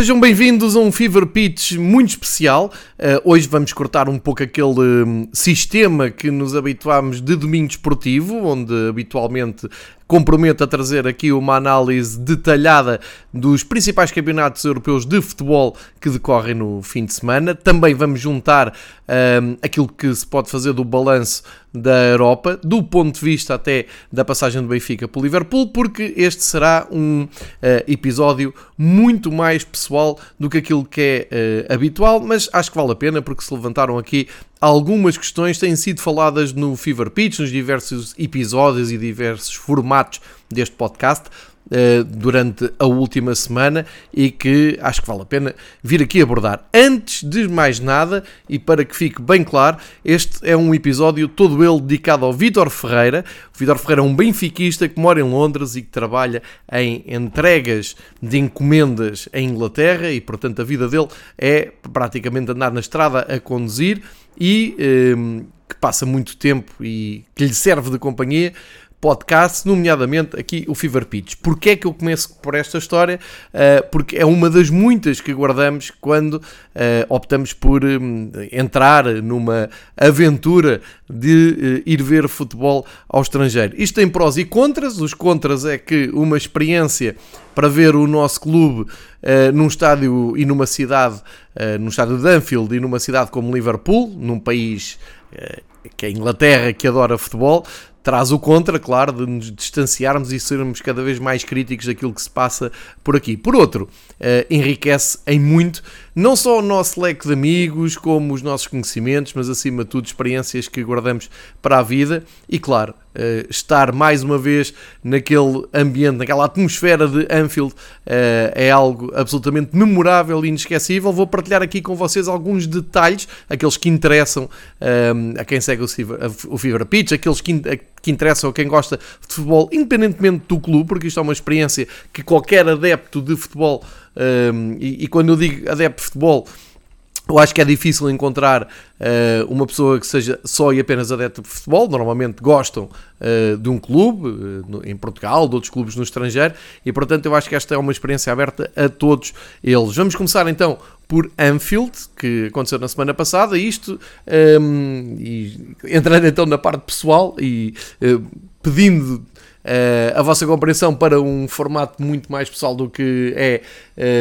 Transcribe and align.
Sejam 0.00 0.18
bem-vindos 0.18 0.76
a 0.76 0.78
um 0.80 0.90
Fever 0.90 1.26
Pitch 1.26 1.72
muito 1.72 2.08
especial. 2.08 2.72
Uh, 2.98 3.20
hoje 3.22 3.46
vamos 3.46 3.70
cortar 3.74 4.08
um 4.08 4.18
pouco 4.18 4.42
aquele 4.42 4.80
um, 5.04 5.28
sistema 5.30 6.08
que 6.08 6.30
nos 6.30 6.56
habituámos 6.56 7.20
de 7.20 7.36
domingo 7.36 7.68
desportivo, 7.68 8.46
onde 8.46 8.72
habitualmente 8.88 9.68
comprometo 10.10 10.64
a 10.64 10.66
trazer 10.66 11.06
aqui 11.06 11.30
uma 11.30 11.54
análise 11.54 12.18
detalhada 12.18 12.98
dos 13.32 13.62
principais 13.62 14.10
campeonatos 14.10 14.64
europeus 14.64 15.06
de 15.06 15.22
futebol 15.22 15.76
que 16.00 16.10
decorrem 16.10 16.52
no 16.52 16.82
fim 16.82 17.04
de 17.04 17.14
semana. 17.14 17.54
Também 17.54 17.94
vamos 17.94 18.18
juntar 18.18 18.74
um, 19.08 19.56
aquilo 19.62 19.86
que 19.86 20.12
se 20.12 20.26
pode 20.26 20.50
fazer 20.50 20.72
do 20.72 20.82
balanço 20.82 21.44
da 21.72 22.06
Europa, 22.06 22.58
do 22.60 22.82
ponto 22.82 23.20
de 23.20 23.24
vista 23.24 23.54
até 23.54 23.86
da 24.12 24.24
passagem 24.24 24.60
do 24.60 24.66
Benfica 24.66 25.06
para 25.06 25.20
o 25.20 25.22
Liverpool, 25.22 25.68
porque 25.68 26.12
este 26.16 26.42
será 26.42 26.88
um 26.90 27.22
uh, 27.22 27.28
episódio 27.86 28.52
muito 28.76 29.30
mais 29.30 29.62
pessoal 29.62 30.18
do 30.36 30.50
que 30.50 30.58
aquilo 30.58 30.84
que 30.84 31.28
é 31.30 31.68
uh, 31.70 31.74
habitual, 31.74 32.18
mas 32.18 32.50
acho 32.52 32.72
que 32.72 32.76
vale 32.76 32.90
a 32.90 32.96
pena 32.96 33.22
porque 33.22 33.44
se 33.44 33.54
levantaram 33.54 33.96
aqui 33.96 34.26
algumas 34.60 35.16
questões 35.16 35.58
têm 35.58 35.74
sido 35.74 36.02
faladas 36.02 36.52
no 36.52 36.76
Fever 36.76 37.10
Pitch, 37.10 37.38
nos 37.38 37.50
diversos 37.50 38.14
episódios 38.18 38.92
e 38.92 38.98
diversos 38.98 39.54
formatos 39.54 40.20
deste 40.50 40.74
podcast 40.76 41.24
uh, 41.70 42.04
durante 42.04 42.70
a 42.78 42.86
última 42.86 43.34
semana 43.34 43.86
e 44.12 44.30
que 44.30 44.78
acho 44.80 45.00
que 45.00 45.08
vale 45.08 45.22
a 45.22 45.24
pena 45.24 45.54
vir 45.82 46.02
aqui 46.02 46.20
abordar. 46.20 46.68
Antes 46.74 47.22
de 47.22 47.48
mais 47.48 47.80
nada, 47.80 48.24
e 48.48 48.58
para 48.58 48.84
que 48.84 48.94
fique 48.94 49.22
bem 49.22 49.44
claro, 49.44 49.76
este 50.04 50.38
é 50.42 50.56
um 50.56 50.74
episódio 50.74 51.28
todo 51.28 51.64
ele 51.64 51.80
dedicado 51.80 52.24
ao 52.24 52.32
Vítor 52.32 52.70
Ferreira. 52.70 53.24
O 53.54 53.58
Vítor 53.58 53.78
Ferreira 53.78 54.02
é 54.02 54.04
um 54.04 54.14
benfiquista 54.14 54.88
que 54.88 55.00
mora 55.00 55.20
em 55.20 55.24
Londres 55.24 55.76
e 55.76 55.82
que 55.82 55.88
trabalha 55.88 56.42
em 56.72 57.04
entregas 57.06 57.96
de 58.22 58.38
encomendas 58.38 59.28
em 59.32 59.48
Inglaterra 59.48 60.10
e, 60.10 60.20
portanto, 60.20 60.60
a 60.60 60.64
vida 60.64 60.88
dele 60.88 61.08
é 61.38 61.72
praticamente 61.92 62.50
andar 62.50 62.72
na 62.72 62.80
estrada 62.80 63.20
a 63.20 63.38
conduzir 63.38 64.02
e 64.38 64.76
um, 65.16 65.44
que 65.68 65.76
passa 65.76 66.04
muito 66.04 66.36
tempo 66.36 66.72
e 66.82 67.24
que 67.34 67.44
lhe 67.44 67.54
serve 67.54 67.90
de 67.90 67.98
companhia 67.98 68.52
podcasts, 69.00 69.64
nomeadamente 69.64 70.38
aqui 70.38 70.64
o 70.68 70.74
Fever 70.74 71.06
Pitch. 71.06 71.36
Porquê 71.42 71.70
é 71.70 71.76
que 71.76 71.86
eu 71.86 71.94
começo 71.94 72.34
por 72.42 72.54
esta 72.54 72.76
história? 72.76 73.18
Uh, 73.48 73.88
porque 73.90 74.16
é 74.16 74.26
uma 74.26 74.50
das 74.50 74.68
muitas 74.68 75.20
que 75.20 75.32
guardamos 75.32 75.90
quando 76.00 76.34
uh, 76.34 76.40
optamos 77.08 77.54
por 77.54 77.82
um, 77.82 78.30
entrar 78.52 79.06
numa 79.06 79.70
aventura 79.96 80.82
de 81.08 81.82
uh, 81.86 81.90
ir 81.90 82.02
ver 82.02 82.28
futebol 82.28 82.86
ao 83.08 83.22
estrangeiro. 83.22 83.74
Isto 83.76 83.94
tem 83.94 84.08
prós 84.08 84.36
e 84.36 84.44
contras. 84.44 85.00
Os 85.00 85.14
contras 85.14 85.64
é 85.64 85.78
que 85.78 86.10
uma 86.12 86.36
experiência 86.36 87.16
para 87.54 87.68
ver 87.68 87.96
o 87.96 88.06
nosso 88.06 88.40
clube 88.40 88.90
num 89.52 89.66
estádio 89.66 90.34
e 90.36 90.46
numa 90.46 90.66
cidade, 90.66 91.20
num 91.78 91.88
estádio 91.88 92.16
de 92.16 92.26
Anfield 92.26 92.74
e 92.74 92.80
numa 92.80 92.98
cidade 92.98 93.30
como 93.30 93.52
Liverpool, 93.52 94.08
num 94.16 94.38
país 94.38 94.98
que 95.96 96.06
é 96.06 96.08
a 96.08 96.12
Inglaterra, 96.12 96.72
que 96.72 96.86
adora 96.86 97.18
futebol, 97.18 97.66
traz 98.02 98.32
o 98.32 98.38
contra, 98.38 98.78
claro, 98.78 99.12
de 99.12 99.26
nos 99.26 99.52
distanciarmos 99.52 100.32
e 100.32 100.40
sermos 100.40 100.80
cada 100.80 101.02
vez 101.02 101.18
mais 101.18 101.44
críticos 101.44 101.86
daquilo 101.86 102.14
que 102.14 102.22
se 102.22 102.30
passa 102.30 102.72
por 103.04 103.16
aqui. 103.16 103.36
Por 103.36 103.54
outro, 103.54 103.88
uh, 104.20 104.46
enriquece 104.50 105.18
em 105.26 105.38
muito 105.38 105.82
não 106.14 106.34
só 106.34 106.58
o 106.58 106.62
nosso 106.62 107.00
leque 107.00 107.26
de 107.26 107.32
amigos, 107.32 107.96
como 107.96 108.34
os 108.34 108.42
nossos 108.42 108.66
conhecimentos, 108.66 109.34
mas 109.34 109.48
acima 109.48 109.84
de 109.84 109.90
tudo 109.90 110.06
experiências 110.06 110.68
que 110.68 110.82
guardamos 110.82 111.30
para 111.62 111.78
a 111.78 111.82
vida 111.82 112.24
e, 112.48 112.58
claro, 112.58 112.94
uh, 113.14 113.46
estar 113.48 113.92
mais 113.92 114.22
uma 114.22 114.38
vez 114.38 114.72
naquele 115.02 115.66
ambiente, 115.72 116.16
naquela 116.16 116.44
atmosfera 116.44 117.06
de 117.06 117.26
Anfield 117.30 117.72
uh, 117.72 118.52
é 118.54 118.70
algo 118.70 119.12
absolutamente 119.14 119.76
memorável 119.76 120.44
e 120.44 120.48
inesquecível. 120.48 121.12
Vou 121.12 121.26
partilhar 121.26 121.62
aqui 121.62 121.80
com 121.80 121.94
vocês 121.94 122.28
alguns 122.28 122.66
detalhes, 122.66 123.28
aqueles 123.48 123.76
que 123.76 123.88
interessam 123.88 124.48
a 125.38 125.44
quem 125.44 125.60
segue 125.60 125.82
o 125.82 125.88
Fever, 126.58 126.82
o 126.82 126.86
Pitch, 126.86 127.12
aqueles 127.12 127.40
que, 127.40 127.60
que 128.02 128.10
interessam 128.10 128.50
a 128.50 128.52
quem 128.52 128.66
gosta 128.66 128.96
de 128.96 129.34
futebol, 129.34 129.68
independentemente 129.72 130.44
do 130.48 130.58
clube, 130.58 130.88
porque 130.88 131.06
isto 131.06 131.20
é 131.20 131.22
uma 131.22 131.32
experiência 131.32 131.86
que 132.12 132.22
qualquer 132.22 132.68
adepto 132.68 133.20
de 133.20 133.36
futebol, 133.36 133.84
e, 134.78 135.04
e, 135.04 135.08
quando 135.08 135.30
eu 135.30 135.36
digo 135.36 135.70
adepto 135.70 136.00
de 136.00 136.04
futebol, 136.04 136.48
eu 137.30 137.38
acho 137.38 137.54
que 137.54 137.60
é 137.60 137.64
difícil 137.64 138.10
encontrar 138.10 138.64
uh, 138.64 139.46
uma 139.48 139.66
pessoa 139.66 139.98
que 140.00 140.06
seja 140.06 140.38
só 140.44 140.72
e 140.72 140.80
apenas 140.80 141.12
adepto 141.12 141.42
de 141.42 141.48
futebol. 141.48 141.88
Normalmente 141.88 142.42
gostam 142.42 142.84
uh, 142.84 143.56
de 143.56 143.68
um 143.68 143.78
clube, 143.78 144.28
uh, 144.28 144.82
em 144.84 144.96
Portugal, 144.96 145.48
de 145.48 145.54
outros 145.54 145.70
clubes 145.70 145.94
no 145.94 146.02
estrangeiro, 146.02 146.54
e 146.84 146.92
portanto 146.92 147.26
eu 147.26 147.34
acho 147.34 147.48
que 147.48 147.54
esta 147.54 147.74
é 147.74 147.78
uma 147.78 147.92
experiência 147.92 148.32
aberta 148.32 148.70
a 148.74 148.88
todos 148.88 149.32
eles. 149.62 149.94
Vamos 149.94 150.14
começar 150.14 150.46
então 150.48 150.78
por 151.06 151.30
Anfield, 151.38 151.92
que 152.16 152.46
aconteceu 152.46 152.78
na 152.78 152.86
semana 152.88 153.14
passada, 153.14 153.58
isto, 153.58 153.98
um, 154.60 155.16
e 155.18 155.74
entrando 155.84 156.26
então 156.26 156.46
na 156.46 156.56
parte 156.56 156.82
pessoal 156.82 157.34
e 157.40 157.74
pedindo 158.62 159.20
Uh, 159.62 160.18
a 160.18 160.22
vossa 160.22 160.46
compreensão 160.46 160.94
para 160.94 161.20
um 161.20 161.46
formato 161.46 162.02
muito 162.02 162.32
mais 162.32 162.48
pessoal 162.48 162.74
do 162.74 162.88
que 162.88 163.34
é, 163.36 163.60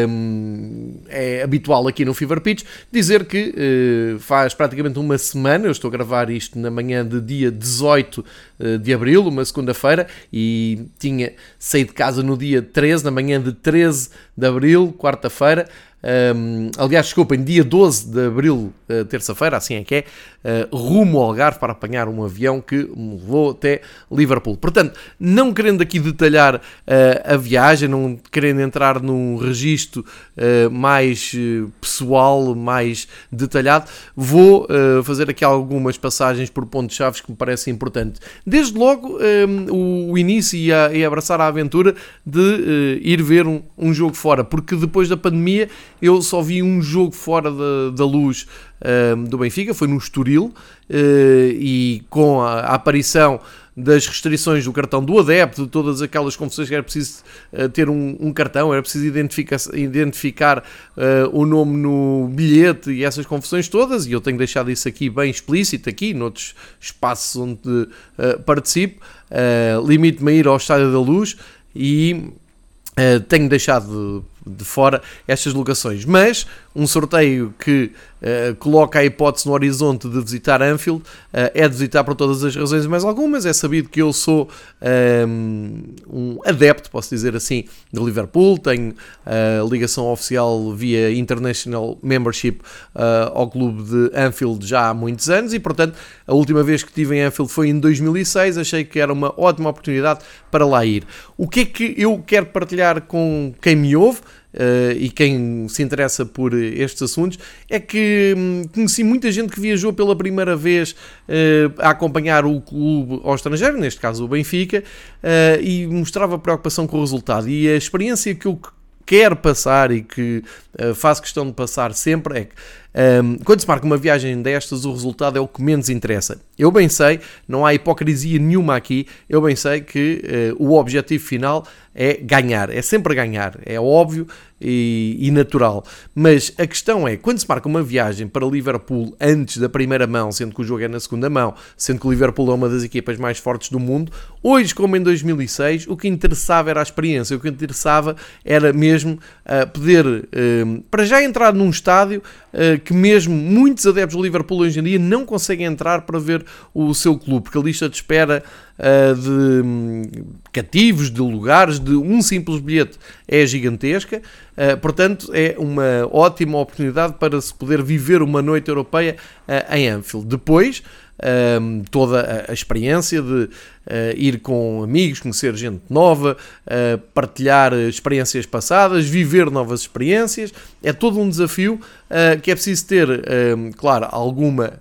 um, 0.08 0.96
é 1.08 1.42
habitual 1.42 1.88
aqui 1.88 2.04
no 2.04 2.14
Fever 2.14 2.42
Pitch, 2.42 2.66
dizer 2.92 3.26
que 3.26 3.56
uh, 3.56 4.20
faz 4.20 4.54
praticamente 4.54 5.00
uma 5.00 5.18
semana, 5.18 5.68
eu 5.68 5.72
estou 5.72 5.88
a 5.88 5.92
gravar 5.92 6.30
isto 6.30 6.60
na 6.60 6.70
manhã 6.70 7.08
de 7.08 7.22
dia 7.22 7.50
18 7.50 8.18
uh, 8.60 8.78
de 8.78 8.94
abril, 8.94 9.26
uma 9.28 9.46
segunda-feira, 9.46 10.08
e 10.32 10.88
tinha 11.00 11.32
saído 11.58 11.92
de 11.92 11.96
casa 11.96 12.22
no 12.22 12.38
dia 12.38 12.62
13, 12.62 13.06
na 13.06 13.12
manhã 13.12 13.42
de 13.42 13.54
13 13.54 14.10
de 14.36 14.46
abril, 14.46 14.94
quarta-feira. 14.98 15.70
Um, 16.02 16.72
aliás, 16.78 17.08
desculpem, 17.08 17.44
dia 17.44 17.64
12 17.64 18.08
de 18.08 18.28
abril, 18.28 18.74
terça-feira, 19.10 19.58
assim 19.58 19.76
é 19.76 19.84
que 19.84 19.96
é, 19.96 20.06
uh, 20.44 20.76
rumo 20.76 21.20
ao 21.20 21.26
Algarve 21.26 21.60
para 21.60 21.74
apanhar 21.74 22.08
um 22.08 22.24
avião 22.24 22.62
que 22.62 22.76
me 22.76 23.16
levou 23.16 23.52
até 23.52 23.82
Liverpool. 24.12 24.58
Portanto, 24.58 25.00
não 25.20 25.54
querendo 25.54 25.82
aqui 25.82 26.00
detalhar 26.00 26.56
uh, 26.56 26.62
a 27.24 27.38
viagem, 27.38 27.88
não 27.90 28.18
querendo 28.32 28.62
entrar 28.62 29.02
num 29.02 29.38
registro 29.38 30.06
mais 30.72 31.36
pessoal, 31.82 32.56
mais 32.56 33.08
detalhado, 33.32 33.90
vou 34.16 34.68
fazer 35.04 35.30
aqui 35.30 35.44
algumas 35.44 35.98
passagens 35.98 36.50
por 36.50 36.66
pontos-chave 36.66 37.22
que 37.22 37.32
me 37.32 37.38
parecem 37.38 37.74
importantes. 37.74 38.22
Desde 38.46 38.78
logo, 38.78 39.18
um, 39.48 40.12
o 40.12 40.18
início 40.18 40.58
e, 40.58 40.72
a, 40.72 40.92
e 40.94 41.04
abraçar 41.04 41.42
a 41.42 41.48
aventura 41.48 41.96
de 42.26 43.00
ir 43.02 43.22
ver 43.22 43.46
um, 43.48 43.62
um 43.78 43.94
jogo 43.94 44.16
fora, 44.16 44.44
porque 44.44 44.76
depois 44.76 45.10
da 45.10 45.18
pandemia 45.18 45.70
eu 46.02 46.22
só 46.22 46.42
vi 46.42 46.64
um 46.64 46.82
jogo 46.82 47.12
fora 47.12 47.52
da, 47.52 47.90
da 47.96 48.06
luz 48.06 48.48
uh, 48.82 49.28
do 49.28 49.38
Benfica, 49.38 49.74
foi 49.74 49.88
no 49.88 49.98
Estoril, 49.98 50.46
uh, 50.46 50.54
e 50.90 52.04
com 52.10 52.42
a, 52.42 52.60
a, 52.62 52.76
aparição 52.76 53.40
das 53.76 54.06
restrições 54.08 54.66
do 54.66 54.74
cartão 54.74 55.04
do 55.04 55.18
adepto, 55.20 55.64
de 55.64 55.70
todas 55.70 56.02
aquelas 56.02 56.36
confusões 56.36 56.68
que 56.68 56.74
era 56.74 56.84
preciso 56.84 57.24
uh, 57.54 57.70
ter 57.70 57.90
um, 57.90 58.18
um, 58.20 58.34
cartão, 58.34 58.74
era 58.74 58.82
preciso 58.82 59.06
identificar, 59.06 59.58
identificar 59.74 60.64
o 61.32 61.46
nome 61.46 61.78
no 61.78 62.30
bilhete 62.34 62.92
e 62.92 63.06
essas 63.06 63.26
confusões 63.26 63.68
todas, 63.70 64.06
e 64.06 64.12
eu 64.12 64.20
tenho 64.20 64.38
deixado 64.38 64.70
isso 64.70 64.88
aqui 64.88 65.10
bem 65.10 65.32
explícito, 65.32 65.90
aqui, 65.90 66.14
noutros 66.14 66.54
espaços 66.80 67.36
onde 67.38 67.88
participo, 68.46 69.02
limite-me 69.86 70.32
a 70.32 70.36
ir 70.36 70.48
ao 70.48 70.58
Estádio 70.58 70.92
da 70.92 71.00
Luz 71.00 71.38
e 71.74 72.32
tenho 73.30 73.48
deixado 73.48 74.26
de, 74.46 74.56
de 74.58 74.66
fora 74.66 75.02
estas 75.28 75.54
locações, 75.54 76.04
mas 76.06 76.46
um 76.80 76.88
sorteio 76.88 77.54
que 77.60 77.92
uh, 78.22 78.56
coloca 78.56 79.00
a 79.00 79.04
hipótese 79.04 79.46
no 79.46 79.52
horizonte 79.52 80.08
de 80.08 80.22
visitar 80.22 80.62
Anfield 80.62 81.02
uh, 81.02 81.52
é 81.54 81.68
de 81.68 81.74
visitar 81.74 82.06
por 82.06 82.16
todas 82.16 82.42
as 82.42 82.56
razões 82.56 82.86
e 82.86 82.88
mais 82.88 83.04
algumas. 83.04 83.46
É 83.46 83.52
sabido 83.52 83.90
que 83.90 84.02
eu 84.02 84.14
sou 84.14 84.50
um, 84.82 84.88
ehm, 84.88 85.84
um 86.10 86.40
adepto, 86.46 86.90
posso 86.90 87.10
dizer 87.10 87.36
assim, 87.36 87.66
de 87.92 88.02
Liverpool, 88.02 88.58
tenho 88.58 88.92
uh, 88.92 89.70
ligação 89.70 90.10
oficial 90.10 90.74
via 90.74 91.12
International 91.12 92.00
Membership 92.02 92.60
ao 93.34 93.50
clube 93.50 93.84
de 93.84 94.12
Anfield 94.18 94.66
já 94.66 94.90
há 94.90 94.94
muitos 94.94 95.30
anos 95.30 95.54
e, 95.54 95.60
portanto, 95.60 95.98
a 96.26 96.34
última 96.34 96.64
vez 96.64 96.82
que 96.82 96.90
estive 96.90 97.16
em 97.18 97.24
Anfield 97.24 97.52
foi 97.52 97.70
em 97.70 97.80
2006. 97.80 98.58
Achei 98.58 98.86
que 98.86 99.00
era 99.00 99.12
uma 99.12 99.34
ótima 99.38 99.70
oportunidade 99.70 100.22
para 100.50 100.66
lá 100.66 100.86
ir. 100.86 101.04
O 101.38 101.48
que 101.48 101.62
é 101.62 101.66
que 101.66 101.96
eu 101.98 102.24
quero 102.26 102.46
partilhar 102.48 103.02
com 103.02 103.54
quem 103.62 103.76
me 103.76 103.96
ouve? 103.96 104.22
Uh, 104.54 104.98
e 104.98 105.10
quem 105.12 105.68
se 105.68 105.84
interessa 105.84 106.26
por 106.26 106.54
estes 106.56 107.04
assuntos, 107.04 107.38
é 107.70 107.80
que 107.80 108.34
hum, 108.36 108.64
conheci 108.74 109.04
muita 109.04 109.32
gente 109.32 109.54
que 109.54 109.60
viajou 109.60 109.94
pela 109.94 110.16
primeira 110.16 110.56
vez 110.56 110.92
uh, 110.92 111.74
a 111.78 111.92
acompanhar 111.92 112.46
o 112.46 112.60
clube 112.60 113.22
ao 113.24 113.36
estrangeiro, 113.36 113.78
neste 113.78 114.00
caso 114.00 114.26
o 114.26 114.28
Benfica, 114.28 114.84
uh, 115.24 115.62
e 115.62 115.86
mostrava 115.86 116.40
preocupação 116.40 116.88
com 116.88 116.98
o 116.98 117.02
resultado. 117.02 117.48
E 117.48 117.70
a 117.70 117.76
experiência 117.76 118.34
que 118.34 118.48
eu 118.48 118.60
quero 119.06 119.36
passar 119.36 119.92
e 119.92 120.04
que 120.04 120.44
faço 120.94 121.20
questão 121.20 121.48
de 121.48 121.54
passar 121.54 121.96
sempre 121.96 122.40
é 122.40 122.44
que 122.46 122.54
Um, 122.94 123.38
quando 123.38 123.62
se 123.62 123.68
marca 123.68 123.86
uma 123.86 123.98
viagem 123.98 124.42
destas, 124.42 124.84
o 124.84 124.92
resultado 124.92 125.38
é 125.38 125.42
o 125.42 125.48
que 125.48 125.62
menos 125.62 125.90
interessa. 125.90 126.40
Eu 126.58 126.72
bem 126.72 126.90
sei, 126.90 127.20
não 127.48 127.66
há 127.66 127.74
hipocrisia 127.74 128.40
nenhuma 128.40 128.76
aqui, 128.76 129.08
eu 129.30 129.42
bem 129.42 129.56
sei 129.56 129.82
que 129.82 130.24
uh, 130.60 130.64
o 130.64 130.78
objetivo 130.78 131.24
final 131.24 131.66
é 131.94 132.14
ganhar, 132.16 132.70
é 132.70 132.82
sempre 132.82 133.14
ganhar, 133.14 133.58
é 133.66 133.80
óbvio 133.80 134.28
e, 134.62 135.18
e, 135.20 135.32
natural. 135.32 135.84
Mas 136.14 136.54
a 136.58 136.66
questão 136.66 137.08
é, 137.08 137.18
quando 137.18 137.40
se 137.40 137.48
marca 137.48 137.68
uma 137.68 137.82
viagem 137.82 138.28
para 138.28 138.46
Liverpool 138.46 139.16
antes 139.20 139.58
da 139.58 139.68
primeira 139.68 140.06
mão, 140.06 140.32
sendo 140.32 140.54
que 140.54 140.62
o 140.62 140.64
jogo 140.64 140.84
é 140.84 140.88
na 140.88 141.00
segunda 141.00 141.30
mão, 141.30 141.54
sendo 141.76 142.00
que 142.00 142.08
o 142.08 142.10
Liverpool 142.12 142.52
é 142.52 142.54
uma 142.54 142.70
das 142.70 142.84
equipas 142.84 143.18
mais 143.18 143.38
fortes 143.38 143.70
do 143.70 143.80
mundo, 143.80 144.12
hoje 144.42 144.74
como 144.74 144.96
em 144.96 145.02
2006, 145.02 145.88
o 145.88 145.98
que 145.98 146.08
interessava 146.08 146.70
era 146.70 146.80
a 146.80 146.84
experiência, 146.84 147.36
o 147.36 147.40
que 147.40 147.50
interessava 147.50 148.16
era 148.46 148.72
mesmo 148.72 149.20
uh, 149.46 149.68
poder, 149.72 150.06
uh, 150.06 150.84
para 150.90 151.06
já 151.06 151.24
entrar 151.24 151.54
num 151.54 151.70
estádio 151.70 152.22
que 152.80 152.94
mesmo 152.94 153.36
muitos 153.36 153.86
adeptos 153.86 154.16
do 154.16 154.24
Liverpool 154.24 154.60
hoje 154.60 154.80
em 154.80 154.84
dia 154.84 155.00
não 155.00 155.26
conseguem 155.26 155.66
entrar 155.66 156.02
para 156.02 156.18
ver 156.20 156.46
o 156.74 156.94
seu 156.94 157.18
clube, 157.18 157.44
porque 157.44 157.58
a 157.58 157.62
lista 157.62 157.90
de 157.90 157.96
espera 157.96 158.44
uh, 158.78 159.16
de 159.16 159.30
um, 159.30 160.04
cativos, 160.52 161.12
de 161.12 161.22
lugares, 161.22 161.80
de 161.80 161.96
um 161.96 162.22
simples 162.22 162.60
bilhete 162.60 162.98
é 163.28 163.46
gigantesca. 163.46 164.22
Uh, 164.58 164.78
portanto, 164.78 165.30
é 165.34 165.56
uma 165.58 166.08
ótima 166.12 166.58
oportunidade 166.58 167.14
para 167.20 167.40
se 167.40 167.54
poder 167.54 167.84
viver 167.84 168.22
uma 168.22 168.42
noite 168.42 168.70
europeia 168.70 169.16
uh, 169.48 169.76
em 169.76 169.90
Anfield. 169.90 170.28
Depois, 170.28 170.82
um, 171.62 171.84
toda 171.90 172.22
a, 172.22 172.52
a, 172.52 172.54
experiência 172.54 173.22
de 173.22 173.44
uh, 173.44 173.50
ir 174.16 174.40
com 174.40 174.82
amigos, 174.84 175.20
conhecer 175.20 175.56
gente 175.56 175.82
nova, 175.90 176.38
uh, 176.66 176.98
partilhar 177.14 177.74
experiências 177.74 178.46
passadas, 178.46 179.06
viver 179.06 179.52
novas 179.52 179.82
experiências. 179.82 180.54
É 180.82 180.94
todo 180.94 181.20
um 181.20 181.30
desafio 181.30 181.80
uh, 182.10 182.40
que 182.42 182.52
é 182.52 182.56
preciso 182.56 182.86
ter, 182.86 183.10
um, 183.10 183.72
claro, 183.72 184.08
alguma 184.10 184.74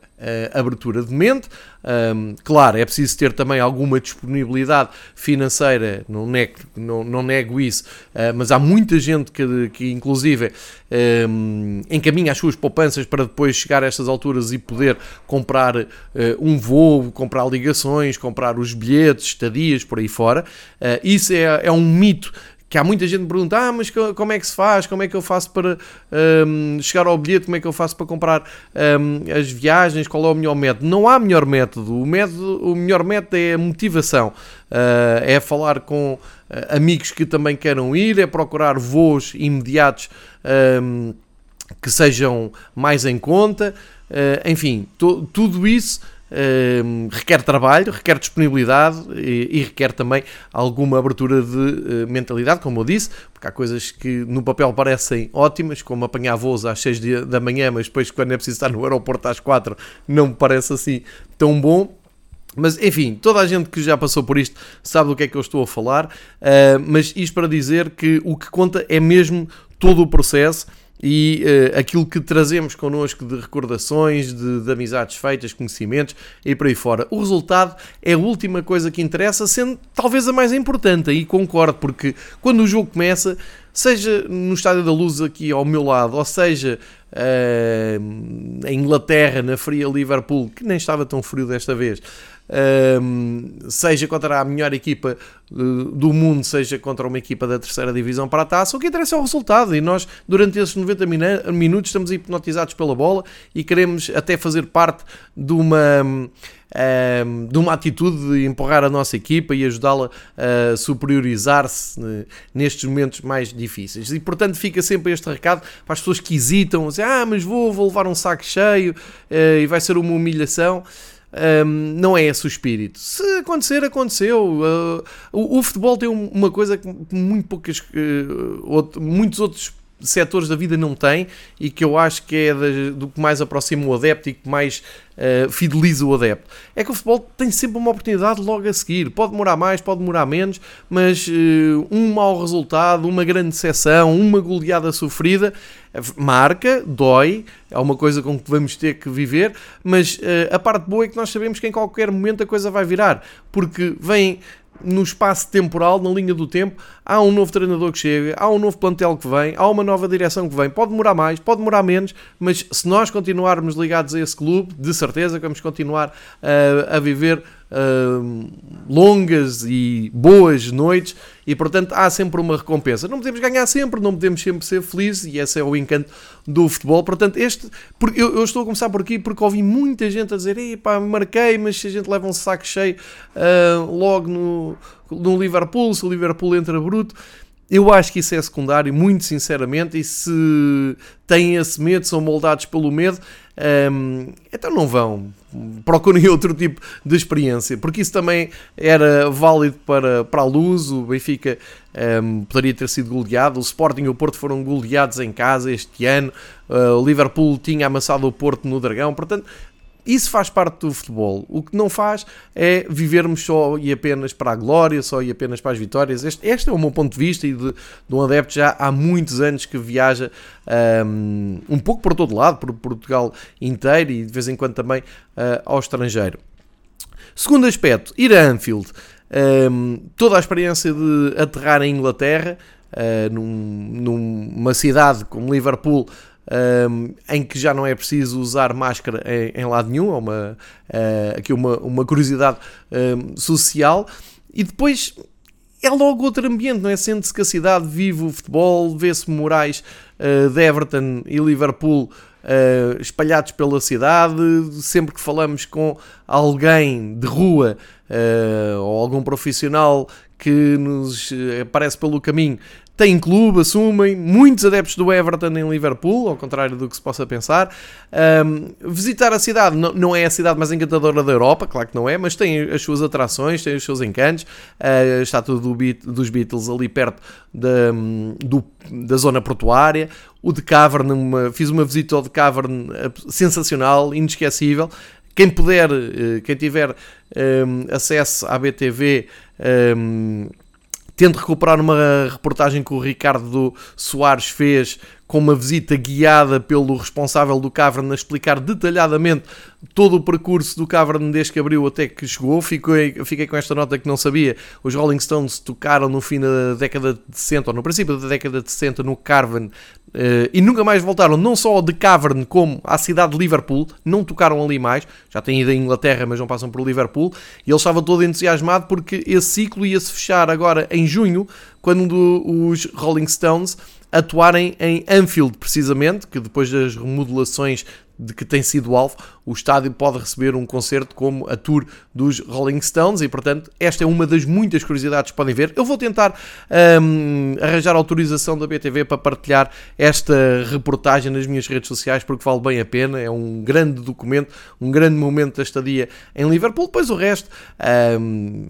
abertura 0.53 1.01
de 1.01 1.15
mente. 1.15 1.49
Um, 1.85 2.35
claro, 2.43 2.77
é 2.77 2.85
preciso 2.85 3.17
ter 3.17 3.33
também 3.33 3.61
alguma 3.61 4.01
disponibilidade 4.01 4.91
financeira, 5.15 6.05
não 6.09 6.27
nego, 6.27 6.55
não, 6.77 7.05
não 7.05 7.23
nego 7.23 7.61
isso, 7.61 7.85
mas 8.35 8.51
há 8.51 8.59
muita 8.59 8.99
gente 8.99 9.31
que, 9.31 9.71
que 9.73 9.93
inclusive, 9.93 10.51
um, 11.29 11.83
encaminha 11.91 12.33
as 12.33 12.39
suas 12.39 12.57
poupanças 12.57 13.05
para 13.07 13.25
depois 13.25 13.57
chegar 13.57 13.85
a 13.85 13.87
estas 13.87 14.09
alturas 14.09 14.53
e 14.53 14.59
poder 14.59 14.97
comprar 15.27 15.77
uh, 15.77 15.87
um 16.41 16.59
voo, 16.59 17.13
comprar 17.13 17.47
ligações, 17.47 18.17
comprar 18.17 18.59
os 18.59 18.73
bilhetes, 18.73 19.27
estadias, 19.27 19.85
por 19.85 19.99
aí 19.99 20.09
fora. 20.09 20.45
Uh, 20.81 20.99
isso 21.05 21.33
é, 21.33 21.61
é 21.65 21.73
um 21.73 21.81
mito 21.81 22.33
que 22.69 22.76
há 22.76 22.85
muita 22.85 23.06
gente 23.06 23.23
que 23.23 23.29
pergunta, 23.29 23.56
ah, 23.56 23.73
mas 23.73 23.91
como 23.91 24.32
é 24.32 24.38
que 24.38 24.47
se 24.47 24.55
faz, 24.55 24.87
como 24.87 25.03
é 25.03 25.09
que 25.09 25.17
eu 25.17 25.23
faço 25.23 25.50
para 25.50 25.79
um, 26.47 26.79
chegar 26.82 27.06
ao 27.06 27.17
bilhete, 27.17 27.47
como 27.47 27.56
é 27.56 27.61
que 27.61 27.67
eu 27.67 27.73
faço 27.73 27.97
para 27.97 28.05
comprar 28.05 28.44
um, 29.00 29.32
as 29.32 29.50
viagens, 29.50 30.06
qual 30.06 30.25
é 30.26 30.29
o 30.29 30.35
melhor 30.35 30.55
método? 30.55 30.87
Não 30.87 31.09
há 31.09 31.19
melhor 31.19 31.47
método, 31.47 31.99
o, 31.99 32.06
método, 32.06 32.62
o 32.62 32.76
melhor 32.76 33.03
método 33.03 33.37
é 33.37 33.55
a 33.55 33.59
motivação, 33.59 34.29
uh, 34.29 35.23
é 35.23 35.41
falar 35.41 35.81
com 35.81 36.15
uh, 36.15 36.76
amigos 36.76 37.11
que 37.11 37.25
também 37.25 37.56
queiram 37.56 37.97
ir, 37.97 38.19
é 38.19 38.26
procurar 38.26 38.79
voos 38.79 39.32
imediatos 39.35 40.11
um, 40.82 41.15
que 41.81 41.91
sejam 41.91 42.53
mais 42.75 43.06
em 43.06 43.19
conta, 43.19 43.75
uh, 44.11 44.49
enfim, 44.49 44.87
tudo 44.99 45.67
isso 45.67 46.00
Uh, 46.31 47.09
requer 47.11 47.43
trabalho, 47.43 47.91
requer 47.91 48.19
disponibilidade 48.19 49.03
e, 49.17 49.49
e, 49.51 49.63
requer 49.65 49.93
também 49.93 50.23
alguma 50.53 50.99
abertura 50.99 51.41
de 51.41 51.57
uh, 51.57 52.07
mentalidade, 52.07 52.61
como 52.61 52.81
eu 52.81 52.85
disse, 52.85 53.09
porque 53.33 53.47
há 53.47 53.51
coisas 53.51 53.91
que 53.91 54.27
no 54.27 54.43
papel 54.43 54.71
parecem 54.75 55.31
ótimas, 55.33 55.81
como 55.81 56.05
apanhar 56.05 56.37
voos 56.37 56.67
às 56.67 56.81
6 56.81 57.27
da 57.27 57.41
manhã, 57.41 57.71
mas 57.71 57.87
depois, 57.87 58.11
quando 58.11 58.33
é 58.33 58.37
preciso 58.37 58.57
estar 58.57 58.71
no 58.71 58.83
aeroporto 58.85 59.27
às 59.27 59.41
4, 59.41 59.75
não 60.07 60.29
me 60.29 60.35
parece 60.35 60.73
assim 60.75 61.03
tão 61.39 61.59
bom. 61.59 61.97
Mas 62.55 62.77
enfim, 62.83 63.15
toda 63.15 63.41
a 63.41 63.47
gente 63.47 63.71
que 63.71 63.83
já 63.83 63.97
passou 63.97 64.23
por 64.23 64.37
isto 64.37 64.61
sabe 64.83 65.09
do 65.09 65.17
que 65.17 65.23
é 65.23 65.29
que 65.29 65.37
eu 65.37 65.41
estou 65.41 65.63
a 65.63 65.67
falar, 65.67 66.07
uh, 66.07 66.79
mas 66.87 67.13
isto 67.17 67.33
para 67.33 67.47
dizer 67.47 67.91
que 67.91 68.21
o 68.25 68.37
que 68.37 68.51
conta 68.51 68.85
é 68.89 69.01
mesmo 69.01 69.49
todo 69.79 70.03
o 70.03 70.07
processo 70.07 70.67
e 71.03 71.45
uh, 71.45 71.79
aquilo 71.79 72.05
que 72.05 72.21
trazemos 72.21 72.75
connosco 72.75 73.25
de 73.25 73.37
recordações, 73.37 74.33
de, 74.33 74.61
de, 74.61 74.73
amizades 74.73 75.17
feitas, 75.17 75.53
conhecimentos 75.53 76.15
e 76.45 76.55
por 76.55 76.67
aí 76.67 76.75
fora. 76.75 77.06
O 77.11 77.21
resultado 77.21 77.77
é 78.03 78.12
a 78.12 78.19
última 78.19 78.62
coisa 78.62 78.91
que 78.91 79.00
interessa, 79.00 79.47
sendo 79.47 79.79
talvez 79.95 80.27
a 80.29 80.33
mais 80.33 80.53
importante, 80.53 81.11
aí 81.11 81.25
concordo, 81.25 81.75
porque 81.75 82.15
quando 82.41 82.61
o 82.61 82.67
jogo 82.67 82.91
começa, 82.93 83.37
seja 83.73 84.25
no 84.29 84.55
Estádio 84.55 84.85
da 84.85 84.93
Luz 84.93 85.21
aqui 85.21 85.53
ao 85.53 85.65
meu 85.65 85.85
lado, 85.85 86.17
ou 86.17 86.25
seja 86.25 86.79
uh, 87.12 88.67
em 88.67 88.81
Inglaterra, 88.81 89.43
na 89.43 89.56
fria 89.56 89.87
Liverpool, 89.87 90.51
que 90.55 90.65
nem 90.65 90.77
estava 90.77 91.06
tão 91.06 91.23
frio 91.23 91.47
desta 91.47 91.75
vez, 91.75 92.01
um, 93.00 93.59
seja 93.69 94.06
contra 94.06 94.41
a 94.41 94.45
melhor 94.45 94.73
equipa 94.73 95.17
uh, 95.50 95.56
do 95.56 96.12
mundo, 96.12 96.45
seja 96.45 96.79
contra 96.79 97.06
uma 97.06 97.19
equipa 97.19 97.47
da 97.47 97.59
terceira 97.59 97.93
divisão 97.93 98.29
para 98.29 98.43
a 98.43 98.47
taça, 98.47 98.77
o 98.77 98.81
que 98.81 98.87
interessa 98.87 99.17
é 99.17 99.19
o 99.19 99.23
resultado 99.23 99.75
e 99.75 99.81
nós 99.81 100.09
durante 100.27 100.59
esses 100.59 100.75
90 100.75 101.06
minutos 101.53 101.91
estamos 101.91 102.11
hipnotizados 102.11 102.75
pela 102.75 102.95
bola 102.95 103.25
e 103.55 103.62
queremos 103.62 104.11
até 104.15 104.37
fazer 104.37 104.67
parte 104.67 105.05
de 105.37 105.53
uma 105.53 106.03
um, 107.25 107.47
de 107.47 107.59
uma 107.59 107.73
atitude 107.73 108.17
de 108.33 108.45
empurrar 108.45 108.85
a 108.85 108.91
nossa 108.91 109.17
equipa 109.17 109.55
e 109.55 109.65
ajudá-la 109.65 110.11
a 110.37 110.77
superiorizar-se 110.77 111.99
né, 112.01 112.25
nestes 112.55 112.85
momentos 112.85 113.21
mais 113.23 113.53
difíceis. 113.53 114.12
E 114.12 114.21
portanto 114.21 114.56
fica 114.56 114.83
sempre 114.83 115.12
este 115.12 115.29
recado 115.31 115.62
para 115.85 115.93
as 115.93 116.01
pessoas 116.01 116.21
que 116.21 116.35
hesitam, 116.35 116.87
dizer, 116.89 117.03
ah, 117.03 117.25
mas 117.25 117.43
vou, 117.43 117.73
vou 117.73 117.87
levar 117.87 118.06
um 118.06 118.15
saco 118.15 118.44
cheio 118.44 118.93
uh, 119.31 119.61
e 119.61 119.67
vai 119.67 119.81
ser 119.81 119.97
uma 119.97 120.12
humilhação. 120.12 120.83
Um, 121.31 121.94
não 121.94 122.17
é 122.17 122.25
esse 122.25 122.47
o 122.47 122.49
espírito. 122.49 122.99
Se 122.99 123.23
acontecer, 123.39 123.85
aconteceu. 123.85 124.61
Uh, 124.61 125.05
o, 125.31 125.58
o, 125.58 125.63
futebol 125.63 125.97
tem 125.99 126.08
uma 126.08 126.51
coisa 126.51 126.79
que 126.79 126.89
muito 127.13 127.47
poucas, 127.49 127.81
uh, 127.81 128.63
outro, 128.65 129.01
muitos 129.01 129.39
outros 129.39 129.73
setores 130.00 130.48
da 130.48 130.56
vida 130.56 130.76
não 130.76 130.94
têm 130.94 131.26
e 131.58 131.70
que 131.70 131.84
eu 131.84 131.98
acho 131.98 132.22
que 132.24 132.36
é 132.36 132.55
do 132.90 133.08
que 133.08 133.20
mais 133.20 133.40
aproxima 133.40 133.86
o 133.86 133.94
adepto 133.94 134.28
e 134.28 134.34
que 134.34 134.48
mais 134.48 134.82
uh, 135.17 135.50
fideliza 135.50 136.05
o 136.05 136.14
adepto. 136.14 136.48
É 136.76 136.84
que 136.84 136.90
o 136.90 136.94
futebol 136.94 137.19
tem 137.36 137.50
sempre 137.50 137.78
uma 137.78 137.90
oportunidade 137.90 138.40
logo 138.40 138.69
a 138.69 138.72
seguir. 138.72 139.10
Pode 139.10 139.32
demorar 139.32 139.56
mais, 139.56 139.81
pode 139.81 140.00
demorar 140.00 140.26
menos, 140.26 140.60
mas 140.88 141.26
uh, 141.26 141.86
um 141.90 142.12
mau 142.12 142.40
resultado, 142.40 143.08
uma 143.08 143.24
grande 143.24 143.50
decepção, 143.50 144.19
uma 144.19 144.40
goleada 144.40 144.93
sofrida 144.93 145.52
marca, 146.17 146.82
dói, 146.86 147.44
é 147.70 147.78
uma 147.78 147.96
coisa 147.96 148.22
com 148.22 148.38
que 148.38 148.50
vamos 148.50 148.76
ter 148.76 148.94
que 148.94 149.08
viver, 149.08 149.55
mas 149.82 150.17
uh, 150.17 150.52
a 150.55 150.58
parte 150.58 150.88
boa 150.88 151.05
é 151.05 151.08
que 151.08 151.17
nós 151.17 151.31
sabemos 151.31 151.58
que 151.58 151.67
em 151.67 151.72
qualquer 151.72 152.10
momento 152.10 152.43
a 152.43 152.46
coisa 152.46 152.70
vai 152.70 152.84
virar, 152.84 153.24
porque 153.50 153.94
vem 153.98 154.40
no 154.82 155.03
espaço 155.03 155.49
temporal, 155.51 156.01
na 156.01 156.11
linha 156.11 156.35
do 156.35 156.47
tempo, 156.47 156.82
há 157.05 157.20
um 157.20 157.32
novo 157.32 157.51
treinador 157.51 157.93
que 157.93 157.99
chega, 157.99 158.35
há 158.39 158.49
um 158.49 158.58
novo 158.58 158.79
plantel 158.79 159.17
que 159.17 159.27
vem, 159.27 159.55
há 159.56 159.69
uma 159.69 159.82
nova 159.82 160.08
direção 160.08 160.49
que 160.49 160.55
vem. 160.55 160.70
Pode 160.70 160.91
demorar 160.91 161.15
mais, 161.15 161.39
pode 161.39 161.58
demorar 161.58 161.82
menos, 161.82 162.15
mas 162.39 162.67
se 162.70 162.89
nós 162.89 163.11
continuarmos 163.11 163.75
ligados 163.75 164.15
a 164.15 164.20
esse 164.20 164.37
clube, 164.37 164.75
de 164.79 164.94
certeza 164.94 165.39
que 165.39 165.43
vamos 165.43 165.61
continuar 165.61 166.08
uh, 166.08 166.97
a 166.97 166.99
viver 166.99 167.43
uh, 167.70 168.51
longas 168.89 169.65
e 169.65 170.10
boas 170.15 170.70
noites 170.70 171.15
e, 171.46 171.55
portanto, 171.55 171.93
há 171.93 172.08
sempre 172.10 172.41
uma 172.41 172.56
recompensa. 172.56 173.08
Não 173.08 173.19
podemos 173.19 173.41
ganhar 173.41 173.67
sempre, 173.67 174.01
não 174.01 174.13
podemos 174.13 174.43
sempre 174.43 174.65
ser 174.65 174.82
felizes 174.82 175.25
e 175.32 175.39
esse 175.39 175.58
é 175.58 175.63
o 175.63 175.75
encanto 175.77 176.10
do 176.46 176.69
futebol. 176.69 177.03
Portanto, 177.03 177.37
este, 177.37 177.69
eu, 178.15 178.37
eu 178.37 178.44
estou 178.44 178.63
a 178.63 178.65
começar 178.65 178.91
por 178.91 179.01
aqui 179.01 179.19
porque 179.19 179.43
ouvi 179.43 179.63
muita 179.63 180.10
gente 180.10 180.34
a 180.34 180.37
dizer: 180.37 180.56
pá, 180.79 181.01
marquei, 181.01 181.56
mas 181.58 181.79
se 181.79 181.87
a 181.87 181.91
gente 181.91 182.08
leva 182.08 182.27
um 182.27 182.32
saco 182.32 182.67
cheio 182.67 182.96
uh, 183.34 183.91
logo 183.91 184.29
no, 184.29 184.77
no 185.10 185.41
Liverpool, 185.41 185.94
se 185.94 186.05
o 186.05 186.10
Liverpool 186.10 186.56
entra 186.56 186.81
bruto. 186.81 187.15
Eu 187.70 187.93
acho 187.93 188.10
que 188.15 188.20
isso 188.20 188.34
é 188.34 188.41
secundário, 188.41 188.93
muito 188.94 189.25
sinceramente, 189.25 189.98
e 189.98 190.03
se 190.03 190.96
têm 191.27 191.56
esse 191.56 191.79
medo, 191.79 192.06
são 192.06 192.19
moldados 192.19 192.65
pelo 192.65 192.91
medo, 192.91 193.19
um, 193.93 194.32
então 194.51 194.75
não 194.75 194.89
vão. 194.89 195.31
Procurem 195.84 196.26
outro 196.28 196.52
tipo 196.52 196.81
de 197.05 197.17
experiência, 197.17 197.76
porque 197.76 198.00
isso 198.00 198.12
também 198.12 198.50
era 198.76 199.31
válido 199.31 199.76
para, 199.86 200.24
para 200.24 200.43
a 200.43 200.44
luz. 200.44 200.90
O 200.90 201.02
Benfica 201.02 201.58
um, 202.22 202.44
poderia 202.44 202.74
ter 202.74 202.88
sido 202.88 203.10
goleado, 203.10 203.58
o 203.58 203.62
Sporting 203.62 204.02
e 204.02 204.08
o 204.08 204.14
Porto 204.14 204.36
foram 204.36 204.62
goleados 204.62 205.19
em 205.19 205.32
casa 205.32 205.72
este 205.72 206.05
ano, 206.05 206.32
uh, 206.69 207.00
o 207.00 207.05
Liverpool 207.05 207.58
tinha 207.58 207.86
amassado 207.86 208.26
o 208.26 208.32
Porto 208.32 208.69
no 208.69 208.78
Dragão, 208.78 209.14
portanto 209.14 209.46
isso 210.08 210.31
faz 210.31 210.48
parte 210.48 210.86
do 210.86 210.93
futebol. 210.93 211.44
O 211.48 211.62
que 211.62 211.77
não 211.77 211.91
faz 211.91 212.24
é 212.55 212.86
vivermos 212.88 213.44
só 213.44 213.77
e 213.77 213.93
apenas 213.93 214.32
para 214.32 214.53
a 214.53 214.56
glória, 214.56 215.03
só 215.03 215.20
e 215.20 215.31
apenas 215.31 215.60
para 215.60 215.72
as 215.72 215.79
vitórias. 215.79 216.24
Este, 216.24 216.46
este 216.46 216.70
é 216.70 216.72
o 216.72 216.79
meu 216.79 216.91
ponto 216.91 217.12
de 217.12 217.19
vista 217.19 217.46
e 217.46 217.53
de, 217.53 217.72
de 217.72 218.15
um 218.15 218.22
adepto 218.22 218.55
já 218.55 218.74
há 218.79 218.91
muitos 218.91 219.38
anos 219.41 219.67
que 219.67 219.77
viaja 219.77 220.31
um, 221.05 221.60
um 221.69 221.79
pouco 221.79 222.00
por 222.00 222.15
todo 222.15 222.34
lado, 222.34 222.56
por 222.56 222.72
Portugal 222.72 223.34
inteiro 223.60 224.10
e 224.10 224.24
de 224.24 224.32
vez 224.32 224.48
em 224.48 224.56
quando 224.56 224.72
também 224.72 225.00
uh, 225.00 225.62
ao 225.67 225.79
estrangeiro. 225.79 226.38
Segundo 227.34 227.67
aspecto, 227.67 228.15
ir 228.17 228.34
a 228.34 228.43
Anfield. 228.43 228.88
Um, 229.70 230.00
toda 230.17 230.36
a 230.36 230.41
experiência 230.41 230.91
de 230.91 231.34
aterrar 231.36 231.82
em 231.82 231.94
Inglaterra, 231.94 232.56
uh, 232.93 233.32
num, 233.32 233.91
numa 233.93 234.72
cidade 234.72 235.27
como 235.27 235.53
Liverpool, 235.53 236.08
um, 236.50 237.14
em 237.28 237.43
que 237.43 237.58
já 237.58 237.74
não 237.74 237.86
é 237.86 237.94
preciso 237.94 238.40
usar 238.40 238.72
máscara 238.72 239.22
em, 239.26 239.60
em 239.60 239.64
lado 239.67 239.90
nenhum, 239.90 240.14
é 240.14 240.19
uma, 240.19 240.58
uh, 240.88 241.38
aqui 241.38 241.52
uma, 241.52 241.76
uma 241.78 242.05
curiosidade 242.05 242.58
um, 242.90 243.36
social. 243.36 244.06
E 244.52 244.64
depois 244.64 245.14
é 245.82 245.90
logo 245.90 246.24
outro 246.24 246.46
ambiente, 246.46 246.81
não 246.81 246.90
é? 246.90 246.96
Sente-se 246.96 247.32
que 247.32 247.40
a 247.40 247.44
cidade 247.44 247.86
vive 247.86 248.24
o 248.24 248.32
futebol, 248.32 248.96
vê-se 248.96 249.31
Moraes 249.31 249.82
uh, 250.19 250.50
de 250.50 250.60
Everton 250.60 251.22
e 251.26 251.38
Liverpool 251.38 252.10
uh, 252.43 253.00
espalhados 253.00 253.52
pela 253.52 253.81
cidade. 253.81 254.34
Sempre 254.82 255.14
que 255.14 255.20
falamos 255.20 255.64
com 255.64 255.96
alguém 256.26 257.14
de 257.14 257.26
rua 257.26 257.76
uh, 258.10 258.81
ou 258.81 259.00
algum 259.00 259.22
profissional 259.22 260.08
que 260.36 260.76
nos 260.78 261.32
aparece 261.60 261.98
pelo 261.98 262.20
caminho, 262.20 262.58
têm 262.98 263.17
clube, 263.17 263.60
assumem, 263.60 264.17
muitos 264.17 264.64
adeptos 264.64 264.96
do 264.96 265.12
Everton 265.12 265.56
em 265.56 265.70
Liverpool, 265.70 266.28
ao 266.28 266.36
contrário 266.36 266.76
do 266.76 266.88
que 266.88 266.96
se 266.96 267.00
possa 267.00 267.24
pensar. 267.24 267.72
Um, 268.44 268.70
visitar 268.90 269.32
a 269.32 269.38
cidade 269.38 269.76
não, 269.76 269.93
não, 269.94 270.17
é 270.17 270.24
a 270.24 270.31
cidade 270.31 270.58
mais 270.58 270.72
encantadora 270.72 271.22
da 271.22 271.32
Europa, 271.32 271.64
claro 271.69 271.86
que 271.86 271.94
não 271.94 272.08
é, 272.08 272.19
mas 272.19 272.34
tem 272.34 272.60
as 272.60 272.82
suas 272.82 273.00
atrações, 273.00 273.62
tem 273.62 273.76
os 273.76 273.84
seus 273.84 274.00
encantos. 274.00 274.43
Uh, 274.43 275.20
a 275.20 275.22
estátua 275.22 275.60
do 275.60 275.72
Beat, 275.76 276.05
dos 276.05 276.28
Beatles 276.28 276.69
ali 276.69 276.88
perto 276.88 277.22
da, 277.55 277.93
do, 278.44 278.64
da 278.90 279.17
zona 279.17 279.40
portuária. 279.40 280.08
O 280.43 280.52
de 280.52 280.60
Cavern, 280.60 281.12
uma, 281.12 281.52
fiz 281.52 281.70
uma 281.70 281.84
visita 281.84 282.17
ao 282.17 282.22
de 282.22 282.31
Cavern 282.31 282.88
sensacional, 283.28 284.12
inesquecível. 284.12 284.90
Quem 285.36 285.48
puder, 285.48 285.88
eh, 285.93 286.40
quem 286.43 286.56
tiver 286.56 286.90
um, 286.90 287.94
acesso 287.94 288.44
à 288.46 288.58
BTV, 288.58 289.28
um, 289.96 290.48
tento 291.19 291.37
recuperar 291.37 291.81
uma 291.81 292.29
reportagem 292.31 292.81
que 292.81 292.94
o 292.94 293.01
Ricardo 293.01 293.75
Soares 293.96 294.48
fez 294.48 295.01
com 295.29 295.39
uma 295.39 295.55
visita 295.55 295.94
guiada 295.94 296.58
pelo 296.58 296.97
responsável 296.97 297.61
do 297.61 297.70
Cavern 297.70 298.11
a 298.11 298.15
explicar 298.15 298.58
detalhadamente 298.58 299.44
todo 299.94 300.17
o 300.17 300.20
percurso 300.20 300.77
do 300.79 300.87
Cavern 300.87 301.31
desde 301.31 301.53
que 301.53 301.61
abriu 301.61 301.87
até 301.87 302.08
que 302.08 302.27
chegou. 302.27 302.61
Fiquei, 302.63 303.13
fiquei 303.27 303.47
com 303.47 303.55
esta 303.55 303.75
nota 303.75 303.99
que 303.99 304.08
não 304.08 304.17
sabia. 304.17 304.56
Os 304.82 304.94
Rolling 304.94 305.20
Stones 305.20 305.58
tocaram 305.58 306.08
no 306.08 306.23
fim 306.23 306.41
da 306.41 306.75
década 306.75 307.13
de 307.13 307.39
60, 307.39 307.70
ou 307.70 307.77
no 307.77 307.82
princípio 307.82 308.17
da 308.17 308.27
década 308.27 308.63
de 308.63 308.73
60, 308.73 309.03
no 309.03 309.15
Cavern 309.15 309.70
Uh, 310.08 310.49
e 310.55 310.63
nunca 310.63 310.82
mais 310.82 311.03
voltaram, 311.03 311.37
não 311.37 311.55
só 311.55 311.75
ao 311.75 311.82
The 311.82 311.93
Cavern, 311.93 312.47
como 312.47 312.81
à 312.82 312.97
cidade 312.97 313.32
de 313.32 313.39
Liverpool, 313.39 313.87
não 314.03 314.25
tocaram 314.25 314.65
ali 314.65 314.79
mais, 314.79 315.06
já 315.29 315.43
têm 315.43 315.61
ido 315.61 315.70
à 315.70 315.75
Inglaterra, 315.75 316.25
mas 316.25 316.41
não 316.41 316.47
passam 316.47 316.70
por 316.70 316.82
Liverpool, 316.82 317.31
e 317.67 317.70
ele 317.70 317.77
estava 317.77 318.01
todo 318.01 318.25
entusiasmado 318.25 318.87
porque 318.87 319.23
esse 319.27 319.47
ciclo 319.47 319.85
ia-se 319.85 320.11
fechar 320.11 320.49
agora 320.49 320.87
em 320.91 321.06
junho, 321.06 321.47
quando 321.82 322.43
os 322.44 322.87
Rolling 322.94 323.27
Stones 323.27 323.77
atuarem 324.10 324.74
em 324.81 325.05
Anfield, 325.08 325.56
precisamente, 325.58 326.27
que 326.27 326.41
depois 326.41 326.70
das 326.70 326.96
remodelações 326.96 327.84
de 328.19 328.34
que 328.34 328.44
tem 328.44 328.63
sido 328.63 328.96
alvo, 328.96 329.17
o 329.46 329.53
estádio 329.53 329.91
pode 329.93 330.19
receber 330.19 330.55
um 330.55 330.67
concerto 330.67 331.15
como 331.15 331.48
a 331.48 331.56
tour 331.56 331.87
dos 332.15 332.41
Rolling 332.41 332.81
Stones 332.81 333.20
e, 333.20 333.29
portanto, 333.29 333.70
esta 333.79 334.05
é 334.05 334.06
uma 334.06 334.27
das 334.27 334.44
muitas 334.44 334.82
curiosidades 334.82 335.31
que 335.31 335.37
podem 335.37 335.55
ver. 335.55 335.72
Eu 335.77 335.84
vou 335.84 335.96
tentar 335.96 336.39
um, 337.01 337.56
arranjar 337.60 337.94
autorização 337.94 338.58
da 338.58 338.67
BTV 338.67 339.05
para 339.05 339.17
partilhar 339.17 339.70
esta 339.96 340.34
reportagem 340.70 341.31
nas 341.31 341.46
minhas 341.46 341.67
redes 341.67 341.89
sociais 341.89 342.25
porque 342.25 342.44
vale 342.44 342.60
bem 342.60 342.81
a 342.81 342.84
pena. 342.84 343.20
É 343.20 343.31
um 343.31 343.63
grande 343.63 344.03
documento, 344.03 344.53
um 344.81 344.91
grande 344.91 345.17
momento 345.17 345.56
da 345.56 345.63
estadia 345.63 346.08
em 346.34 346.48
Liverpool. 346.48 346.87
Depois 346.87 347.08
o 347.08 347.15
resto, 347.15 347.48
um, 348.20 348.67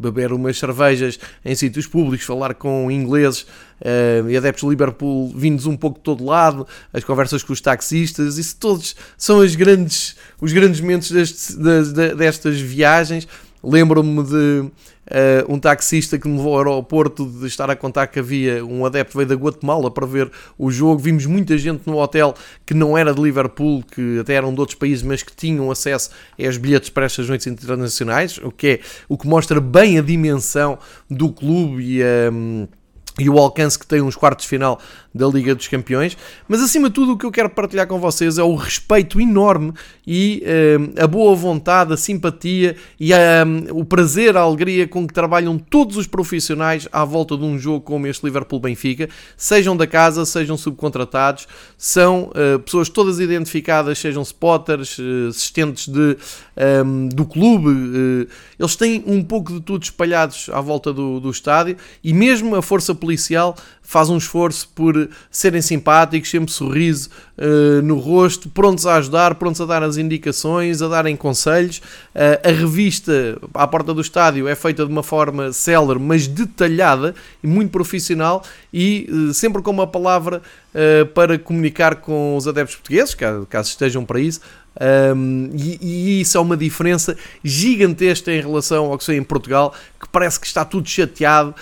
beber 0.00 0.32
umas 0.32 0.58
cervejas 0.58 1.18
em 1.44 1.54
sítios 1.54 1.86
públicos, 1.86 2.24
falar 2.24 2.54
com 2.54 2.90
ingleses 2.90 3.46
uh, 3.82 4.28
e 4.30 4.36
adeptos 4.36 4.62
de 4.62 4.70
Liverpool 4.70 5.32
vindos 5.34 5.66
um 5.66 5.76
pouco 5.76 5.98
de 5.98 6.04
todo 6.04 6.24
lado, 6.24 6.66
as 6.92 7.04
conversas 7.04 7.42
com 7.42 7.52
os 7.52 7.60
taxistas, 7.60 8.38
isso 8.38 8.56
todos 8.58 8.91
são 9.16 9.40
as 9.40 9.54
grandes, 9.54 10.16
os 10.40 10.52
grandes 10.52 10.80
momentos 10.80 11.10
deste, 11.10 11.56
de, 11.56 12.14
destas 12.14 12.60
viagens. 12.60 13.26
Lembro-me 13.62 14.24
de 14.24 14.70
uh, 15.12 15.52
um 15.52 15.58
taxista 15.58 16.18
que 16.18 16.28
me 16.28 16.36
levou 16.36 16.54
ao 16.54 16.58
aeroporto 16.58 17.26
de 17.26 17.46
estar 17.46 17.70
a 17.70 17.76
contar 17.76 18.06
que 18.06 18.18
havia 18.18 18.64
um 18.64 18.84
adepto 18.84 19.16
veio 19.16 19.28
da 19.28 19.34
Guatemala 19.34 19.90
para 19.90 20.06
ver 20.06 20.30
o 20.58 20.70
jogo. 20.70 20.98
Vimos 21.00 21.26
muita 21.26 21.56
gente 21.56 21.82
no 21.86 21.98
hotel 21.98 22.34
que 22.66 22.74
não 22.74 22.96
era 22.96 23.14
de 23.14 23.20
Liverpool, 23.20 23.82
que 23.82 24.18
até 24.18 24.34
eram 24.34 24.52
de 24.52 24.60
outros 24.60 24.78
países, 24.78 25.02
mas 25.02 25.22
que 25.22 25.34
tinham 25.34 25.70
acesso 25.70 26.10
aos 26.42 26.56
bilhetes 26.56 26.90
para 26.90 27.06
estas 27.06 27.28
noites 27.28 27.46
internacionais, 27.46 28.38
o 28.38 28.50
que 28.50 28.66
é 28.66 28.80
o 29.08 29.16
que 29.16 29.26
mostra 29.26 29.60
bem 29.60 29.98
a 29.98 30.02
dimensão 30.02 30.78
do 31.08 31.30
clube 31.30 31.82
e. 31.82 32.02
Um, 32.30 32.66
e 33.20 33.28
o 33.28 33.38
alcance 33.38 33.78
que 33.78 33.86
tem 33.86 34.00
uns 34.00 34.16
quartos 34.16 34.44
de 34.44 34.48
final 34.48 34.80
da 35.14 35.26
Liga 35.26 35.54
dos 35.54 35.68
Campeões. 35.68 36.16
Mas 36.48 36.62
acima 36.62 36.88
de 36.88 36.94
tudo, 36.94 37.12
o 37.12 37.18
que 37.18 37.26
eu 37.26 37.30
quero 37.30 37.50
partilhar 37.50 37.86
com 37.86 37.98
vocês 37.98 38.38
é 38.38 38.42
o 38.42 38.54
respeito 38.54 39.20
enorme 39.20 39.72
e 40.06 40.42
uh, 40.42 41.02
a 41.02 41.06
boa 41.06 41.34
vontade, 41.34 41.92
a 41.92 41.96
simpatia 41.96 42.76
e 42.98 43.12
uh, 43.12 43.16
o 43.72 43.84
prazer, 43.84 44.36
a 44.36 44.40
alegria 44.40 44.88
com 44.88 45.06
que 45.06 45.12
trabalham 45.12 45.58
todos 45.58 45.96
os 45.96 46.06
profissionais 46.06 46.88
à 46.92 47.04
volta 47.04 47.36
de 47.36 47.44
um 47.44 47.58
jogo 47.58 47.82
como 47.82 48.06
este 48.06 48.24
Liverpool-Benfica, 48.24 49.08
sejam 49.36 49.76
da 49.76 49.86
casa, 49.86 50.24
sejam 50.24 50.56
subcontratados, 50.56 51.46
são 51.76 52.30
uh, 52.30 52.58
pessoas 52.60 52.88
todas 52.88 53.20
identificadas, 53.20 53.98
sejam 53.98 54.22
spotters, 54.22 54.98
assistentes 55.28 55.88
de, 55.88 56.16
um, 56.84 57.08
do 57.08 57.24
clube, 57.24 58.28
eles 58.58 58.76
têm 58.76 59.02
um 59.06 59.22
pouco 59.22 59.52
de 59.52 59.60
tudo 59.60 59.82
espalhados 59.82 60.48
à 60.52 60.60
volta 60.60 60.92
do, 60.92 61.20
do 61.20 61.30
estádio 61.30 61.76
e 62.02 62.12
mesmo 62.12 62.54
a 62.54 62.62
força 62.62 62.94
policial 62.94 63.56
faz 63.82 64.08
um 64.08 64.16
esforço 64.16 64.68
por 64.74 65.10
serem 65.30 65.60
simpáticos, 65.60 66.30
sempre 66.30 66.50
sorriso 66.50 67.10
uh, 67.36 67.82
no 67.82 67.98
rosto, 67.98 68.48
prontos 68.48 68.86
a 68.86 68.94
ajudar, 68.96 69.34
prontos 69.34 69.60
a 69.60 69.66
dar 69.66 69.82
as 69.82 69.98
indicações, 69.98 70.80
a 70.80 70.88
darem 70.88 71.14
conselhos. 71.14 71.78
Uh, 72.14 72.48
a 72.48 72.52
revista 72.52 73.38
à 73.52 73.66
porta 73.66 73.92
do 73.92 74.00
estádio 74.00 74.48
é 74.48 74.54
feita 74.54 74.86
de 74.86 74.90
uma 74.90 75.02
forma 75.02 75.52
célere, 75.52 75.98
mas 75.98 76.26
detalhada 76.26 77.14
e 77.42 77.46
muito 77.46 77.70
profissional 77.70 78.42
e 78.72 79.08
uh, 79.10 79.34
sempre 79.34 79.60
com 79.60 79.70
uma 79.70 79.86
palavra 79.86 80.40
para 81.14 81.38
comunicar 81.38 81.96
com 81.96 82.34
os 82.34 82.48
adeptos 82.48 82.76
portugueses, 82.76 83.14
caso, 83.14 83.46
caso 83.46 83.68
estejam 83.68 84.06
para 84.06 84.18
isso, 84.18 84.40
um, 84.80 85.50
e, 85.54 85.78
e, 85.82 86.20
isso 86.22 86.38
é 86.38 86.40
uma 86.40 86.56
diferença 86.56 87.16
gigantesca 87.44 88.32
em 88.32 88.40
relação 88.40 88.86
ao 88.86 88.96
que 88.96 89.04
sei 89.04 89.18
em 89.18 89.22
Portugal, 89.22 89.74
que 90.00 90.08
parece 90.08 90.40
que 90.40 90.46
está 90.46 90.64
tudo 90.64 90.88
chateado. 90.88 91.54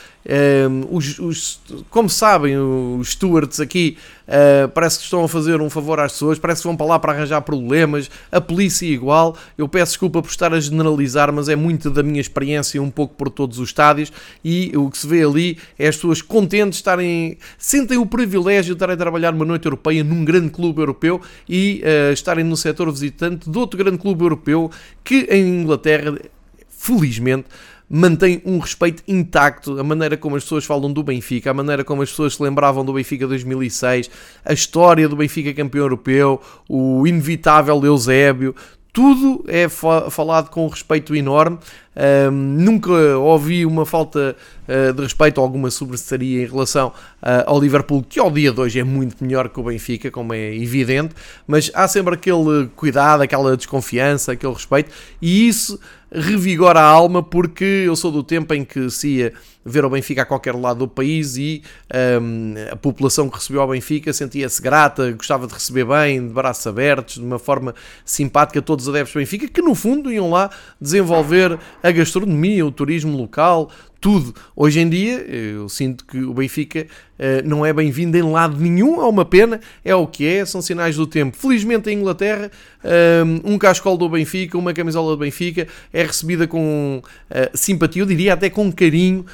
Um, 0.70 0.96
os, 0.96 1.18
os, 1.18 1.60
como 1.88 2.08
sabem, 2.08 2.56
os 2.56 3.12
stewards 3.12 3.58
aqui 3.58 3.96
uh, 4.30 4.68
parece 4.68 4.98
que 4.98 5.04
estão 5.04 5.24
a 5.24 5.28
fazer 5.28 5.60
um 5.60 5.68
favor 5.68 5.98
às 6.00 6.12
pessoas, 6.12 6.38
parece 6.38 6.62
que 6.62 6.68
vão 6.68 6.76
para 6.76 6.86
lá 6.86 6.98
para 6.98 7.12
arranjar 7.12 7.42
problemas. 7.42 8.10
A 8.30 8.40
polícia 8.40 8.86
é 8.86 8.90
igual. 8.90 9.36
Eu 9.58 9.68
peço 9.68 9.92
desculpa 9.92 10.22
por 10.22 10.30
estar 10.30 10.54
a 10.54 10.60
generalizar, 10.60 11.32
mas 11.32 11.48
é 11.48 11.56
muito 11.56 11.90
da 11.90 12.02
minha 12.02 12.20
experiência, 12.20 12.80
um 12.80 12.90
pouco 12.90 13.14
por 13.14 13.28
todos 13.28 13.58
os 13.58 13.68
estádios. 13.68 14.12
E 14.44 14.72
o 14.76 14.88
que 14.90 14.98
se 14.98 15.06
vê 15.06 15.24
ali 15.24 15.58
é 15.78 15.88
as 15.88 15.96
pessoas 15.96 16.22
contentes 16.22 16.78
estarem, 16.78 17.36
sentem 17.58 17.98
o 17.98 18.06
privilégio 18.06 18.74
de 18.74 18.76
estarem 18.76 18.94
a 18.94 18.98
trabalhar 18.98 19.32
numa 19.32 19.44
noite 19.44 19.66
europeia 19.66 20.04
num 20.04 20.24
grande 20.24 20.50
clube 20.50 20.80
europeu 20.80 21.20
e 21.48 21.82
uh, 21.82 22.12
estarem 22.12 22.44
no 22.44 22.56
setor 22.56 22.90
visitante 22.90 23.50
de 23.50 23.58
outro 23.58 23.76
grande 23.76 23.98
clube 23.98 24.22
europeu 24.22 24.70
que 25.02 25.26
em 25.30 25.60
Inglaterra, 25.60 26.16
felizmente, 26.68 27.46
mantém 27.92 28.40
um 28.46 28.58
respeito 28.58 29.02
intacto, 29.08 29.80
a 29.80 29.82
maneira 29.82 30.16
como 30.16 30.36
as 30.36 30.44
pessoas 30.44 30.64
falam 30.64 30.92
do 30.92 31.02
Benfica, 31.02 31.50
a 31.50 31.54
maneira 31.54 31.82
como 31.82 32.02
as 32.02 32.10
pessoas 32.10 32.36
se 32.36 32.42
lembravam 32.42 32.84
do 32.84 32.92
Benfica 32.92 33.26
2006, 33.26 34.08
a 34.44 34.52
história 34.52 35.08
do 35.08 35.16
Benfica 35.16 35.52
campeão 35.52 35.82
europeu, 35.82 36.40
o 36.68 37.04
inevitável 37.04 37.84
Eusébio, 37.84 38.54
tudo 38.92 39.44
é 39.46 39.68
falado 39.68 40.50
com 40.50 40.66
respeito 40.66 41.14
enorme. 41.14 41.58
Um, 41.96 42.30
nunca 42.30 42.90
ouvi 43.18 43.66
uma 43.66 43.84
falta 43.84 44.36
uh, 44.66 44.92
de 44.92 45.02
respeito 45.02 45.38
ou 45.38 45.44
alguma 45.44 45.70
sobressaria 45.70 46.42
em 46.42 46.46
relação 46.46 46.88
uh, 46.88 47.44
ao 47.46 47.60
Liverpool, 47.60 48.04
que 48.08 48.18
ao 48.18 48.30
dia 48.30 48.52
de 48.52 48.60
hoje 48.60 48.80
é 48.80 48.84
muito 48.84 49.22
melhor 49.22 49.48
que 49.48 49.60
o 49.60 49.62
Benfica, 49.62 50.10
como 50.10 50.32
é 50.32 50.56
evidente, 50.56 51.14
mas 51.46 51.70
há 51.74 51.86
sempre 51.86 52.14
aquele 52.14 52.68
cuidado, 52.74 53.22
aquela 53.22 53.56
desconfiança, 53.56 54.32
aquele 54.32 54.52
respeito, 54.52 54.90
e 55.20 55.48
isso 55.48 55.78
revigora 56.12 56.80
a 56.80 56.84
alma 56.84 57.22
porque 57.22 57.64
eu 57.64 57.94
sou 57.94 58.10
do 58.10 58.22
tempo 58.22 58.52
em 58.54 58.64
que 58.64 58.90
se 58.90 59.08
ia 59.16 59.32
ver 59.64 59.84
o 59.84 59.90
Benfica 59.90 60.22
a 60.22 60.24
qualquer 60.24 60.54
lado 60.54 60.80
do 60.80 60.88
país 60.88 61.36
e 61.36 61.62
um, 62.22 62.54
a 62.70 62.76
população 62.76 63.28
que 63.28 63.36
recebeu 63.36 63.62
o 63.62 63.66
Benfica 63.66 64.12
sentia-se 64.12 64.60
grata, 64.60 65.12
gostava 65.12 65.46
de 65.46 65.52
receber 65.52 65.84
bem, 65.84 66.26
de 66.26 66.32
braços 66.32 66.66
abertos, 66.66 67.14
de 67.14 67.24
uma 67.24 67.38
forma 67.38 67.74
simpática 68.04 68.62
todos 68.62 68.86
os 68.86 68.94
adeptos 68.94 69.12
do 69.12 69.18
Benfica, 69.18 69.48
que 69.48 69.62
no 69.62 69.74
fundo 69.74 70.12
iam 70.12 70.30
lá 70.30 70.50
desenvolver 70.80 71.58
a 71.82 71.90
gastronomia, 71.90 72.64
o 72.64 72.72
turismo 72.72 73.16
local, 73.16 73.70
tudo. 74.00 74.34
Hoje 74.56 74.80
em 74.80 74.88
dia, 74.88 75.18
eu 75.18 75.68
sinto 75.68 76.06
que 76.06 76.18
o 76.18 76.32
Benfica 76.32 76.86
uh, 77.18 77.46
não 77.46 77.66
é 77.66 77.72
bem-vindo 77.72 78.16
em 78.16 78.22
lado 78.22 78.56
nenhum, 78.56 79.00
é 79.00 79.04
uma 79.04 79.26
pena, 79.26 79.60
é 79.84 79.94
o 79.94 80.06
que 80.06 80.26
é, 80.26 80.44
são 80.46 80.62
sinais 80.62 80.96
do 80.96 81.06
tempo. 81.06 81.36
Felizmente, 81.36 81.90
em 81.90 81.98
Inglaterra, 81.98 82.50
um, 83.44 83.52
um 83.52 83.58
cascol 83.58 83.98
do 83.98 84.08
Benfica, 84.08 84.56
uma 84.56 84.72
camisola 84.72 85.14
do 85.14 85.18
Benfica 85.18 85.68
é 85.92 86.02
recebida 86.02 86.46
com 86.46 87.02
uh, 87.02 87.50
simpatia, 87.52 88.02
eu 88.02 88.06
diria 88.06 88.32
até 88.32 88.48
com 88.48 88.72
carinho, 88.72 89.26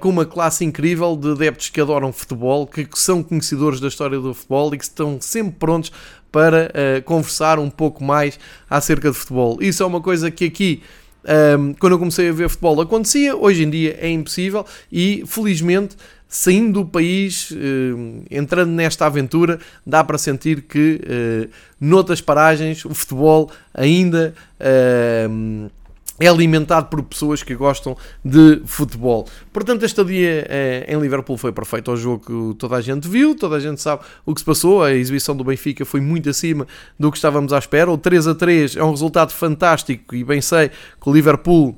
com 0.00 0.08
uma 0.08 0.24
classe 0.24 0.64
incrível 0.64 1.16
de 1.16 1.30
adeptos 1.30 1.68
que 1.70 1.80
adoram 1.80 2.12
futebol, 2.12 2.66
que, 2.66 2.86
são 2.94 3.22
conhecedores 3.22 3.80
da 3.80 3.88
história 3.88 4.18
do 4.18 4.34
futebol 4.34 4.74
e 4.74 4.78
que 4.78 4.84
estão 4.84 5.20
sempre 5.20 5.52
prontos 5.58 5.92
para 6.32 6.72
conversar 7.04 7.58
um 7.58 7.70
pouco 7.70 8.02
mais 8.02 8.38
acerca 8.68 9.10
de 9.10 9.16
futebol. 9.16 9.58
Isso 9.60 9.82
é 9.82 9.86
uma 9.86 10.00
coisa 10.00 10.30
que 10.30 10.44
aqui 10.44 10.82
um, 11.58 11.74
quando 11.74 11.92
eu 11.92 11.98
comecei 11.98 12.28
a 12.28 12.32
ver 12.32 12.48
futebol 12.48 12.80
acontecia, 12.80 13.36
hoje 13.36 13.64
em 13.64 13.70
dia 13.70 13.98
é 14.00 14.08
impossível 14.08 14.64
e 14.90 15.24
felizmente 15.26 15.96
saindo 16.28 16.80
do 16.80 16.86
país, 16.86 17.50
uh, 17.50 18.24
entrando 18.30 18.70
nesta 18.70 19.06
aventura, 19.06 19.58
dá 19.86 20.04
para 20.04 20.18
sentir 20.18 20.62
que 20.62 21.00
uh, 21.02 21.50
noutras 21.80 22.20
paragens 22.20 22.84
o 22.84 22.92
futebol 22.92 23.50
ainda 23.72 24.34
uh, 24.60 25.67
é 26.20 26.26
alimentado 26.26 26.86
por 26.88 27.02
pessoas 27.02 27.42
que 27.42 27.54
gostam 27.54 27.96
de 28.24 28.60
futebol. 28.64 29.26
Portanto, 29.52 29.84
este 29.84 30.04
dia 30.04 30.46
eh, 30.48 30.86
em 30.88 31.00
Liverpool 31.00 31.36
foi 31.36 31.52
perfeito 31.52 31.90
ao 31.90 31.96
jogo 31.96 32.52
que 32.52 32.58
toda 32.58 32.76
a 32.76 32.80
gente 32.80 33.08
viu, 33.08 33.34
toda 33.34 33.56
a 33.56 33.60
gente 33.60 33.80
sabe 33.80 34.02
o 34.26 34.34
que 34.34 34.40
se 34.40 34.44
passou. 34.44 34.82
A 34.82 34.92
exibição 34.92 35.36
do 35.36 35.44
Benfica 35.44 35.84
foi 35.84 36.00
muito 36.00 36.28
acima 36.28 36.66
do 36.98 37.10
que 37.10 37.18
estávamos 37.18 37.52
à 37.52 37.58
espera. 37.58 37.90
O 37.90 37.98
3 37.98 38.26
a 38.28 38.34
3 38.34 38.76
é 38.76 38.84
um 38.84 38.90
resultado 38.90 39.30
fantástico 39.30 40.14
e 40.14 40.24
bem 40.24 40.40
sei 40.40 40.68
que 40.68 41.08
o 41.08 41.12
Liverpool 41.12 41.76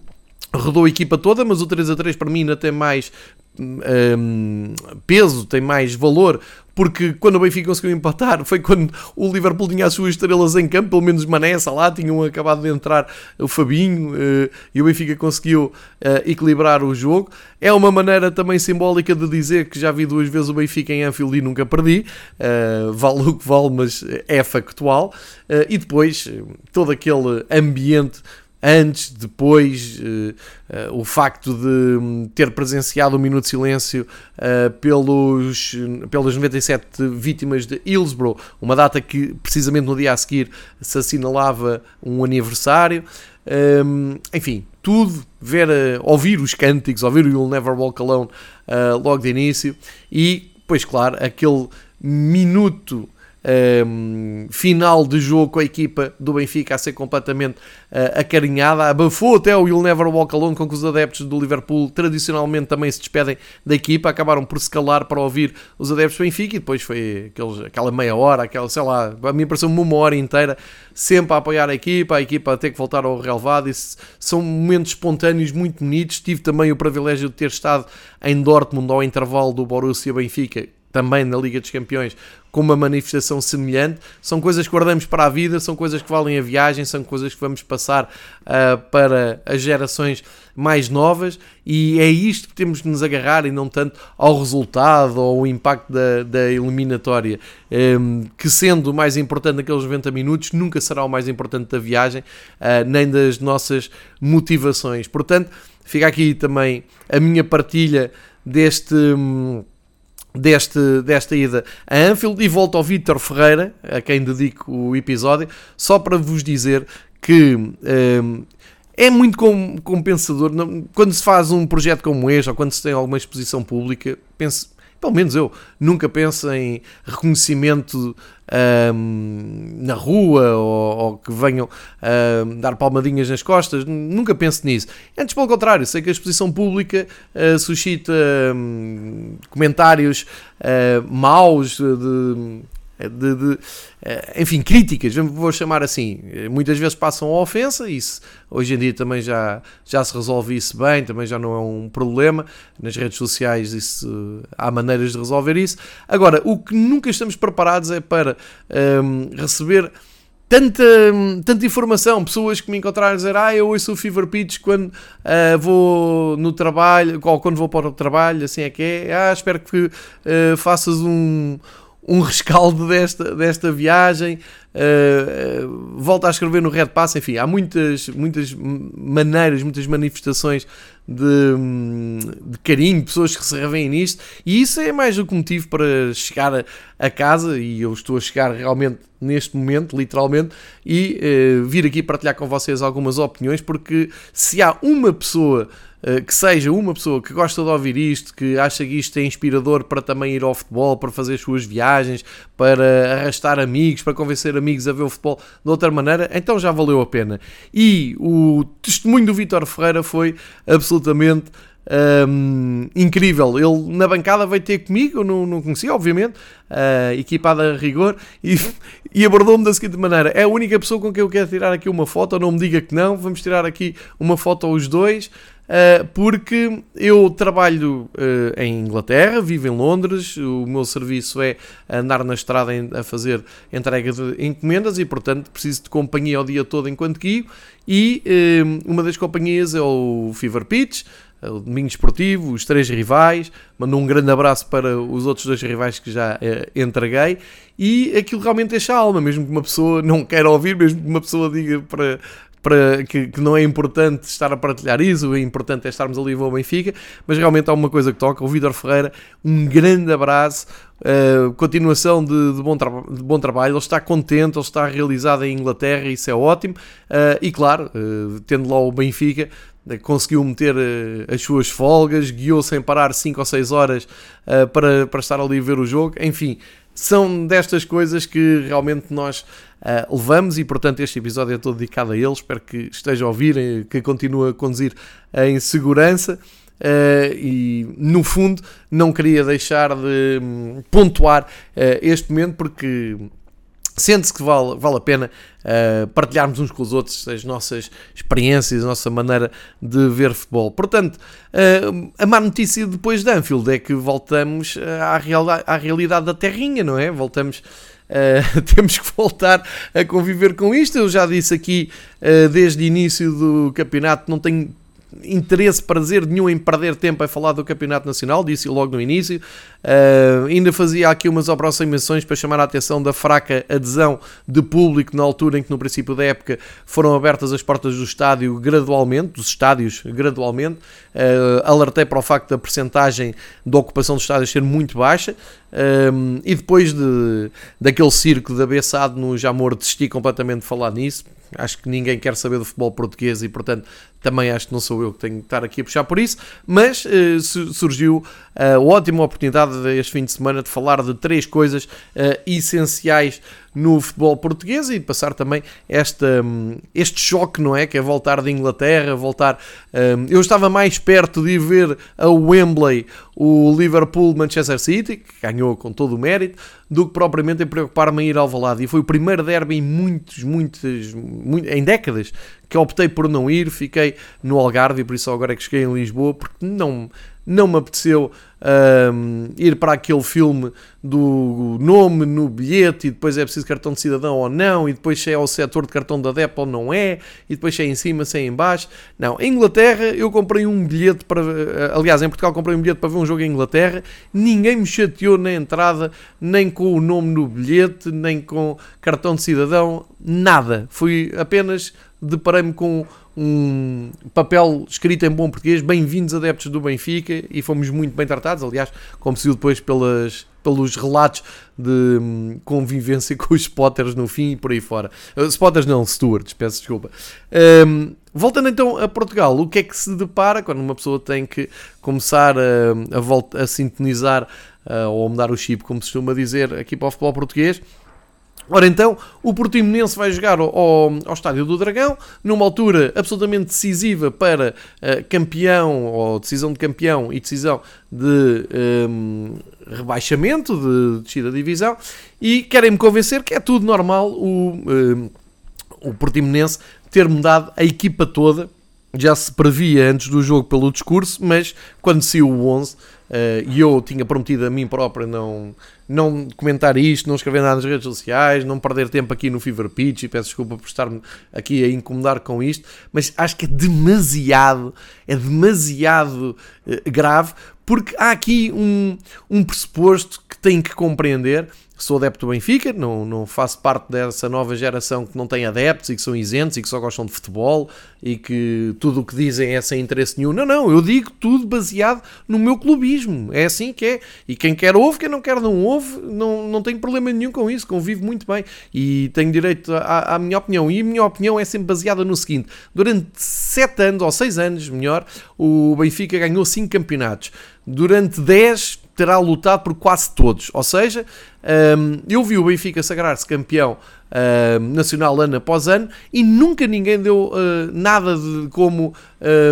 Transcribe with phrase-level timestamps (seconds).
[0.52, 3.12] rodou a equipa toda, mas o 3 a 3 para mim ainda tem mais
[3.59, 4.75] um,
[5.06, 6.40] peso, tem mais valor,
[6.80, 10.66] porque quando o Benfica conseguiu empatar foi quando o Liverpool tinha as suas estrelas em
[10.66, 13.06] campo, pelo menos Manessa lá, tinham acabado de entrar
[13.38, 17.30] o Fabinho uh, e o Benfica conseguiu uh, equilibrar o jogo.
[17.60, 21.02] É uma maneira também simbólica de dizer que já vi duas vezes o Benfica em
[21.02, 22.06] Anfield e nunca perdi,
[22.38, 25.12] uh, vale o que vale, mas é factual.
[25.68, 26.32] e depois
[26.72, 28.22] todo aquele ambiente
[28.62, 34.70] antes, depois, uh, uh, o facto de hum, ter presenciado um minuto de silêncio uh,
[34.70, 35.74] pelos,
[36.10, 40.50] pelas 97 vítimas de Hillsborough, uma data que precisamente no dia a seguir
[40.80, 43.02] se assinalava um aniversário.
[43.84, 45.68] Um, enfim, tudo, ver,
[46.02, 48.28] ouvir os cânticos, ouvir o You'll Never Walk Alone
[49.02, 49.74] logo de início
[50.12, 51.68] e, pois claro, aquele
[52.00, 53.08] minuto
[53.44, 57.56] um, final de jogo com a equipa do Benfica a ser completamente
[57.90, 61.91] uh, acarinhada, abafou até o You'll Never Walk Alone com que os adeptos do Liverpool
[61.91, 66.25] tradicionalmente também se despedem da equipa, acabaram por se calar para ouvir os adeptos do
[66.25, 69.97] Benfica e depois foi aqueles, aquela meia hora, aquela, sei lá, a mim pareceu-me uma
[69.97, 70.56] hora inteira
[70.95, 74.43] sempre a apoiar a equipa, a equipa a ter que voltar ao relevado, isso são
[74.43, 77.86] momentos espontâneos muito bonitos, tive também o privilégio de ter estado
[78.23, 82.17] em Dortmund ao intervalo do Borussia Benfica, também na Liga dos Campeões,
[82.50, 84.00] com uma manifestação semelhante.
[84.21, 87.34] São coisas que guardamos para a vida, são coisas que valem a viagem, são coisas
[87.34, 90.23] que vamos passar uh, para as gerações
[90.54, 95.19] mais novas e é isto que temos de nos agarrar e não tanto ao resultado
[95.19, 97.39] ou ao impacto da, da eliminatória,
[97.99, 101.78] um, que sendo o mais importante naqueles 90 minutos, nunca será o mais importante da
[101.78, 102.23] viagem,
[102.60, 105.06] uh, nem das nossas motivações.
[105.06, 105.50] Portanto,
[105.84, 108.10] fica aqui também a minha partilha
[108.45, 108.95] deste.
[108.95, 109.65] Um,
[110.34, 115.49] deste, desta ida a Anfield e volto ao Vítor Ferreira, a quem dedico o episódio,
[115.76, 116.86] só para vos dizer
[117.21, 118.45] que um,
[118.97, 119.38] é muito
[119.82, 120.52] compensador
[120.95, 124.19] quando se faz um projeto como este ou quando se tem alguma exposição pública.
[124.36, 128.15] Penso, pelo menos eu, nunca penso em reconhecimento
[128.95, 131.69] um, na rua ou, ou que venham
[132.47, 134.89] um, dar palmadinhas nas costas, nunca penso nisso.
[135.17, 138.13] Antes, pelo contrário, sei que a exposição pública uh, suscita
[138.54, 140.26] um, comentários
[140.60, 142.60] uh, maus de
[143.08, 143.58] de, de,
[144.02, 146.21] eh, enfim, críticas, vou chamar assim.
[146.50, 150.76] Muitas vezes passam a ofensa, isso hoje em dia também já, já se resolve isso
[150.76, 152.45] bem, também já não é um problema.
[152.82, 155.76] Nas redes sociais isso, há maneiras de resolver isso.
[156.08, 158.36] Agora, o que nunca estamos preparados é para
[158.69, 159.91] um, ehm, receber
[160.50, 160.82] tanta,
[161.45, 164.86] tanta informação, pessoas que me encontraram a dizer ah, eu ouço o Fever Pitch quando
[164.86, 169.32] uh, vou no trabalho, ou quando vou para o trabalho, assim é que é, ah,
[169.32, 171.56] espero que uh, faças um,
[172.06, 174.39] um rescaldo desta, desta viagem,
[174.75, 180.67] uh, volta a escrever no Red Pass, enfim, há muitas, muitas maneiras, muitas manifestações
[181.06, 181.56] de,
[182.47, 186.13] de carinho, pessoas que se revêem nisto, e isso é mais do que motivo para
[186.15, 186.65] chegar a,
[186.99, 190.54] a casa, e eu estou a chegar realmente neste momento, literalmente,
[190.85, 191.21] e
[191.61, 195.69] uh, vir aqui partilhar com vocês algumas opiniões, porque se há uma pessoa
[196.02, 199.23] eh, que seja uma pessoa que gosta de ouvir isto, que acha que isto é
[199.23, 202.25] inspirador para também ir ao futebol, para fazer as suas viagens,
[202.56, 206.70] para arrastar amigos, para convencer amigos a ver o futebol de outra maneira, então já
[206.70, 207.40] valeu a pena.
[207.75, 211.50] E o testemunho do Vítor Ferreira foi absolutamente
[212.28, 213.58] um, incrível.
[213.58, 216.34] Ele na bancada veio ter comigo, eu não, não conhecia, obviamente,
[216.70, 218.56] uh, equipada a rigor, e,
[219.14, 221.88] e abordou-me da seguinte maneira: é a única pessoa com quem eu quero tirar aqui
[221.88, 225.30] uma foto, não me diga que não, vamos tirar aqui uma foto os dois.
[225.71, 231.56] Uh, porque eu trabalho uh, em Inglaterra, vivo em Londres, o meu serviço é
[231.89, 236.65] andar na estrada a fazer entrega de encomendas e, portanto, preciso de companhia o dia
[236.65, 237.47] todo enquanto guio.
[237.89, 238.23] E
[238.85, 241.02] uma das companhias é o Fever Pitch,
[241.43, 243.50] o Domingo Esportivo, os três rivais.
[243.78, 246.39] Mando um grande abraço para os outros dois rivais que já
[246.76, 247.39] entreguei.
[247.76, 251.09] E aquilo realmente deixa a alma, mesmo que uma pessoa não queira ouvir, mesmo que
[251.09, 252.21] uma pessoa diga para
[252.62, 256.34] para que, que, não é importante estar a partilhar isso, é importante é estarmos ali
[256.34, 256.92] ao Benfica,
[257.26, 258.44] mas realmente há uma coisa que toca.
[258.44, 259.12] O Vitor Ferreira,
[259.44, 260.66] um grande abraço,
[261.00, 263.73] uh, continuação de, de, bom de, bom trabalho.
[263.73, 266.75] Ele está contente, ele está realizado em Inglaterra, isso é ótimo.
[266.75, 269.49] Uh, e claro, uh, tendo lá o Benfica,
[270.02, 270.75] conseguiu meter
[271.32, 274.06] as suas folgas, guiou sem parar 5 ou 6 horas
[274.73, 276.14] para, para estar ali a ver o jogo.
[276.20, 276.58] Enfim,
[276.94, 279.44] são destas coisas que realmente nós
[279.82, 282.38] uh, levamos e, portanto, este episódio é todo dedicado a eles.
[282.38, 284.95] Espero que esteja a ouvir, eh, que continue a conduzir
[285.34, 286.38] em segurança.
[286.80, 293.19] Uh, e no fundo não queria deixar de um, pontuar uh, este momento porque
[294.00, 295.30] sente-se que vale, vale a pena
[295.62, 300.71] uh, partilharmos uns com os outros as nossas experiências, a nossa maneira de ver futebol.
[300.71, 305.16] Portanto, uh, a má notícia depois de Anfield é que voltamos à,
[305.66, 307.10] à realidade da terrinha, não é?
[307.10, 307.62] Voltamos.
[308.10, 309.62] Uh, temos que voltar
[309.94, 310.99] a conviver com isto.
[310.99, 311.90] Eu já disse aqui
[312.52, 314.75] desde o início do campeonato, não tenho
[315.25, 319.40] interesse, prazer nenhum em perder tempo a falar do Campeonato Nacional, disse logo no início.
[319.82, 325.16] Uh, ainda fazia aqui umas aproximações para chamar a atenção da fraca adesão de público
[325.16, 329.32] na altura em que, no princípio da época, foram abertas as portas do estádio gradualmente,
[329.34, 330.78] dos estádios gradualmente.
[331.14, 335.34] Uh, alertei para o facto da percentagem de ocupação dos estádios ser muito baixa.
[335.73, 340.90] Um, ah, e depois de, daquele circo da Bessade no Jamor, desisti completamente de falar
[340.90, 341.25] nisso
[341.56, 343.88] Acho que ninguém quer saber do futebol português e, portanto,
[344.23, 346.37] também acho que não sou eu que tenho que estar aqui a puxar por isso.
[346.67, 348.23] Mas uh, surgiu
[348.54, 353.41] a ótima oportunidade este fim de semana de falar de três coisas uh, essenciais
[353.75, 357.87] no futebol português e passar também esta, um, este choque, não é?
[357.87, 359.59] Que é voltar de Inglaterra, voltar.
[359.95, 363.06] Um, eu estava mais perto de ver a Wembley
[363.43, 368.28] o Liverpool-Manchester City, que ganhou com todo o mérito, do que propriamente em preocupar-me em
[368.28, 368.83] ir ao Valado.
[368.83, 372.33] E foi o primeiro derby em muitos, muitos, muitos, em décadas
[372.69, 374.09] que optei por não ir, fiquei
[374.42, 377.10] no Algarve e por isso agora é que cheguei em Lisboa, porque não,
[377.46, 378.30] não me apeteceu
[379.12, 380.70] um, ir para aquele filme
[381.02, 385.20] do nome no bilhete e depois é preciso cartão de cidadão ou não, e depois
[385.20, 387.18] se é o setor de cartão da DEP ou não é,
[387.49, 388.88] e depois se é em cima, se é em baixo.
[389.18, 391.40] Não, em Inglaterra eu comprei um bilhete para.
[391.40, 394.86] Eh, aliás, em Portugal comprei um bilhete para ver um jogo em Inglaterra, ninguém me
[394.86, 400.86] chateou na entrada, nem com o nome no bilhete, nem com cartão de cidadão, nada.
[400.90, 403.06] Fui apenas deparei-me com
[403.42, 408.62] um papel escrito em bom português, bem-vindos adeptos do Benfica, e fomos muito bem tratados,
[408.62, 411.42] aliás, como se viu depois pelas, pelos relatos
[411.78, 415.10] de hum, convivência com os spotters no fim e por aí fora.
[415.34, 417.10] Uh, spotters não, stewards, peço desculpa.
[417.86, 421.46] Um, voltando então a Portugal, o que é que se depara quando uma pessoa tem
[421.46, 421.70] que
[422.02, 424.46] começar a, a, volta, a sintonizar
[424.84, 427.80] uh, ou a mudar o chip, como se costuma dizer aqui para o futebol português?
[428.73, 434.30] Ora então, o Portimonense vai jogar ao, ao, Estádio do Dragão, numa altura absolutamente decisiva
[434.30, 437.80] para uh, campeão, ou decisão de campeão e decisão
[438.11, 438.69] de
[439.09, 439.56] um,
[439.91, 441.97] rebaixamento, de descida de divisão,
[442.41, 445.30] e querem-me convencer que é tudo normal o, um,
[446.00, 446.78] o Portimonense
[447.11, 448.71] ter mudado a equipa toda,
[449.19, 453.20] já se previa antes do jogo pelo discurso, mas quando saiu o 11 Uh,
[453.66, 455.75] e eu tinha prometido a mim próprio não,
[456.08, 459.88] não comentar isto, não escrever nada nas redes sociais, não perder tempo aqui no Fever
[459.88, 463.69] Pitch e peço desculpa por estar-me aqui a incomodar com isto, mas acho que é
[463.69, 464.93] demasiado,
[465.28, 467.52] é demasiado uh, grave
[467.86, 469.19] porque há aqui um,
[469.50, 471.68] um pressuposto tem que compreender
[472.02, 476.08] sou adepto do Benfica, não, não faço parte dessa nova geração que não tem adeptos
[476.10, 477.90] e que são isentos e que só gostam de futebol
[478.23, 480.52] e que tudo o que dizem é sem interesse nenhum.
[480.52, 483.50] Não, não, eu digo tudo baseado no meu clubismo.
[483.52, 484.20] É assim que é.
[484.49, 487.70] E quem quer ouve, quem não quer não ouve, não, não tenho problema nenhum com
[487.70, 490.90] isso, convivo muito bem e tenho direito à, à minha opinião.
[490.90, 494.88] E a minha opinião é sempre baseada no seguinte: durante 7 anos, ou 6 anos,
[494.88, 495.26] melhor,
[495.58, 497.52] o Benfica ganhou 5 campeonatos.
[497.86, 500.71] Durante 10 terá lutado por quase todos.
[500.73, 501.26] Ou seja,
[501.99, 503.99] um, eu vi o Benfica sagrar-se campeão
[504.80, 509.13] um, nacional ano após ano e nunca ninguém deu uh, nada de como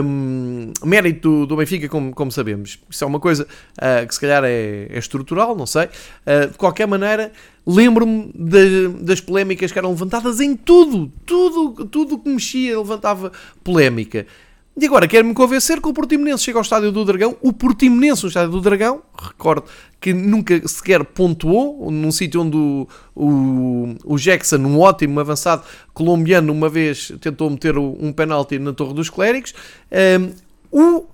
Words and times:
um, 0.05 0.71
mérito 0.85 1.47
do, 1.47 1.57
Benfica, 1.57 1.89
como, 1.89 2.15
como 2.15 2.31
sabemos. 2.31 2.79
Isso 2.91 3.03
é 3.03 3.07
uma 3.07 3.19
coisa 3.19 3.45
uh, 3.79 4.07
que 4.07 4.13
se 4.13 4.21
calhar 4.21 4.45
é, 4.45 4.87
é 4.91 4.99
estrutural, 4.99 5.57
não 5.57 5.65
sei. 5.65 5.87
Uh, 5.87 6.51
de 6.51 6.59
qualquer 6.59 6.87
maneira, 6.87 7.33
lembro-me 7.67 8.31
das 9.01 9.23
polémicas 9.23 9.73
que 9.73 9.79
eram 9.79 9.93
levantadas 9.93 10.41
em 10.41 10.55
tudo, 10.55 11.11
tudo, 11.25 11.87
tudo 11.87 12.19
que 12.19 12.29
mexia 12.29 12.77
levantava 12.77 13.33
polémica. 13.65 14.27
E 14.81 14.87
agora 14.87 15.09
quer-me 15.09 15.35
convencer 15.35 15.81
que 15.81 15.88
o 15.88 15.93
Portimonense 15.93 16.45
chega 16.45 16.57
ao 16.57 16.62
Estádio 16.62 16.93
do 16.93 17.05
Dragão. 17.05 17.37
O 17.43 17.53
Portimonense 17.53 18.23
no 18.23 18.29
Estádio 18.29 18.53
do 18.53 18.61
Dragão, 18.61 19.03
recordo 19.21 19.64
que 20.01 20.14
nunca 20.14 20.69
sequer 20.69 21.05
pontuou, 21.05 21.91
num 21.91 22.12
sítio 22.12 22.43
onde 22.43 22.57
o, 22.57 22.87
o, 23.17 23.97
o 24.05 24.17
Jackson, 24.17 24.59
um 24.59 24.79
ótimo 24.79 25.19
avançado 25.19 25.64
colombiano, 25.93 26.53
uma 26.53 26.69
vez 26.69 27.11
tentou 27.21 27.51
meter 27.51 27.77
um 27.77 28.12
penalti 28.12 28.57
na 28.61 28.73
Torre 28.73 28.95
dos 28.95 29.11
Clérigos. 29.11 29.53
Um, 29.91 30.31
o 30.71 31.07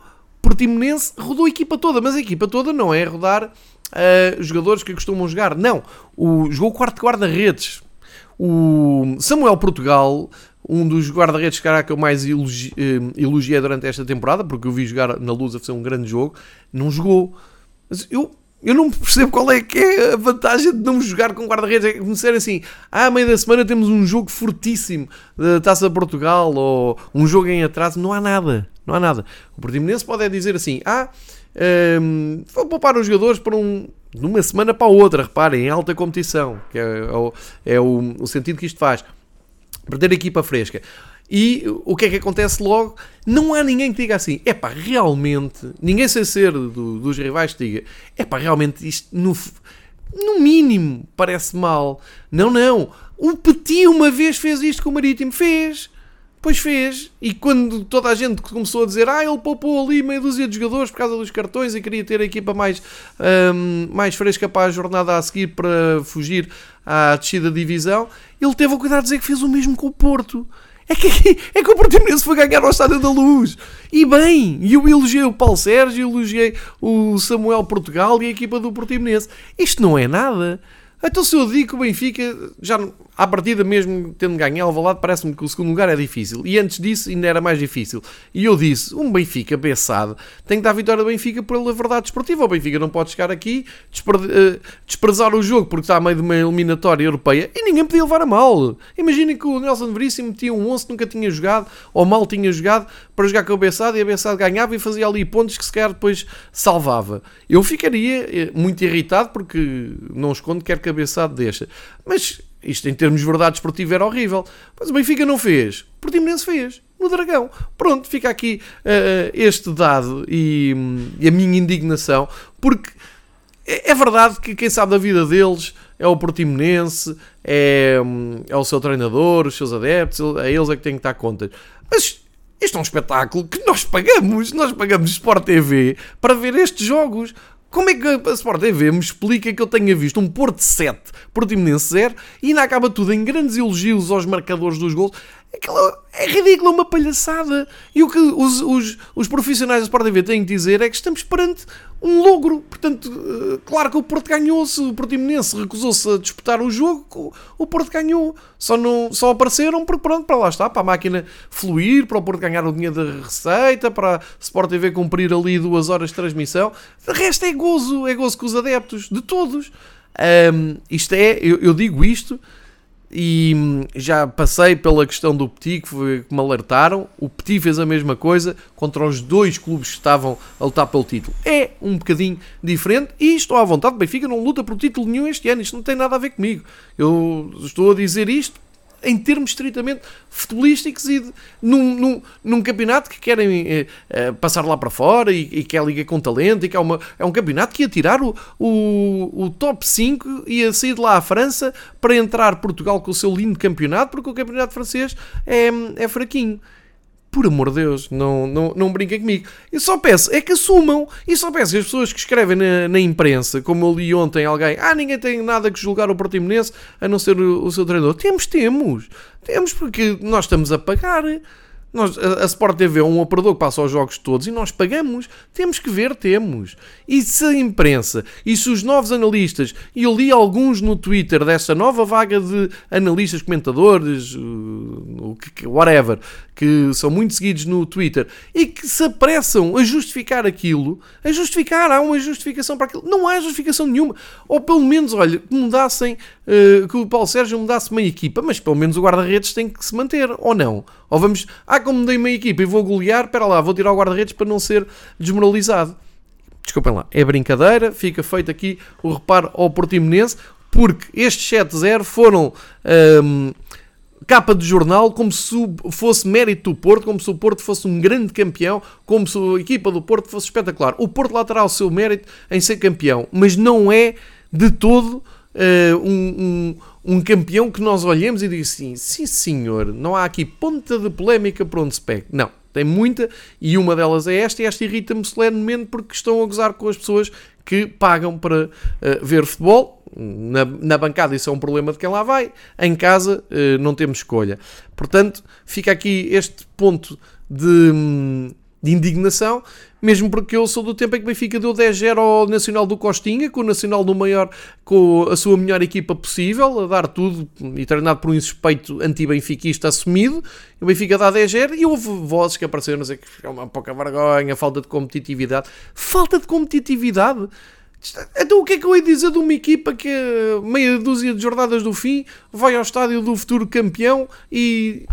Portimonense 0.42 1.14
rodou 1.18 1.46
a 1.46 1.48
equipa 1.48 1.78
toda, 1.78 2.02
mas 2.02 2.16
a 2.16 2.20
equipa 2.20 2.46
toda 2.46 2.70
não 2.70 2.92
é 2.92 3.02
rodar 3.04 3.44
uh, 3.44 4.42
jogadores 4.42 4.82
que 4.82 4.92
costumam 4.92 5.26
jogar, 5.26 5.56
não. 5.56 5.82
O, 6.14 6.52
jogou 6.52 6.70
quarto 6.70 7.00
guarda-redes. 7.00 7.82
O 8.38 9.16
Samuel 9.20 9.56
Portugal 9.56 10.28
um 10.68 10.86
dos 10.86 11.10
guarda-redes 11.10 11.60
que 11.60 11.92
eu 11.92 11.96
mais 11.96 12.24
elogi, 12.24 12.72
eh, 12.76 13.00
elogiei 13.16 13.60
durante 13.60 13.86
esta 13.86 14.04
temporada, 14.04 14.42
porque 14.42 14.66
eu 14.66 14.72
vi 14.72 14.86
jogar 14.86 15.20
na 15.20 15.32
luz 15.32 15.54
a 15.54 15.58
fazer 15.58 15.72
um 15.72 15.82
grande 15.82 16.08
jogo, 16.08 16.34
não 16.72 16.90
jogou. 16.90 17.34
Mas 17.88 18.06
eu, 18.10 18.30
eu 18.62 18.74
não 18.74 18.90
percebo 18.90 19.30
qual 19.30 19.50
é 19.50 19.60
que 19.60 19.78
é 19.78 20.14
a 20.14 20.16
vantagem 20.16 20.72
de 20.72 20.78
não 20.78 21.00
jogar 21.02 21.34
com 21.34 21.46
guarda-redes. 21.46 21.84
É 21.84 21.98
disserem 21.98 22.38
assim, 22.38 22.62
ah, 22.90 23.06
à 23.06 23.10
meia 23.10 23.26
da 23.26 23.36
semana 23.36 23.64
temos 23.64 23.88
um 23.88 24.06
jogo 24.06 24.30
fortíssimo 24.30 25.06
da 25.36 25.60
Taça 25.60 25.88
de 25.88 25.94
Portugal, 25.94 26.54
ou 26.54 26.98
um 27.14 27.26
jogo 27.26 27.48
em 27.48 27.62
atraso, 27.62 28.00
não 28.00 28.12
há 28.12 28.20
nada. 28.20 28.66
Não 28.86 28.94
há 28.94 29.00
nada. 29.00 29.24
O 29.56 29.60
Portimonense 29.60 30.04
pode 30.04 30.24
é 30.24 30.28
dizer 30.30 30.56
assim, 30.56 30.80
ah, 30.86 31.10
um, 32.00 32.42
vou 32.54 32.66
poupar 32.66 32.96
os 32.96 33.06
jogadores 33.06 33.38
para 33.38 33.54
um, 33.54 33.86
de 34.14 34.24
uma 34.24 34.42
semana 34.42 34.72
para 34.72 34.86
a 34.86 34.90
outra, 34.90 35.22
reparem, 35.24 35.66
em 35.66 35.68
alta 35.68 35.94
competição, 35.94 36.60
que 36.70 36.78
é, 36.78 36.82
é, 36.82 37.12
o, 37.12 37.32
é 37.66 37.80
o, 37.80 38.14
o 38.20 38.26
sentido 38.26 38.58
que 38.58 38.66
isto 38.66 38.78
faz 38.78 39.04
para 39.84 39.98
ter 39.98 40.10
a 40.10 40.14
equipa 40.14 40.42
fresca. 40.42 40.80
E 41.30 41.64
o 41.84 41.96
que 41.96 42.04
é 42.04 42.10
que 42.10 42.16
acontece 42.16 42.62
logo? 42.62 42.96
Não 43.26 43.54
há 43.54 43.62
ninguém 43.62 43.92
que 43.92 44.02
diga 44.02 44.16
assim, 44.16 44.40
é 44.44 44.52
pá, 44.52 44.68
realmente, 44.68 45.70
ninguém 45.80 46.06
sem 46.06 46.24
ser 46.24 46.52
do, 46.52 46.98
dos 46.98 47.16
rivais 47.16 47.54
que 47.54 47.64
diga, 47.64 47.84
é 48.16 48.24
pá, 48.24 48.38
realmente 48.38 48.86
isto 48.86 49.08
no, 49.10 49.36
no 50.14 50.38
mínimo 50.38 51.08
parece 51.16 51.56
mal. 51.56 52.00
Não, 52.30 52.50
não. 52.50 52.90
O 53.16 53.36
Petit 53.36 53.86
uma 53.86 54.10
vez 54.10 54.36
fez 54.36 54.60
isto 54.62 54.82
com 54.82 54.90
o 54.90 54.92
Marítimo, 54.92 55.32
fez. 55.32 55.88
Pois 56.44 56.58
fez. 56.58 57.10
E 57.22 57.32
quando 57.32 57.86
toda 57.86 58.10
a 58.10 58.14
gente 58.14 58.42
começou 58.42 58.82
a 58.82 58.86
dizer 58.86 59.08
ah, 59.08 59.24
ele 59.24 59.38
poupou 59.38 59.82
ali 59.82 60.02
meia 60.02 60.20
dúzia 60.20 60.46
de 60.46 60.58
jogadores 60.58 60.90
por 60.90 60.98
causa 60.98 61.16
dos 61.16 61.30
cartões 61.30 61.74
e 61.74 61.80
queria 61.80 62.04
ter 62.04 62.20
a 62.20 62.24
equipa 62.24 62.52
mais, 62.52 62.82
um, 63.54 63.88
mais 63.90 64.14
fresca 64.14 64.46
para 64.46 64.66
a 64.66 64.70
jornada 64.70 65.16
a 65.16 65.22
seguir 65.22 65.46
para 65.46 66.04
fugir 66.04 66.50
à 66.84 67.16
descida 67.16 67.50
de 67.50 67.58
divisão, 67.58 68.08
ele 68.38 68.54
teve 68.54 68.74
o 68.74 68.78
cuidado 68.78 68.98
de 68.98 69.04
dizer 69.04 69.20
que 69.20 69.24
fez 69.24 69.40
o 69.40 69.48
mesmo 69.48 69.74
com 69.74 69.86
o 69.86 69.90
Porto. 69.90 70.46
É 70.86 70.94
que, 70.94 71.08
é 71.54 71.62
que 71.62 71.70
o 71.70 71.76
Portimonense 71.76 72.22
foi 72.22 72.36
ganhar 72.36 72.62
ao 72.62 72.68
Estádio 72.68 73.00
da 73.00 73.08
Luz. 73.08 73.56
E 73.90 74.04
bem, 74.04 74.58
e 74.60 74.74
eu 74.74 74.86
elogiei 74.86 75.24
o 75.24 75.32
Paulo 75.32 75.56
Sérgio, 75.56 76.10
elogiei 76.10 76.54
o 76.78 77.18
Samuel 77.18 77.64
Portugal 77.64 78.22
e 78.22 78.26
a 78.26 78.28
equipa 78.28 78.60
do 78.60 78.70
Portimonense. 78.70 79.30
Isto 79.58 79.80
não 79.80 79.96
é 79.96 80.06
nada. 80.06 80.60
Então 81.02 81.24
se 81.24 81.36
eu 81.36 81.46
digo 81.46 81.68
que 81.68 81.74
o 81.74 81.78
Benfica, 81.78 82.36
já 82.60 82.78
à 83.16 83.26
partida 83.26 83.62
mesmo 83.62 84.14
tendo 84.18 84.36
ganho 84.36 84.64
Alvalade, 84.64 84.98
parece-me 85.00 85.34
que 85.34 85.44
o 85.44 85.48
segundo 85.48 85.68
lugar 85.68 85.88
é 85.88 85.96
difícil. 85.96 86.42
E 86.44 86.58
antes 86.58 86.78
disso 86.78 87.08
ainda 87.08 87.26
era 87.26 87.40
mais 87.40 87.58
difícil. 87.58 88.02
E 88.32 88.44
eu 88.44 88.56
disse, 88.56 88.94
um 88.94 89.10
Benfica 89.10 89.56
beçado 89.56 90.16
tem 90.46 90.58
que 90.58 90.64
dar 90.64 90.70
a 90.70 90.72
vitória 90.74 91.02
do 91.02 91.08
Benfica 91.08 91.42
pela 91.42 91.72
verdade 91.72 92.06
esportiva. 92.06 92.44
O 92.44 92.48
Benfica 92.48 92.78
não 92.78 92.88
pode 92.88 93.10
chegar 93.10 93.30
aqui, 93.30 93.66
eh, 93.92 94.58
desprezar 94.86 95.34
o 95.34 95.42
jogo 95.42 95.66
porque 95.66 95.84
está 95.84 95.96
a 95.96 96.00
meio 96.00 96.16
de 96.16 96.22
uma 96.22 96.36
eliminatória 96.36 97.04
europeia 97.04 97.50
e 97.54 97.64
ninguém 97.64 97.84
podia 97.84 98.02
levar 98.02 98.22
a 98.22 98.26
mal. 98.26 98.76
Imaginem 98.96 99.36
que 99.36 99.46
o 99.46 99.60
Nelson 99.60 99.92
Veríssimo 99.92 100.32
tinha 100.32 100.52
um 100.52 100.68
11 100.70 100.86
que 100.86 100.92
nunca 100.92 101.06
tinha 101.06 101.30
jogado, 101.30 101.66
ou 101.92 102.04
mal 102.04 102.26
tinha 102.26 102.50
jogado, 102.52 102.86
para 103.14 103.26
jogar 103.26 103.44
com 103.44 103.52
o 103.52 103.56
Bessado 103.56 103.96
e 103.96 104.00
a 104.00 104.04
Bessado 104.04 104.36
ganhava 104.36 104.74
e 104.74 104.78
fazia 104.78 105.06
ali 105.06 105.24
pontos 105.24 105.56
que 105.56 105.64
sequer 105.64 105.88
depois 105.88 106.26
salvava. 106.52 107.22
Eu 107.48 107.62
ficaria 107.62 108.26
eh, 108.30 108.50
muito 108.54 108.82
irritado 108.82 109.30
porque 109.30 109.92
não 110.12 110.32
escondo 110.32 110.64
quer 110.64 110.78
que 110.78 110.88
a 110.88 110.92
Bessado 110.92 111.34
deixa. 111.34 111.68
Mas 112.04 112.40
isto 112.64 112.88
em 112.88 112.94
termos 112.94 113.20
de 113.20 113.26
verdade 113.26 113.56
esportiva 113.56 113.94
era 113.94 114.04
horrível. 114.04 114.44
Mas 114.78 114.90
o 114.90 114.92
Benfica 114.92 115.24
não 115.24 115.38
fez. 115.38 115.80
O 115.80 116.00
Portimonense 116.00 116.44
fez. 116.44 116.82
No 116.98 117.08
Dragão. 117.08 117.50
Pronto, 117.76 118.08
fica 118.08 118.30
aqui 118.30 118.60
uh, 118.84 119.30
este 119.34 119.70
dado 119.72 120.24
e, 120.28 120.74
e, 121.18 121.28
a 121.28 121.30
minha 121.30 121.58
indignação, 121.58 122.28
porque 122.60 122.90
é, 123.66 123.90
é, 123.90 123.94
verdade 123.94 124.40
que 124.40 124.54
quem 124.54 124.70
sabe 124.70 124.92
da 124.92 124.98
vida 124.98 125.26
deles 125.26 125.74
é 125.98 126.06
o 126.06 126.16
Portimonense, 126.16 127.16
é, 127.42 127.98
é 128.48 128.56
o 128.56 128.64
seu 128.64 128.80
treinador, 128.80 129.46
os 129.46 129.56
seus 129.56 129.72
adeptos, 129.72 130.36
é 130.38 130.52
eles 130.52 130.68
é 130.70 130.76
que 130.76 130.82
têm 130.82 130.96
que 130.96 131.02
dar 131.02 131.14
contas. 131.14 131.50
Mas 131.90 132.20
isto 132.60 132.76
é 132.76 132.78
um 132.78 132.82
espetáculo 132.82 133.46
que 133.46 133.64
nós 133.66 133.84
pagamos, 133.84 134.52
nós 134.52 134.72
pagamos 134.72 135.10
Sport 135.10 135.44
TV 135.44 135.96
para 136.20 136.34
ver 136.34 136.54
estes 136.54 136.86
jogos. 136.86 137.34
Como 137.74 137.90
é 137.90 137.94
que 137.96 138.06
a 138.06 138.32
Sport 138.34 138.60
TV 138.60 138.92
me 138.92 139.00
explica 139.00 139.52
que 139.52 139.60
eu 139.60 139.66
tenha 139.66 139.96
visto 139.96 140.20
um 140.20 140.28
Porto 140.28 140.60
7, 140.60 140.96
Portimonense 141.32 141.88
0 141.88 142.14
e 142.40 142.50
ainda 142.50 142.62
acaba 142.62 142.88
tudo 142.88 143.12
em 143.12 143.24
grandes 143.24 143.56
elogios 143.56 144.12
aos 144.12 144.24
marcadores 144.24 144.78
dos 144.78 144.94
gols? 144.94 145.10
Aquilo 145.54 145.78
é 146.12 146.26
ridículo, 146.26 146.70
uma 146.70 146.84
palhaçada. 146.84 147.68
E 147.94 148.02
o 148.02 148.08
que 148.08 148.18
os, 148.18 148.60
os, 148.60 148.98
os 149.14 149.28
profissionais 149.28 149.80
da 149.80 149.84
Sport 149.84 150.04
TV 150.04 150.22
têm 150.22 150.44
que 150.44 150.52
dizer 150.52 150.80
é 150.80 150.88
que 150.88 150.96
estamos 150.96 151.22
perante 151.22 151.64
um 152.02 152.22
logro. 152.22 152.60
Portanto, 152.60 153.10
eh, 153.10 153.60
claro 153.64 153.90
que 153.90 153.96
o 153.96 154.02
Porto 154.02 154.28
ganhou-se, 154.28 154.80
o 154.80 154.92
Portimonense 154.92 155.56
recusou-se 155.56 156.08
a 156.10 156.18
disputar 156.18 156.60
o 156.60 156.70
jogo, 156.70 157.32
o 157.56 157.66
Porto 157.66 157.90
ganhou. 157.90 158.34
Só, 158.58 158.76
não, 158.76 159.12
só 159.12 159.30
apareceram 159.30 159.84
porque 159.84 160.02
pronto, 160.02 160.26
para 160.26 160.36
lá 160.36 160.48
está, 160.48 160.68
para 160.68 160.80
a 160.80 160.84
máquina 160.84 161.24
fluir, 161.48 162.06
para 162.06 162.18
o 162.18 162.22
Porto 162.22 162.40
ganhar 162.40 162.66
o 162.66 162.72
dinheiro 162.72 162.94
da 162.94 163.22
receita, 163.22 163.90
para 163.90 164.16
a 164.16 164.20
Sport 164.40 164.70
TV 164.70 164.90
cumprir 164.90 165.32
ali 165.32 165.58
duas 165.58 165.88
horas 165.88 166.10
de 166.10 166.16
transmissão. 166.16 166.72
De 167.06 167.12
resto 167.12 167.44
é 167.44 167.52
gozo, 167.52 168.06
é 168.06 168.14
gozo 168.14 168.36
com 168.36 168.46
os 168.46 168.56
adeptos, 168.56 169.08
de 169.08 169.22
todos. 169.22 169.70
Um, 170.52 170.76
isto 170.90 171.12
é, 171.12 171.38
eu, 171.40 171.58
eu 171.58 171.74
digo 171.74 172.04
isto 172.04 172.38
e 173.14 173.54
hum, 173.54 173.84
já 173.94 174.26
passei 174.26 174.74
pela 174.74 175.06
questão 175.06 175.36
do 175.36 175.48
Petit, 175.48 175.82
que, 175.82 175.88
foi, 175.88 176.24
que 176.28 176.34
me 176.34 176.40
alertaram. 176.40 177.06
O 177.16 177.28
Petit 177.28 177.60
fez 177.60 177.78
a 177.78 177.86
mesma 177.86 178.16
coisa 178.16 178.56
contra 178.74 179.06
os 179.06 179.20
dois 179.20 179.56
clubes 179.56 179.90
que 179.90 179.96
estavam 179.96 180.36
a 180.58 180.64
lutar 180.64 180.88
pelo 180.88 181.04
título. 181.04 181.34
É 181.44 181.70
um 181.80 181.96
bocadinho 181.96 182.38
diferente 182.60 183.10
e 183.20 183.36
estou 183.36 183.56
à 183.56 183.64
vontade. 183.64 183.96
Benfica 183.96 184.26
não 184.26 184.42
luta 184.42 184.64
por 184.64 184.76
título 184.76 185.06
nenhum 185.06 185.28
este 185.28 185.48
ano. 185.48 185.62
Isto 185.62 185.76
não 185.76 185.82
tem 185.84 185.94
nada 185.94 186.16
a 186.16 186.18
ver 186.18 186.30
comigo. 186.30 186.64
Eu 186.98 187.54
estou 187.62 187.92
a 187.92 187.94
dizer 187.94 188.28
isto 188.28 188.60
em 189.04 189.16
termos 189.18 189.50
estritamente 189.50 190.02
futebolísticos 190.30 191.08
e 191.08 191.20
de, 191.20 191.32
num, 191.62 191.94
num, 191.94 192.22
num, 192.42 192.62
campeonato 192.62 193.08
que 193.08 193.20
querem 193.20 193.66
eh, 193.66 193.86
eh, 194.10 194.32
passar 194.32 194.64
lá 194.64 194.76
para 194.76 194.90
fora 194.90 195.32
e, 195.32 195.48
e, 195.52 195.64
que 195.64 195.76
é 195.76 195.80
a 195.80 195.84
Liga 195.84 196.04
com 196.04 196.18
talento 196.18 196.66
e 196.66 196.68
que 196.68 196.76
é, 196.76 196.80
uma, 196.80 196.98
é 197.18 197.24
um 197.24 197.32
campeonato 197.32 197.74
que 197.74 197.82
ia 197.82 197.88
tirar 197.88 198.22
o, 198.22 198.34
o, 198.58 199.44
o 199.44 199.50
top 199.50 199.86
5 199.86 200.44
e 200.46 200.60
ia 200.60 200.72
sair 200.72 200.94
de 200.94 201.00
lá 201.00 201.16
à 201.16 201.20
França 201.20 201.72
para 202.00 202.16
entrar 202.16 202.56
Portugal 202.56 203.00
com 203.00 203.10
o 203.10 203.14
seu 203.14 203.34
lindo 203.34 203.58
campeonato 203.58 204.10
porque 204.10 204.30
o 204.30 204.34
campeonato 204.34 204.74
francês 204.74 205.16
é, 205.46 205.68
é 205.96 206.08
fraquinho 206.08 206.60
por 207.34 207.46
amor 207.48 207.68
de 207.70 207.82
Deus, 207.82 208.08
não, 208.10 208.46
não, 208.46 208.72
não 208.76 208.92
brinquem 208.92 209.18
comigo. 209.18 209.48
Eu 209.72 209.80
só 209.80 209.98
peço, 209.98 210.32
é 210.32 210.40
que 210.40 210.52
assumam. 210.52 211.08
E 211.26 211.36
só 211.36 211.50
peço 211.50 211.72
que 211.72 211.78
as 211.78 211.84
pessoas 211.84 212.12
que 212.12 212.18
escrevem 212.20 212.56
na, 212.56 212.86
na, 212.86 213.00
imprensa, 213.00 213.60
como 213.60 213.86
eu 213.86 213.94
li 213.94 214.14
ontem 214.14 214.44
alguém, 214.44 214.76
ah, 214.78 214.94
ninguém 214.94 215.18
tem 215.18 215.42
nada 215.42 215.68
que 215.68 215.80
julgar 215.80 216.08
o 216.08 216.14
Portimonense 216.14 216.72
a 217.00 217.08
não 217.08 217.18
ser 217.18 217.38
o, 217.38 217.64
o 217.64 217.72
seu 217.72 217.84
treinador. 217.84 218.14
Temos, 218.14 218.46
temos. 218.46 219.08
Temos 219.42 219.72
porque 219.72 220.16
nós 220.20 220.44
estamos 220.44 220.70
a 220.70 220.78
pagar. 220.78 221.24
Nós, 221.92 222.16
a, 222.16 222.42
a 222.42 222.46
Sport 222.46 222.78
TV 222.78 223.00
é 223.00 223.02
um 223.02 223.18
operador 223.20 223.54
que 223.54 223.60
passa 223.60 223.82
os 223.82 223.90
jogos 223.90 224.16
todos 224.16 224.46
e 224.46 224.52
nós 224.52 224.70
pagamos. 224.70 225.28
Temos 225.52 225.80
que 225.80 225.90
ver, 225.90 226.14
temos. 226.14 226.76
E 227.06 227.22
se 227.22 227.44
a 227.44 227.54
imprensa 227.54 228.24
e 228.44 228.56
se 228.56 228.70
os 228.70 228.82
novos 228.82 229.12
analistas, 229.12 229.74
e 229.94 230.04
eu 230.04 230.14
li 230.14 230.30
alguns 230.30 230.80
no 230.80 230.96
Twitter 230.96 231.44
dessa 231.44 231.74
nova 231.74 232.04
vaga 232.04 232.40
de 232.40 232.70
analistas, 232.90 233.42
comentadores, 233.42 234.34
uh, 234.34 235.36
whatever, 235.66 236.18
que 236.54 236.90
são 236.94 237.10
muito 237.10 237.34
seguidos 237.34 237.66
no 237.66 237.84
Twitter 237.84 238.26
e 238.54 238.66
que 238.66 238.86
se 238.86 239.04
apressam 239.04 239.76
a 239.76 239.84
justificar 239.84 240.46
aquilo, 240.46 240.98
a 241.22 241.30
justificar, 241.30 241.90
há 241.90 242.00
uma 242.00 242.18
justificação 242.18 242.76
para 242.76 242.86
aquilo. 242.86 243.02
Não 243.04 243.28
há 243.28 243.40
justificação 243.40 243.86
nenhuma. 243.86 244.14
Ou 244.48 244.60
pelo 244.60 244.80
menos, 244.80 245.12
olha, 245.12 245.38
que 245.38 245.54
mudassem, 245.54 246.16
uh, 246.46 246.88
que 246.88 246.96
o 246.96 247.06
Paulo 247.06 247.26
Sérgio 247.26 247.58
mudasse 247.58 247.90
uma 247.90 248.02
equipa, 248.02 248.40
mas 248.40 248.58
pelo 248.58 248.76
menos 248.76 248.96
o 248.96 249.02
guarda-redes 249.02 249.52
tem 249.52 249.68
que 249.68 249.84
se 249.84 249.94
manter, 249.94 250.30
ou 250.38 250.54
não? 250.54 250.84
Ou 251.10 251.18
vamos, 251.18 251.46
ah, 251.66 251.78
como 251.78 252.00
mudei 252.00 252.16
uma 252.16 252.30
equipa 252.30 252.62
e 252.62 252.64
vou 252.64 252.82
golear, 252.82 253.26
espera 253.26 253.46
lá, 253.46 253.60
vou 253.60 253.74
tirar 253.74 253.92
o 253.92 253.96
guarda-redes 253.96 254.32
para 254.32 254.46
não 254.46 254.58
ser 254.58 254.86
desmoralizado. 255.18 255.96
Desculpem 256.64 256.94
lá, 256.94 257.06
é 257.10 257.24
brincadeira, 257.24 257.92
fica 257.92 258.22
feito 258.22 258.50
aqui 258.50 258.78
o 259.02 259.12
reparo 259.12 259.50
ao 259.52 259.70
Portimonense, 259.70 260.36
porque 260.70 261.06
estes 261.14 261.58
7-0 261.58 262.02
foram 262.02 262.52
um, 263.22 263.52
capa 264.26 264.54
de 264.54 264.64
jornal 264.64 265.12
como 265.12 265.30
se 265.30 265.54
fosse 265.90 266.26
mérito 266.26 266.70
do 266.70 266.76
Porto, 266.76 267.04
como 267.04 267.20
se 267.20 267.30
o 267.30 267.34
Porto 267.34 267.62
fosse 267.62 267.86
um 267.86 268.00
grande 268.00 268.32
campeão, 268.32 268.82
como 269.06 269.26
se 269.26 269.38
a 269.38 269.60
equipa 269.60 269.90
do 269.90 270.02
Porto 270.02 270.28
fosse 270.28 270.46
espetacular. 270.46 270.94
O 270.98 271.06
Porto 271.06 271.32
lá 271.32 271.44
terá 271.44 271.64
o 271.64 271.68
seu 271.68 271.90
mérito 271.90 272.28
em 272.50 272.60
ser 272.60 272.78
campeão, 272.78 273.28
mas 273.30 273.56
não 273.56 273.92
é 273.92 274.14
de 274.52 274.70
todo 274.70 275.22
uh, 275.54 275.96
um, 276.02 276.76
um, 277.04 277.16
um, 277.16 277.20
campeão 277.20 277.70
que 277.70 277.80
nós 277.80 278.04
olhemos 278.04 278.42
e 278.42 278.48
digamos 278.48 278.72
assim: 278.72 278.96
sim 278.96 279.26
senhor, 279.26 279.86
não 279.86 280.16
há 280.16 280.24
aqui 280.24 280.44
ponta 280.44 280.98
de 280.98 281.10
polémica 281.10 281.64
para 281.64 281.80
onde 281.80 281.94
se 281.94 282.00
pega. 282.00 282.24
Não, 282.32 282.50
tem 282.74 282.84
muita, 282.84 283.30
e 283.60 283.78
uma 283.78 283.94
delas 283.94 284.26
é 284.26 284.34
esta, 284.34 284.60
e 284.60 284.66
esta 284.66 284.84
irrita-me 284.84 285.24
solenemente 285.24 285.86
porque 285.86 286.12
estão 286.12 286.42
a 286.42 286.46
gozar 286.46 286.74
com 286.74 286.88
as 286.88 286.96
pessoas 286.96 287.30
que 287.64 287.86
pagam 287.86 288.36
para 288.36 288.66
uh, 288.66 288.70
ver 289.24 289.46
futebol. 289.46 290.02
Na, 290.16 290.64
na, 290.64 290.98
bancada 290.98 291.34
isso 291.34 291.50
é 291.50 291.52
um 291.52 291.58
problema 291.58 291.90
de 291.90 291.98
quem 291.98 292.08
lá 292.08 292.22
vai, 292.22 292.52
em 292.78 292.94
casa 292.94 293.42
uh, 293.50 293.78
não 293.80 293.94
temos 293.94 294.18
escolha. 294.18 294.58
Portanto, 294.94 295.42
fica 295.64 295.90
aqui 295.90 296.28
este 296.30 296.66
ponto 296.76 297.18
de, 297.48 298.52
de 298.84 298.92
indignação, 298.92 299.62
mesmo 300.00 300.28
porque 300.28 300.54
eu 300.54 300.66
sou 300.66 300.82
do 300.82 300.92
tempo 300.92 301.16
em 301.16 301.18
que 301.18 301.24
o 301.24 301.28
Benfica 301.28 301.58
deu 301.58 301.72
10-0 301.72 302.18
ao 302.18 302.46
Nacional 302.46 302.84
do 302.84 302.98
Costinha, 302.98 303.48
com 303.48 303.60
o 303.60 303.64
Nacional 303.64 304.04
no 304.04 304.14
maior, 304.14 304.50
com 304.84 305.26
a 305.30 305.36
sua 305.36 305.56
melhor 305.56 305.82
equipa 305.82 306.14
possível, 306.14 306.80
a 306.80 306.86
dar 306.86 307.08
tudo, 307.08 307.48
e 307.76 307.86
treinado 307.86 308.20
por 308.20 308.30
um 308.30 308.38
suspeito 308.38 309.00
anti-benfiquista 309.00 309.88
assumido, 309.88 310.44
o 310.78 310.84
Benfica 310.84 311.16
dá 311.16 311.32
10-0 311.32 311.78
e 311.78 311.86
houve 311.86 312.06
vozes 312.06 312.58
que 312.58 312.64
apareceram, 312.66 312.98
não 312.98 313.06
sei 313.06 313.16
que 313.16 313.24
é 313.42 313.48
uma 313.48 313.66
pouca 313.66 313.94
vergonha, 313.94 314.54
falta 314.54 314.82
de 314.82 314.88
competitividade. 314.88 315.66
Falta 315.94 316.38
de 316.38 316.46
competitividade? 316.46 317.48
Então 318.36 318.60
o 318.60 318.64
que 318.64 318.74
é 318.74 318.78
que 318.78 318.84
eu 318.84 318.94
ia 318.94 319.00
dizer 319.00 319.30
de 319.30 319.38
uma 319.38 319.54
equipa 319.54 319.94
que 319.94 320.10
meia 320.62 320.98
dúzia 320.98 321.32
de 321.32 321.40
jornadas 321.40 321.82
do 321.82 321.94
fim 321.94 322.26
vai 322.52 322.76
ao 322.76 322.82
estádio 322.82 323.22
do 323.22 323.34
futuro 323.34 323.66
campeão 323.66 324.28
e 324.52 325.06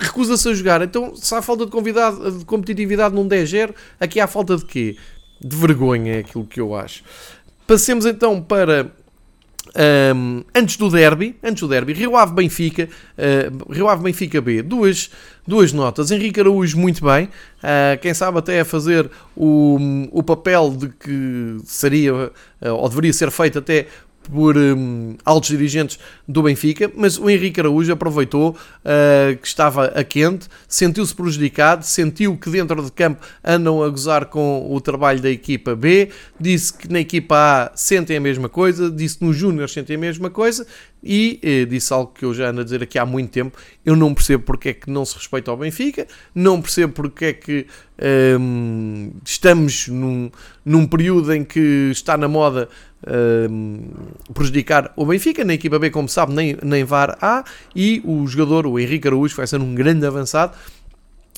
recusa-se 0.00 0.48
a 0.48 0.54
jogar. 0.54 0.82
Então, 0.82 1.14
se 1.14 1.34
há 1.34 1.42
falta 1.42 1.64
de, 1.64 1.72
convidado, 1.72 2.38
de 2.38 2.44
competitividade 2.44 3.14
num 3.14 3.28
10-0, 3.28 3.74
aqui 4.00 4.20
há 4.20 4.26
falta 4.26 4.56
de 4.56 4.64
quê? 4.64 4.96
De 5.40 5.56
vergonha, 5.56 6.16
é 6.16 6.18
aquilo 6.20 6.46
que 6.46 6.60
eu 6.60 6.74
acho. 6.74 7.02
Passemos 7.66 8.06
então 8.06 8.40
para 8.40 8.92
um, 10.14 10.42
antes 10.54 10.76
do 10.76 10.90
derby, 10.90 11.36
antes 11.42 11.60
do 11.60 11.68
derby, 11.68 11.92
Rio 11.92 12.16
Ave 12.16 12.34
Benfica, 12.34 12.88
uh, 13.16 13.72
Rio 13.72 13.88
Ave 13.88 14.02
Benfica 14.02 14.40
B, 14.40 14.62
duas, 14.62 15.10
duas 15.46 15.72
notas. 15.72 16.10
Henrique 16.10 16.40
Araújo 16.40 16.78
muito 16.78 17.04
bem, 17.04 17.26
uh, 17.26 17.98
quem 18.00 18.12
sabe 18.12 18.38
até 18.38 18.60
a 18.60 18.64
fazer 18.64 19.10
o, 19.36 19.78
o 20.10 20.22
papel 20.22 20.70
de 20.70 20.88
que 20.88 21.56
seria 21.64 22.14
uh, 22.14 22.30
ou 22.70 22.88
deveria 22.88 23.12
ser 23.12 23.30
feito 23.30 23.58
até 23.58 23.86
por 24.30 24.56
um, 24.56 25.16
altos 25.24 25.50
dirigentes 25.50 25.98
do 26.26 26.42
Benfica, 26.42 26.90
mas 26.94 27.18
o 27.18 27.28
Henrique 27.28 27.60
Araújo 27.60 27.92
aproveitou 27.92 28.50
uh, 28.50 29.36
que 29.36 29.46
estava 29.46 29.86
a 29.86 30.04
quente, 30.04 30.48
sentiu-se 30.68 31.14
prejudicado, 31.14 31.84
sentiu 31.84 32.36
que 32.36 32.50
dentro 32.50 32.82
de 32.82 32.92
campo 32.92 33.24
andam 33.44 33.82
a 33.82 33.88
gozar 33.88 34.26
com 34.26 34.66
o 34.70 34.80
trabalho 34.80 35.20
da 35.20 35.30
equipa 35.30 35.74
B, 35.74 36.10
disse 36.38 36.72
que 36.72 36.90
na 36.90 37.00
equipa 37.00 37.36
A 37.36 37.76
sentem 37.76 38.16
a 38.16 38.20
mesma 38.20 38.48
coisa, 38.48 38.90
disse 38.90 39.18
que 39.18 39.24
nos 39.24 39.36
Júniors 39.36 39.72
sentem 39.72 39.96
a 39.96 39.98
mesma 39.98 40.30
coisa 40.30 40.66
e 41.02 41.40
eh, 41.42 41.64
disse 41.64 41.92
algo 41.92 42.12
que 42.14 42.24
eu 42.24 42.32
já 42.32 42.50
ando 42.50 42.60
a 42.60 42.64
dizer 42.64 42.82
aqui 42.82 42.98
há 42.98 43.04
muito 43.04 43.30
tempo, 43.30 43.58
eu 43.84 43.96
não 43.96 44.14
percebo 44.14 44.44
porque 44.44 44.68
é 44.68 44.72
que 44.72 44.90
não 44.90 45.04
se 45.04 45.16
respeita 45.16 45.50
ao 45.50 45.56
Benfica, 45.56 46.06
não 46.34 46.60
percebo 46.60 46.92
porque 46.92 47.24
é 47.24 47.32
que 47.32 47.66
um, 48.38 49.12
estamos 49.24 49.88
num, 49.88 50.30
num 50.64 50.86
período 50.86 51.32
em 51.34 51.44
que 51.44 51.90
está 51.90 52.16
na 52.16 52.28
moda 52.28 52.68
prejudicar 54.32 54.92
o 54.94 55.04
Benfica, 55.04 55.44
na 55.44 55.54
equipa 55.54 55.76
B, 55.76 55.90
como 55.90 56.08
sabe, 56.08 56.32
nem, 56.32 56.56
nem 56.62 56.84
VAR 56.84 57.18
há, 57.20 57.42
e 57.74 58.00
o 58.04 58.24
jogador, 58.28 58.64
o 58.64 58.78
Henrique 58.78 59.08
Araújo, 59.08 59.34
vai 59.34 59.46
ser 59.46 59.60
um 59.60 59.74
grande 59.74 60.06
avançado, 60.06 60.56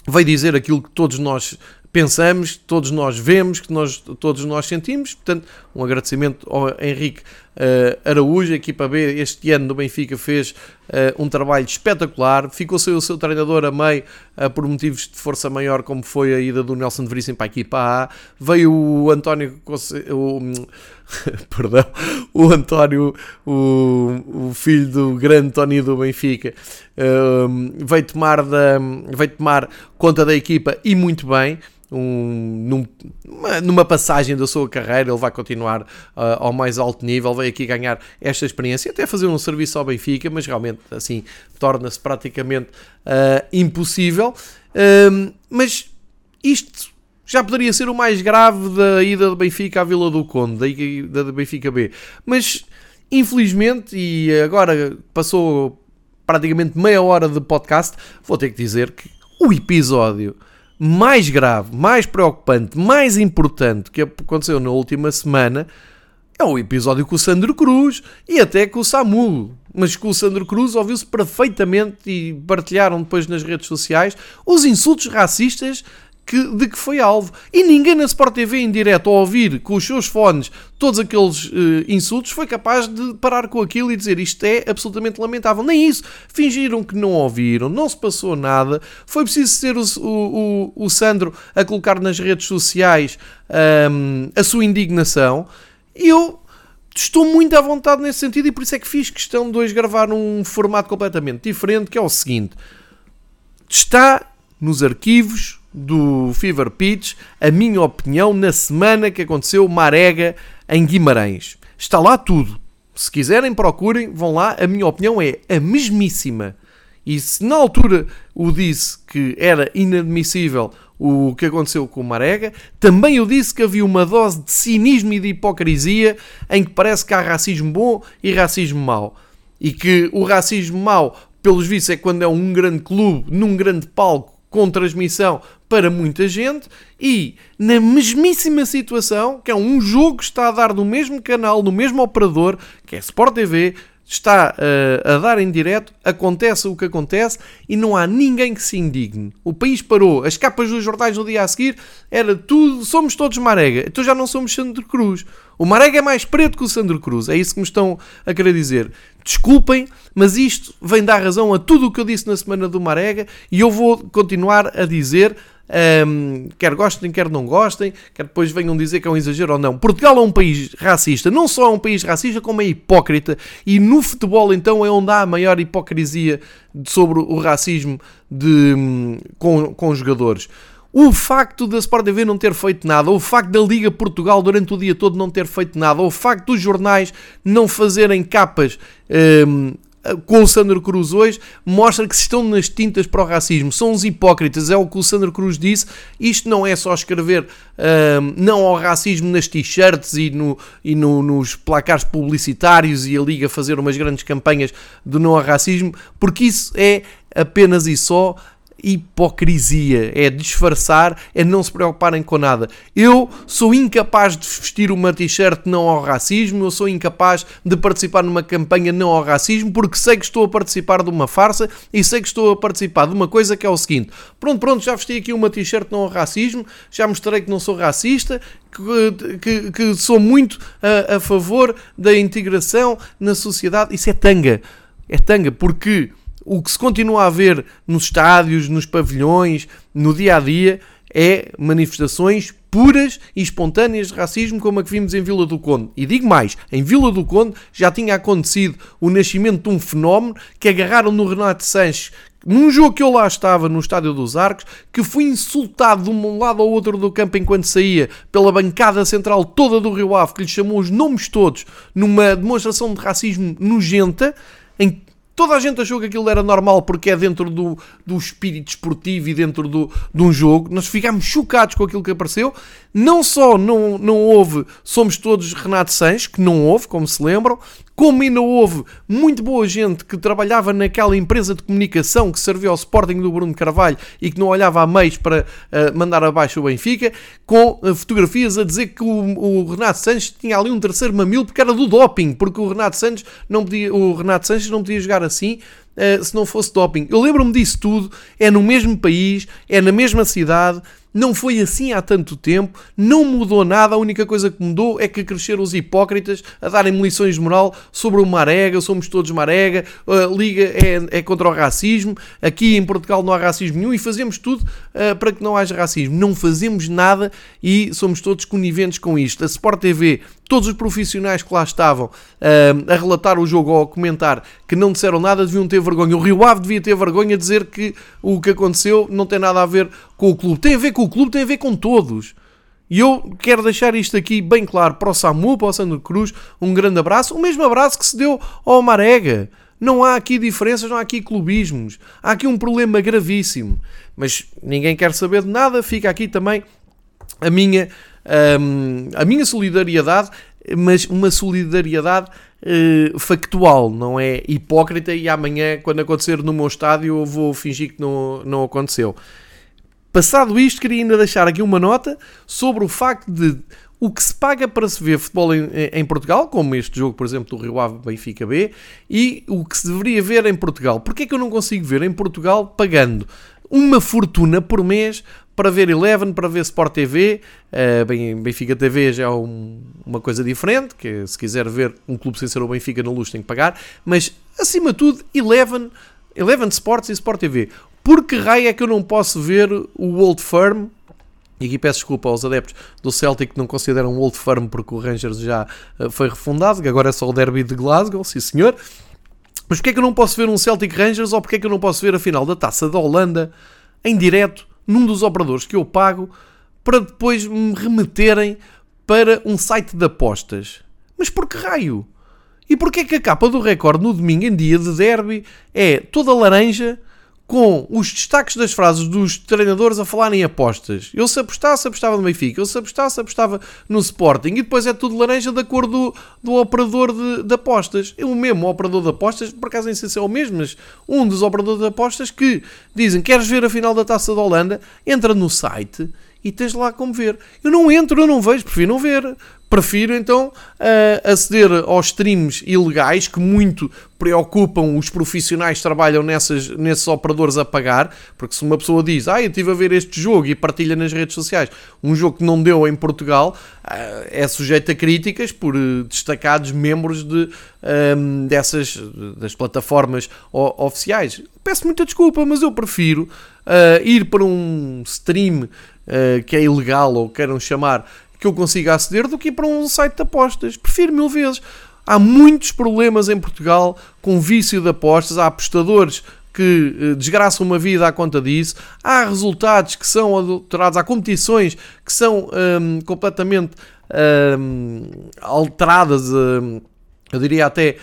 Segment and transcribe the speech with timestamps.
[0.06, 1.58] vai dizer aquilo que todos nós
[1.94, 5.14] pensamos, todos nós vemos, que nós, todos nós sentimos.
[5.14, 7.22] Portanto, um agradecimento ao Henrique
[7.56, 10.54] uh, Araújo, a equipa B este ano do Benfica fez
[10.88, 14.02] uh, um trabalho espetacular, ficou sem o seu treinador a meio
[14.36, 17.46] uh, por motivos de força maior, como foi a ida do Nelson de Veríssimo para
[17.46, 18.08] a equipa A.
[18.38, 19.60] Veio o António,
[20.10, 20.40] o,
[21.56, 21.84] perdão,
[22.32, 23.14] o António,
[23.46, 26.54] o, o, filho do grande Tony do Benfica,
[27.86, 28.78] veio, tomar da,
[29.14, 31.58] veio tomar conta da equipa e muito bem
[31.94, 32.86] um, num,
[33.62, 37.66] numa passagem da sua carreira, ele vai continuar uh, ao mais alto nível, vai aqui
[37.66, 41.24] ganhar esta experiência, até fazer um serviço ao Benfica, mas realmente assim
[41.58, 42.68] torna-se praticamente
[43.06, 44.34] uh, impossível.
[45.48, 45.88] Mas
[46.42, 46.90] isto
[47.24, 51.22] já poderia ser o mais grave da ida do Benfica à Vila do Conde, da,
[51.22, 51.92] da Benfica B.
[52.26, 52.64] Mas
[53.10, 55.80] infelizmente, e agora passou
[56.26, 59.08] praticamente meia hora de podcast, vou ter que dizer que
[59.40, 60.36] o episódio
[60.78, 65.66] mais grave, mais preocupante, mais importante que aconteceu na última semana
[66.38, 69.56] é o episódio com o Sandro Cruz e até com o Samu.
[69.72, 75.06] Mas com o Sandro Cruz ouviu-se perfeitamente e partilharam depois nas redes sociais os insultos
[75.06, 75.84] racistas
[76.26, 77.32] que, de que foi alvo.
[77.52, 81.46] E ninguém na Sport TV em direto ao ouvir com os seus fones todos aqueles
[81.46, 85.62] uh, insultos foi capaz de parar com aquilo e dizer isto é absolutamente lamentável.
[85.62, 86.02] Nem isso.
[86.28, 88.82] Fingiram que não ouviram, não se passou nada.
[89.06, 93.18] Foi preciso ser o, o, o Sandro a colocar nas redes sociais
[93.90, 95.46] um, a sua indignação.
[95.96, 96.38] E eu
[96.94, 99.72] estou muito à vontade nesse sentido e por isso é que fiz questão de hoje
[99.72, 102.54] gravar num formato completamente diferente, que é o seguinte.
[103.68, 104.26] Está
[104.60, 110.36] nos arquivos do Fever Pitch a minha opinião na semana que aconteceu Marega
[110.68, 111.58] em Guimarães.
[111.76, 112.60] Está lá tudo.
[112.94, 114.56] Se quiserem, procurem, vão lá.
[114.58, 116.54] A minha opinião é a mesmíssima.
[117.04, 122.52] E se na altura o disse que era inadmissível o que aconteceu com o Marega,
[122.78, 126.16] também eu disse que havia uma dose de cinismo e de hipocrisia
[126.48, 129.16] em que parece que há racismo bom e racismo mau.
[129.60, 133.86] E que o racismo mau, pelos vistos, é quando é um grande clube, num grande
[133.88, 136.68] palco, com transmissão para muita gente
[137.00, 141.60] e na mesmíssima situação, que é um jogo que está a dar no mesmo canal,
[141.60, 143.74] no mesmo operador, que é Sport TV,
[144.06, 147.38] está uh, a dar em direto, acontece o que acontece
[147.68, 149.32] e não há ninguém que se indigne.
[149.42, 151.76] O país parou, as capas dos jornais no dia a seguir
[152.10, 155.24] era tudo, somos todos Marega, então já não somos Sandro Cruz.
[155.56, 158.34] O Marega é mais preto que o Sandro Cruz, é isso que me estão a
[158.34, 158.92] querer dizer.
[159.24, 162.80] Desculpem, mas isto vem dar razão a tudo o que eu disse na semana do
[162.80, 165.34] Marega e eu vou continuar a dizer
[166.06, 169.58] um, quer gostem, quer não gostem, quer depois venham dizer que é um exagero ou
[169.58, 169.78] não.
[169.78, 173.80] Portugal é um país racista, não só é um país racista, como é hipócrita, e
[173.80, 176.40] no futebol então é onde há a maior hipocrisia
[176.86, 177.98] sobre o racismo
[178.30, 180.48] de, com, com jogadores.
[180.96, 184.72] O facto da Sport TV não ter feito nada, o facto da Liga Portugal durante
[184.72, 187.12] o dia todo não ter feito nada, o facto dos jornais
[187.44, 188.78] não fazerem capas
[189.44, 189.74] um,
[190.26, 193.72] com o Sandro Cruz hoje, mostra que se estão nas tintas para o racismo.
[193.72, 195.86] São os hipócritas, é o que o Sandro Cruz disse.
[196.18, 201.22] Isto não é só escrever uh, não ao racismo nas t-shirts e, no, e no,
[201.22, 204.72] nos placares publicitários e a Liga fazer umas grandes campanhas
[205.04, 207.02] do não ao racismo, porque isso é
[207.34, 208.36] apenas e só
[208.84, 212.68] hipocrisia, é disfarçar, é não se preocuparem com nada.
[212.94, 218.22] Eu sou incapaz de vestir uma t-shirt não ao racismo, eu sou incapaz de participar
[218.22, 222.04] numa campanha não ao racismo, porque sei que estou a participar de uma farsa e
[222.04, 224.94] sei que estou a participar de uma coisa que é o seguinte: pronto, pronto, já
[224.94, 229.72] vesti aqui uma t-shirt não ao racismo, já mostrei que não sou racista, que, que,
[229.72, 233.94] que sou muito a, a favor da integração na sociedade.
[233.94, 234.60] Isso é tanga.
[235.08, 236.10] É tanga, porque
[236.44, 240.80] o que se continua a ver nos estádios, nos pavilhões, no dia a dia,
[241.12, 245.90] é manifestações puras e espontâneas de racismo, como a que vimos em Vila do Conde.
[245.96, 250.34] E digo mais, em Vila do Conde já tinha acontecido o nascimento de um fenómeno
[250.58, 252.10] que agarraram no Renato Sanches,
[252.44, 256.38] num jogo que eu lá estava, no Estádio dos Arcos, que fui insultado de um
[256.38, 260.42] lado ao outro do campo enquanto saía pela bancada central toda do Rio Ave, que
[260.42, 261.64] lhe chamou os nomes todos,
[261.94, 264.34] numa demonstração de racismo nojenta,
[264.78, 264.90] em
[265.36, 267.76] Toda a gente achou que aquilo era normal porque é dentro do,
[268.06, 270.72] do espírito esportivo e dentro do, de um jogo.
[270.72, 272.54] Nós ficámos chocados com aquilo que apareceu.
[272.94, 277.58] Não só não, não houve Somos Todos Renato Sanches, que não houve, como se lembram,
[277.96, 282.76] como ainda houve muito boa gente que trabalhava naquela empresa de comunicação que serviu ao
[282.76, 286.64] Sporting do Bruno Carvalho e que não olhava a meios para uh, mandar abaixo o
[286.64, 287.12] Benfica,
[287.46, 291.44] com uh, fotografias a dizer que o, o, Renato Sanches tinha ali um terceiro mamilo
[291.44, 295.00] porque era do doping, porque o Renato Sanches não podia, o Renato Sanches não podia
[295.00, 295.58] jogar assim
[295.96, 297.06] uh, se não fosse doping.
[297.10, 300.82] Eu lembro-me disso tudo, é no mesmo país, é na mesma cidade,
[301.14, 305.06] não foi assim há tanto tempo, não mudou nada, a única coisa que mudou é
[305.06, 309.84] que cresceram os hipócritas a darem lições de moral sobre o Marega, somos todos Marega,
[310.08, 313.98] a Liga é, é contra o racismo, aqui em Portugal não há racismo nenhum e
[313.98, 316.18] fazemos tudo uh, para que não haja racismo.
[316.18, 317.30] Não fazemos nada
[317.62, 319.44] e somos todos coniventes com isto.
[319.44, 323.82] A Sport TV, todos os profissionais que lá estavam uh, a relatar o jogo ou
[323.82, 326.16] a comentar que não disseram nada deviam ter vergonha.
[326.16, 329.62] O Rio Ave devia ter vergonha de dizer que o que aconteceu não tem nada
[329.62, 330.60] a ver com o clube.
[330.60, 332.34] Tem a ver com o clube, tem a ver com todos.
[332.88, 336.34] E eu quero deixar isto aqui bem claro para o Samu, para o Sandro Cruz,
[336.60, 339.50] um grande abraço, o mesmo abraço que se deu ao Marega.
[339.80, 341.98] Não há aqui diferenças, não há aqui clubismos.
[342.22, 343.80] Há aqui um problema gravíssimo.
[344.16, 346.62] Mas ninguém quer saber de nada, fica aqui também
[347.40, 347.88] a minha,
[348.60, 350.30] um, a minha solidariedade,
[350.76, 352.30] mas uma solidariedade
[352.62, 357.94] uh, factual, não é hipócrita e amanhã, quando acontecer no meu estádio, eu vou fingir
[357.94, 359.14] que não, não aconteceu.
[360.12, 362.16] Passado isto, queria ainda deixar aqui uma nota
[362.46, 363.58] sobre o facto de
[363.98, 367.26] o que se paga para se ver futebol em, em, Portugal, como este jogo, por
[367.26, 368.70] exemplo, do Rio Ave Benfica B,
[369.08, 371.00] e o que se deveria ver em Portugal.
[371.00, 373.26] Porquê é que eu não consigo ver em Portugal pagando
[373.70, 375.24] uma fortuna por mês
[375.56, 377.40] para ver Eleven, para ver Sport TV,
[377.72, 382.16] uh, bem, Benfica TV já é um, uma coisa diferente, que se quiser ver um
[382.16, 385.90] clube sem ser o Benfica na luz tem que pagar, mas acima de tudo Eleven,
[386.34, 387.68] Eleven Sports e Sport TV.
[388.02, 390.86] Por que raio é que eu não posso ver o Old Firm?
[391.60, 394.92] E aqui peço desculpa aos adeptos do Celtic que não consideram o Old Firm porque
[394.92, 395.66] o Rangers já
[395.98, 398.74] uh, foi refundado, que agora é só o derby de Glasgow, sim senhor.
[399.68, 401.66] Mas porquê é que eu não posso ver um Celtic Rangers ou porquê é que
[401.66, 403.52] eu não posso ver a final da Taça da Holanda
[404.04, 406.30] em direto num dos operadores que eu pago
[406.82, 408.58] para depois me remeterem
[409.06, 410.82] para um site de apostas?
[411.16, 412.06] Mas por que raio?
[412.68, 415.98] E porquê é que a capa do recorde no domingo em dia de derby é
[415.98, 416.98] toda laranja
[417.46, 421.10] com os destaques das frases dos treinadores a falarem em apostas.
[421.12, 422.60] Eu se apostasse, apostava no Benfica.
[422.60, 424.48] Eu se apostasse, apostava no Sporting.
[424.48, 428.14] E depois é tudo laranja de acordo do, do operador de, de apostas.
[428.16, 430.76] É o mesmo operador de apostas, por acaso nem sei se é o mesmo, mas
[431.06, 432.62] um dos operadores de apostas que
[432.94, 434.80] dizem, queres ver a final da Taça da Holanda?
[435.06, 436.08] Entra no site
[436.44, 437.38] e tens lá como ver.
[437.62, 439.36] Eu não entro, eu não vejo, prefiro não ver.
[439.74, 446.68] Prefiro então uh, aceder aos streams ilegais que muito preocupam os profissionais que trabalham nessas,
[446.68, 450.20] nesses operadores a pagar, porque se uma pessoa diz, ah, eu estive a ver este
[450.20, 451.70] jogo e partilha nas redes sociais,
[452.02, 456.70] um jogo que não deu em Portugal, uh, é sujeito a críticas por uh, destacados
[456.70, 457.48] membros de,
[458.16, 458.96] um, dessas
[459.36, 461.42] das plataformas oficiais.
[461.64, 463.28] Peço muita desculpa, mas eu prefiro
[464.04, 465.68] ir para um stream
[466.46, 468.04] que é ilegal ou queiram chamar
[468.44, 470.76] que eu consiga aceder do que ir para um site de apostas.
[470.76, 471.62] Prefiro mil vezes.
[472.06, 475.38] Há muitos problemas em Portugal com vício de apostas.
[475.38, 478.76] Há apostadores que eh, desgraçam uma vida à conta disso.
[479.02, 480.98] Há resultados que são adulterados.
[480.98, 481.74] Há competições
[482.04, 482.50] que são
[482.80, 483.72] hum, completamente
[484.58, 485.08] hum,
[485.40, 486.30] alteradas.
[486.30, 486.82] Hum,
[487.32, 487.96] eu diria até.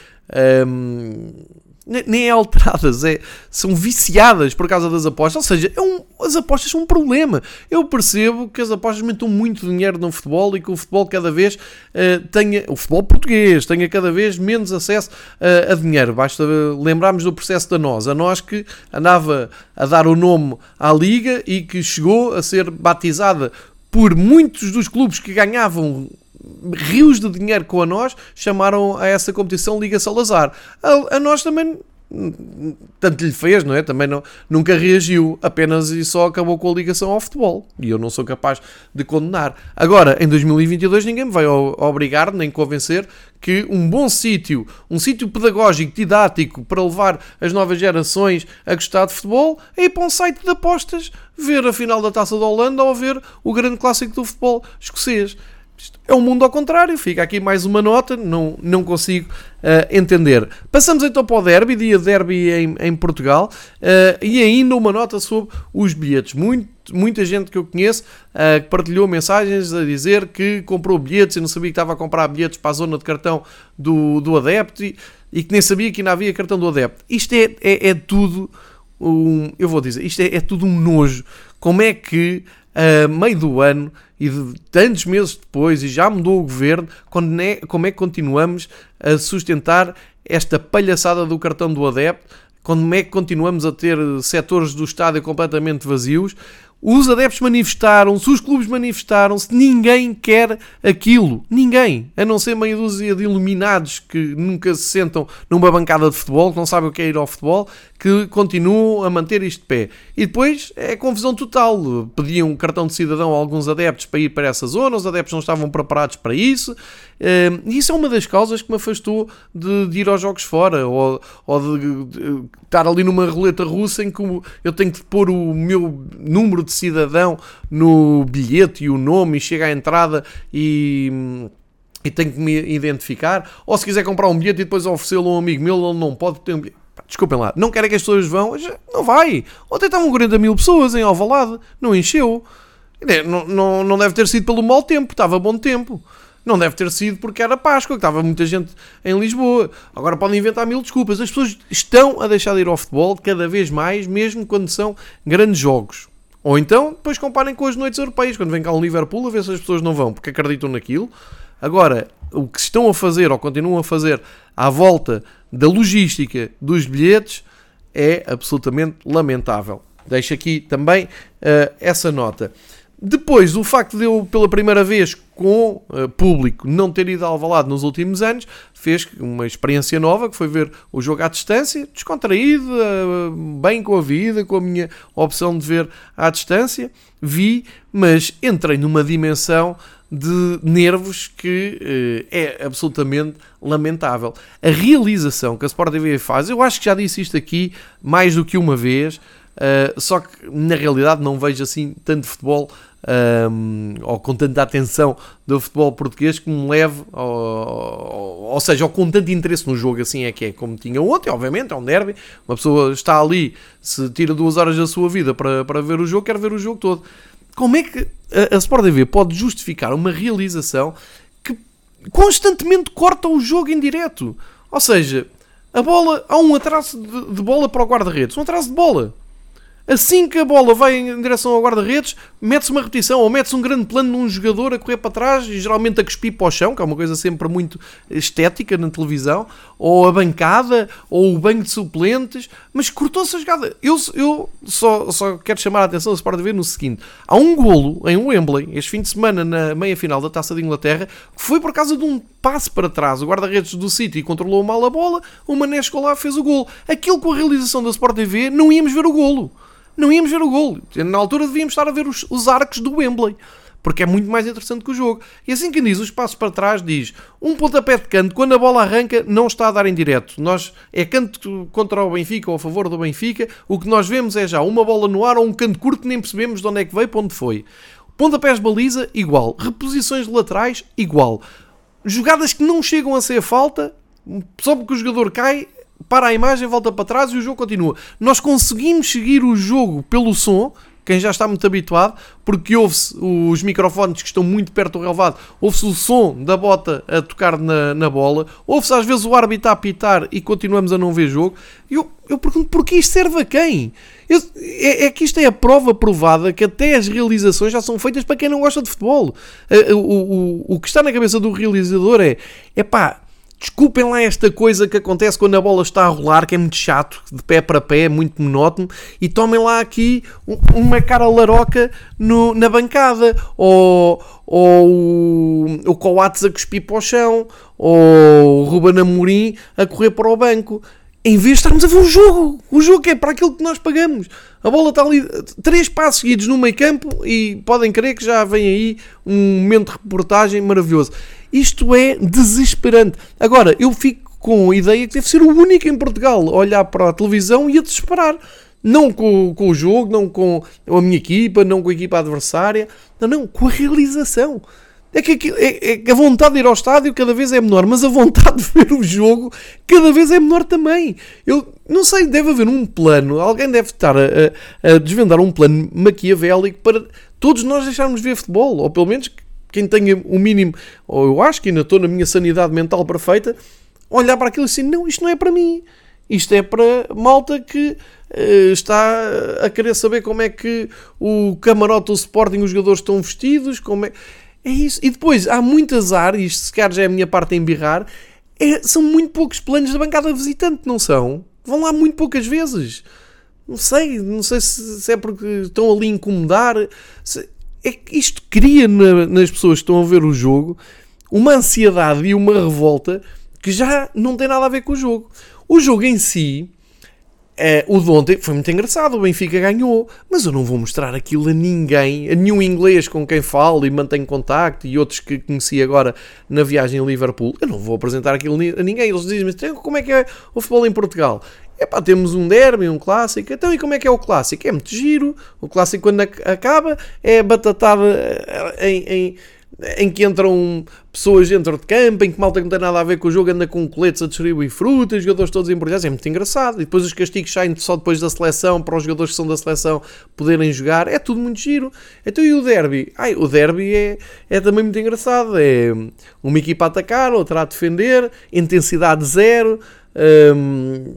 [1.86, 3.19] Nem é alteradas, é,
[3.49, 5.38] são viciadas por causa das apostas.
[5.38, 7.41] Ou seja, é um, as apostas são um problema.
[7.71, 11.32] Eu percebo que as apostas aumentam muito dinheiro no futebol e que o futebol cada
[11.32, 16.13] vez uh, tenha, o futebol português tenha cada vez menos acesso uh, a dinheiro.
[16.13, 16.43] Basta
[16.79, 18.63] lembrarmos do processo da nós, a nós que
[18.93, 23.51] andava a dar o nome à liga e que chegou a ser batizada
[23.89, 26.07] por muitos dos clubes que ganhavam
[26.74, 30.52] rios de dinheiro com a nós, chamaram a essa competição Liga Salazar.
[30.82, 31.80] A, a nós também
[33.00, 33.82] tanto lhe fez, não é?
[33.82, 37.66] Também não, nunca reagiu, apenas e só acabou com a ligação ao futebol.
[37.80, 38.62] E eu não sou capaz
[38.94, 39.56] de condenar.
[39.76, 43.08] Agora, em 2022, ninguém me vai obrigar nem convencer
[43.39, 49.06] que um bom sítio, um sítio pedagógico, didático, para levar as novas gerações a gostar
[49.06, 52.46] de futebol, é ir para um site de apostas, ver a final da Taça da
[52.46, 55.38] Holanda ou ver o grande clássico do futebol escocês.
[55.82, 56.95] Isto é um mundo ao contrário.
[56.95, 60.47] Fica aqui mais uma nota, não, não consigo uh, entender.
[60.71, 64.91] Passamos então para o derby, dia de derby em, em Portugal, uh, e ainda uma
[64.91, 66.36] nota sobre os bilhetes.
[66.36, 71.41] Muito, muita gente que eu conheço uh, partilhou mensagens a dizer que comprou bilhetes e
[71.41, 73.41] não sabia que estava a comprar bilhetes para a zona de cartão
[73.75, 74.95] do, do adepto e,
[75.34, 77.03] e que nem sabia que ainda havia cartão do adepto.
[77.09, 78.51] Isto é, é, é tudo
[78.99, 81.23] um, eu vou dizer, isto é, é tudo um nojo.
[81.59, 83.91] Como é que a meio do ano
[84.22, 86.88] e de tantos meses depois, e já mudou o governo,
[87.41, 88.69] é, como é que continuamos
[88.99, 92.36] a sustentar esta palhaçada do cartão do adepto?
[92.61, 96.36] Como é que continuamos a ter setores do estádio completamente vazios?
[96.82, 101.45] Os adeptos manifestaram-se, os clubes manifestaram-se, ninguém quer aquilo.
[101.49, 102.11] Ninguém.
[102.17, 106.51] A não ser meia dúzia de iluminados que nunca se sentam numa bancada de futebol,
[106.51, 107.67] que não sabem o que é ir ao futebol,
[107.99, 109.89] que continuam a manter isto de pé.
[110.17, 112.09] E depois é confusão total.
[112.15, 115.34] Pediam um cartão de cidadão a alguns adeptos para ir para essa zona, os adeptos
[115.34, 116.75] não estavam preparados para isso.
[117.19, 120.41] Ehm, e isso é uma das causas que me afastou de, de ir aos jogos
[120.41, 124.23] fora, ou, ou de, de, estar ali numa roleta russa em que
[124.63, 127.38] eu tenho que pôr o meu número de cidadão
[127.69, 131.49] no bilhete e o nome, e chega à entrada e
[132.03, 135.38] e que me identificar, ou se quiser comprar um bilhete e depois oferecê-lo a um
[135.38, 136.82] amigo meu, ele não pode ter um bilhete.
[137.07, 138.55] Desculpem lá, não querem que as pessoas vão?
[138.93, 139.43] Não vai.
[139.69, 142.43] Ontem estavam 40 mil pessoas em Alvalade, não encheu.
[143.26, 146.01] Não, não, não deve ter sido pelo mau tempo, estava bom tempo.
[146.45, 148.72] Não deve ter sido porque era Páscoa, que estava muita gente
[149.05, 149.69] em Lisboa.
[149.95, 151.22] Agora podem inventar mil desculpas.
[151.22, 154.95] As pessoas estão a deixar de ir ao futebol cada vez mais, mesmo quando são
[155.26, 156.07] grandes jogos.
[156.44, 159.44] Ou então, depois comparem com as noites europeias, quando vem cá um Liverpool, a ver
[159.44, 161.10] se as pessoas não vão, porque acreditam naquilo.
[161.62, 164.20] Agora, o que estão a fazer, ou continuam a fazer,
[164.58, 167.44] à volta da logística dos bilhetes,
[167.94, 169.82] é absolutamente lamentável.
[170.08, 172.52] Deixo aqui também uh, essa nota.
[173.04, 177.32] Depois, o facto de eu, pela primeira vez, com uh, público, não ter ido ao
[177.32, 181.89] Alvalade nos últimos anos, fez uma experiência nova, que foi ver o jogo à distância,
[181.91, 186.91] descontraído, uh, bem com a vida, com a minha opção de ver à distância.
[187.20, 189.76] Vi, mas entrei numa dimensão
[190.12, 194.32] de nervos que uh, é absolutamente lamentável.
[194.62, 198.36] A realização que a Sport TV faz, eu acho que já disse isto aqui mais
[198.36, 199.20] do que uma vez,
[199.97, 202.72] só que na realidade não vejo assim tanto futebol
[203.08, 209.10] um, ou com tanta atenção do futebol português que me leve, ou, seja, ou com
[209.10, 212.16] tanto interesse no jogo, assim é que é, como tinha ontem, obviamente, é um derby,
[212.47, 216.06] uma pessoa está ali, se tira duas horas da sua vida para, para ver o
[216.06, 217.04] jogo, quer ver o jogo todo.
[217.56, 220.93] Como é que a, a Sport TV pode justificar uma realização
[221.43, 221.58] que
[222.12, 224.38] constantemente corta o jogo em direto?
[224.72, 225.28] Ou seja,
[225.74, 229.14] a bola, há um atraso de, de bola para o guarda-redes, um atraso de bola.
[229.88, 233.61] Assim que a bola vai em direção ao guarda-redes, mete-se uma repetição ou mete-se um
[233.61, 236.75] grande plano num jogador a correr para trás e geralmente a cuspir para o chão,
[236.75, 237.79] que é uma coisa sempre muito
[238.09, 239.47] estética na televisão,
[239.79, 243.75] ou a bancada, ou o banco de suplentes, mas cortou-se a jogada.
[243.82, 247.55] Eu, eu só, só quero chamar a atenção da Sport TV no seguinte: há um
[247.55, 251.41] golo em Wembley, este fim de semana, na meia final da Taça de Inglaterra, que
[251.41, 253.21] foi por causa de um passe para trás.
[253.21, 256.67] O guarda-redes do City controlou mal a bola, o Mané lá fez o golo.
[256.88, 259.51] Aquilo com a realização da Sport TV, não íamos ver o golo
[259.96, 260.80] não íamos ver o gol.
[260.96, 263.36] Na altura devíamos estar a ver os, os arcos do Wembley.
[263.84, 265.22] Porque é muito mais interessante que o jogo.
[265.48, 268.58] E assim que diz, os passos para trás diz um pontapé de canto, quando a
[268.58, 270.36] bola arranca, não está a dar em direto.
[270.39, 273.48] Nós, é canto contra o Benfica ou a favor do Benfica.
[273.68, 276.22] O que nós vemos é já uma bola no ar ou um canto curto nem
[276.22, 277.66] percebemos de onde é que veio, para onde foi.
[278.16, 279.56] Pontapés de baliza, igual.
[279.58, 281.42] Reposições laterais, igual.
[282.06, 283.96] Jogadas que não chegam a ser falta,
[284.60, 285.68] só porque o jogador cai,
[286.08, 287.95] para a imagem, volta para trás e o jogo continua.
[288.20, 290.74] Nós conseguimos seguir o jogo pelo som,
[291.04, 295.38] quem já está muito habituado, porque ouve-se os microfones que estão muito perto do relevado,
[295.60, 299.70] ouve-se o som da bota a tocar na, na bola, ouve-se às vezes o árbitro
[299.70, 301.56] a apitar e continuamos a não ver jogo.
[301.89, 303.91] Eu, eu pergunto, porquê isto serve a quem?
[304.30, 307.97] Eu, é, é, que isto é a prova provada que até as realizações já são
[307.97, 309.36] feitas para quem não gosta de futebol.
[309.70, 312.38] O, o, o, o que está na cabeça do realizador é,
[312.76, 313.20] é pá,
[313.62, 316.76] Desculpem lá esta coisa que acontece quando a bola está a rolar, que é muito
[316.76, 318.88] chato, de pé para pé, muito monótono,
[319.22, 320.24] e tomem lá aqui
[320.74, 327.47] uma cara laroca no, na bancada, ou, ou o Coates a cuspir para o chão,
[327.78, 330.82] ou o Ruben Amorim a correr para o banco.
[331.24, 333.78] Em vez de estarmos a ver o jogo, o jogo é para aquilo que nós
[333.78, 334.28] pagamos.
[334.64, 335.24] A bola está ali,
[335.62, 339.91] três passos seguidos no meio campo, e podem crer que já vem aí um momento
[339.91, 341.12] de reportagem maravilhoso.
[341.52, 343.18] Isto é desesperante.
[343.39, 346.84] Agora, eu fico com a ideia que deve ser o único em Portugal a olhar
[346.86, 348.38] para a televisão e a desesperar.
[348.84, 352.88] Não com, com o jogo, não com a minha equipa, não com a equipa adversária.
[353.20, 354.62] Não, não, com a realização.
[355.14, 357.86] É que, é, é que, a vontade de ir ao estádio cada vez é menor,
[357.86, 359.52] mas a vontade de ver o jogo
[359.86, 361.18] cada vez é menor também.
[361.45, 364.22] Eu não sei, deve haver um plano, alguém deve estar a,
[364.82, 367.04] a, a desvendar um plano maquiavélico para
[367.41, 369.30] todos nós deixarmos ver futebol, ou pelo menos
[369.72, 370.74] quem tenha o mínimo,
[371.07, 373.55] ou eu acho que ainda estou na minha sanidade mental perfeita,
[374.09, 375.84] olhar para aquilo e assim, não, isto não é para mim.
[376.30, 377.97] Isto é para malta que
[378.30, 379.22] uh, está
[379.61, 380.88] a querer saber como é que
[381.19, 384.11] o camarote do Sporting, os jogadores estão vestidos, como é...
[384.63, 384.99] É isso.
[385.01, 388.05] E depois, há muitas áreas, se calhar já é a minha parte a embirrar,
[388.59, 391.43] é, são muito poucos planos da bancada visitante, não são?
[391.65, 393.03] Vão lá muito poucas vezes.
[393.67, 396.76] Não sei, não sei se, se é porque estão ali a incomodar.
[397.24, 397.49] Se,
[397.84, 400.77] é isto cria na, nas pessoas que estão a ver o jogo
[401.32, 403.21] uma ansiedade e uma revolta
[403.61, 405.29] que já não tem nada a ver com o jogo.
[405.67, 406.69] O jogo em si,
[407.55, 411.13] é, o de ontem foi muito engraçado, o Benfica ganhou, mas eu não vou mostrar
[411.15, 415.39] aquilo a ninguém, a nenhum inglês com quem falo e mantenho contacto e outros que
[415.39, 416.13] conheci agora
[416.49, 417.55] na viagem a Liverpool.
[417.61, 419.09] Eu não vou apresentar aquilo a ninguém.
[419.09, 421.41] Eles dizem-me como é que é o futebol em Portugal?
[421.82, 423.51] É pá, temos um derby, um clássico.
[423.51, 424.67] Então, e como é que é o clássico?
[424.67, 425.36] É muito giro.
[425.59, 429.36] O clássico, quando acaba, é batatada eh, em, em,
[429.97, 433.03] em que entram pessoas dentro de campo, em que malta que não tem nada a
[433.03, 436.05] ver com o jogo anda com coletes a distribuir frutas, jogadores todos embrulhados.
[436.05, 436.75] É muito engraçado.
[436.75, 439.57] E depois os castigos saem só depois da seleção, para os jogadores que são da
[439.57, 440.03] seleção
[440.38, 441.07] poderem jogar.
[441.07, 441.91] É tudo muito giro.
[442.23, 443.11] Então, e o derby?
[443.17, 444.17] Ai, o derby é,
[444.51, 445.57] é também muito engraçado.
[445.57, 445.91] É
[446.43, 449.79] uma equipa a atacar, outra a defender, intensidade zero.
[450.15, 451.15] Hum,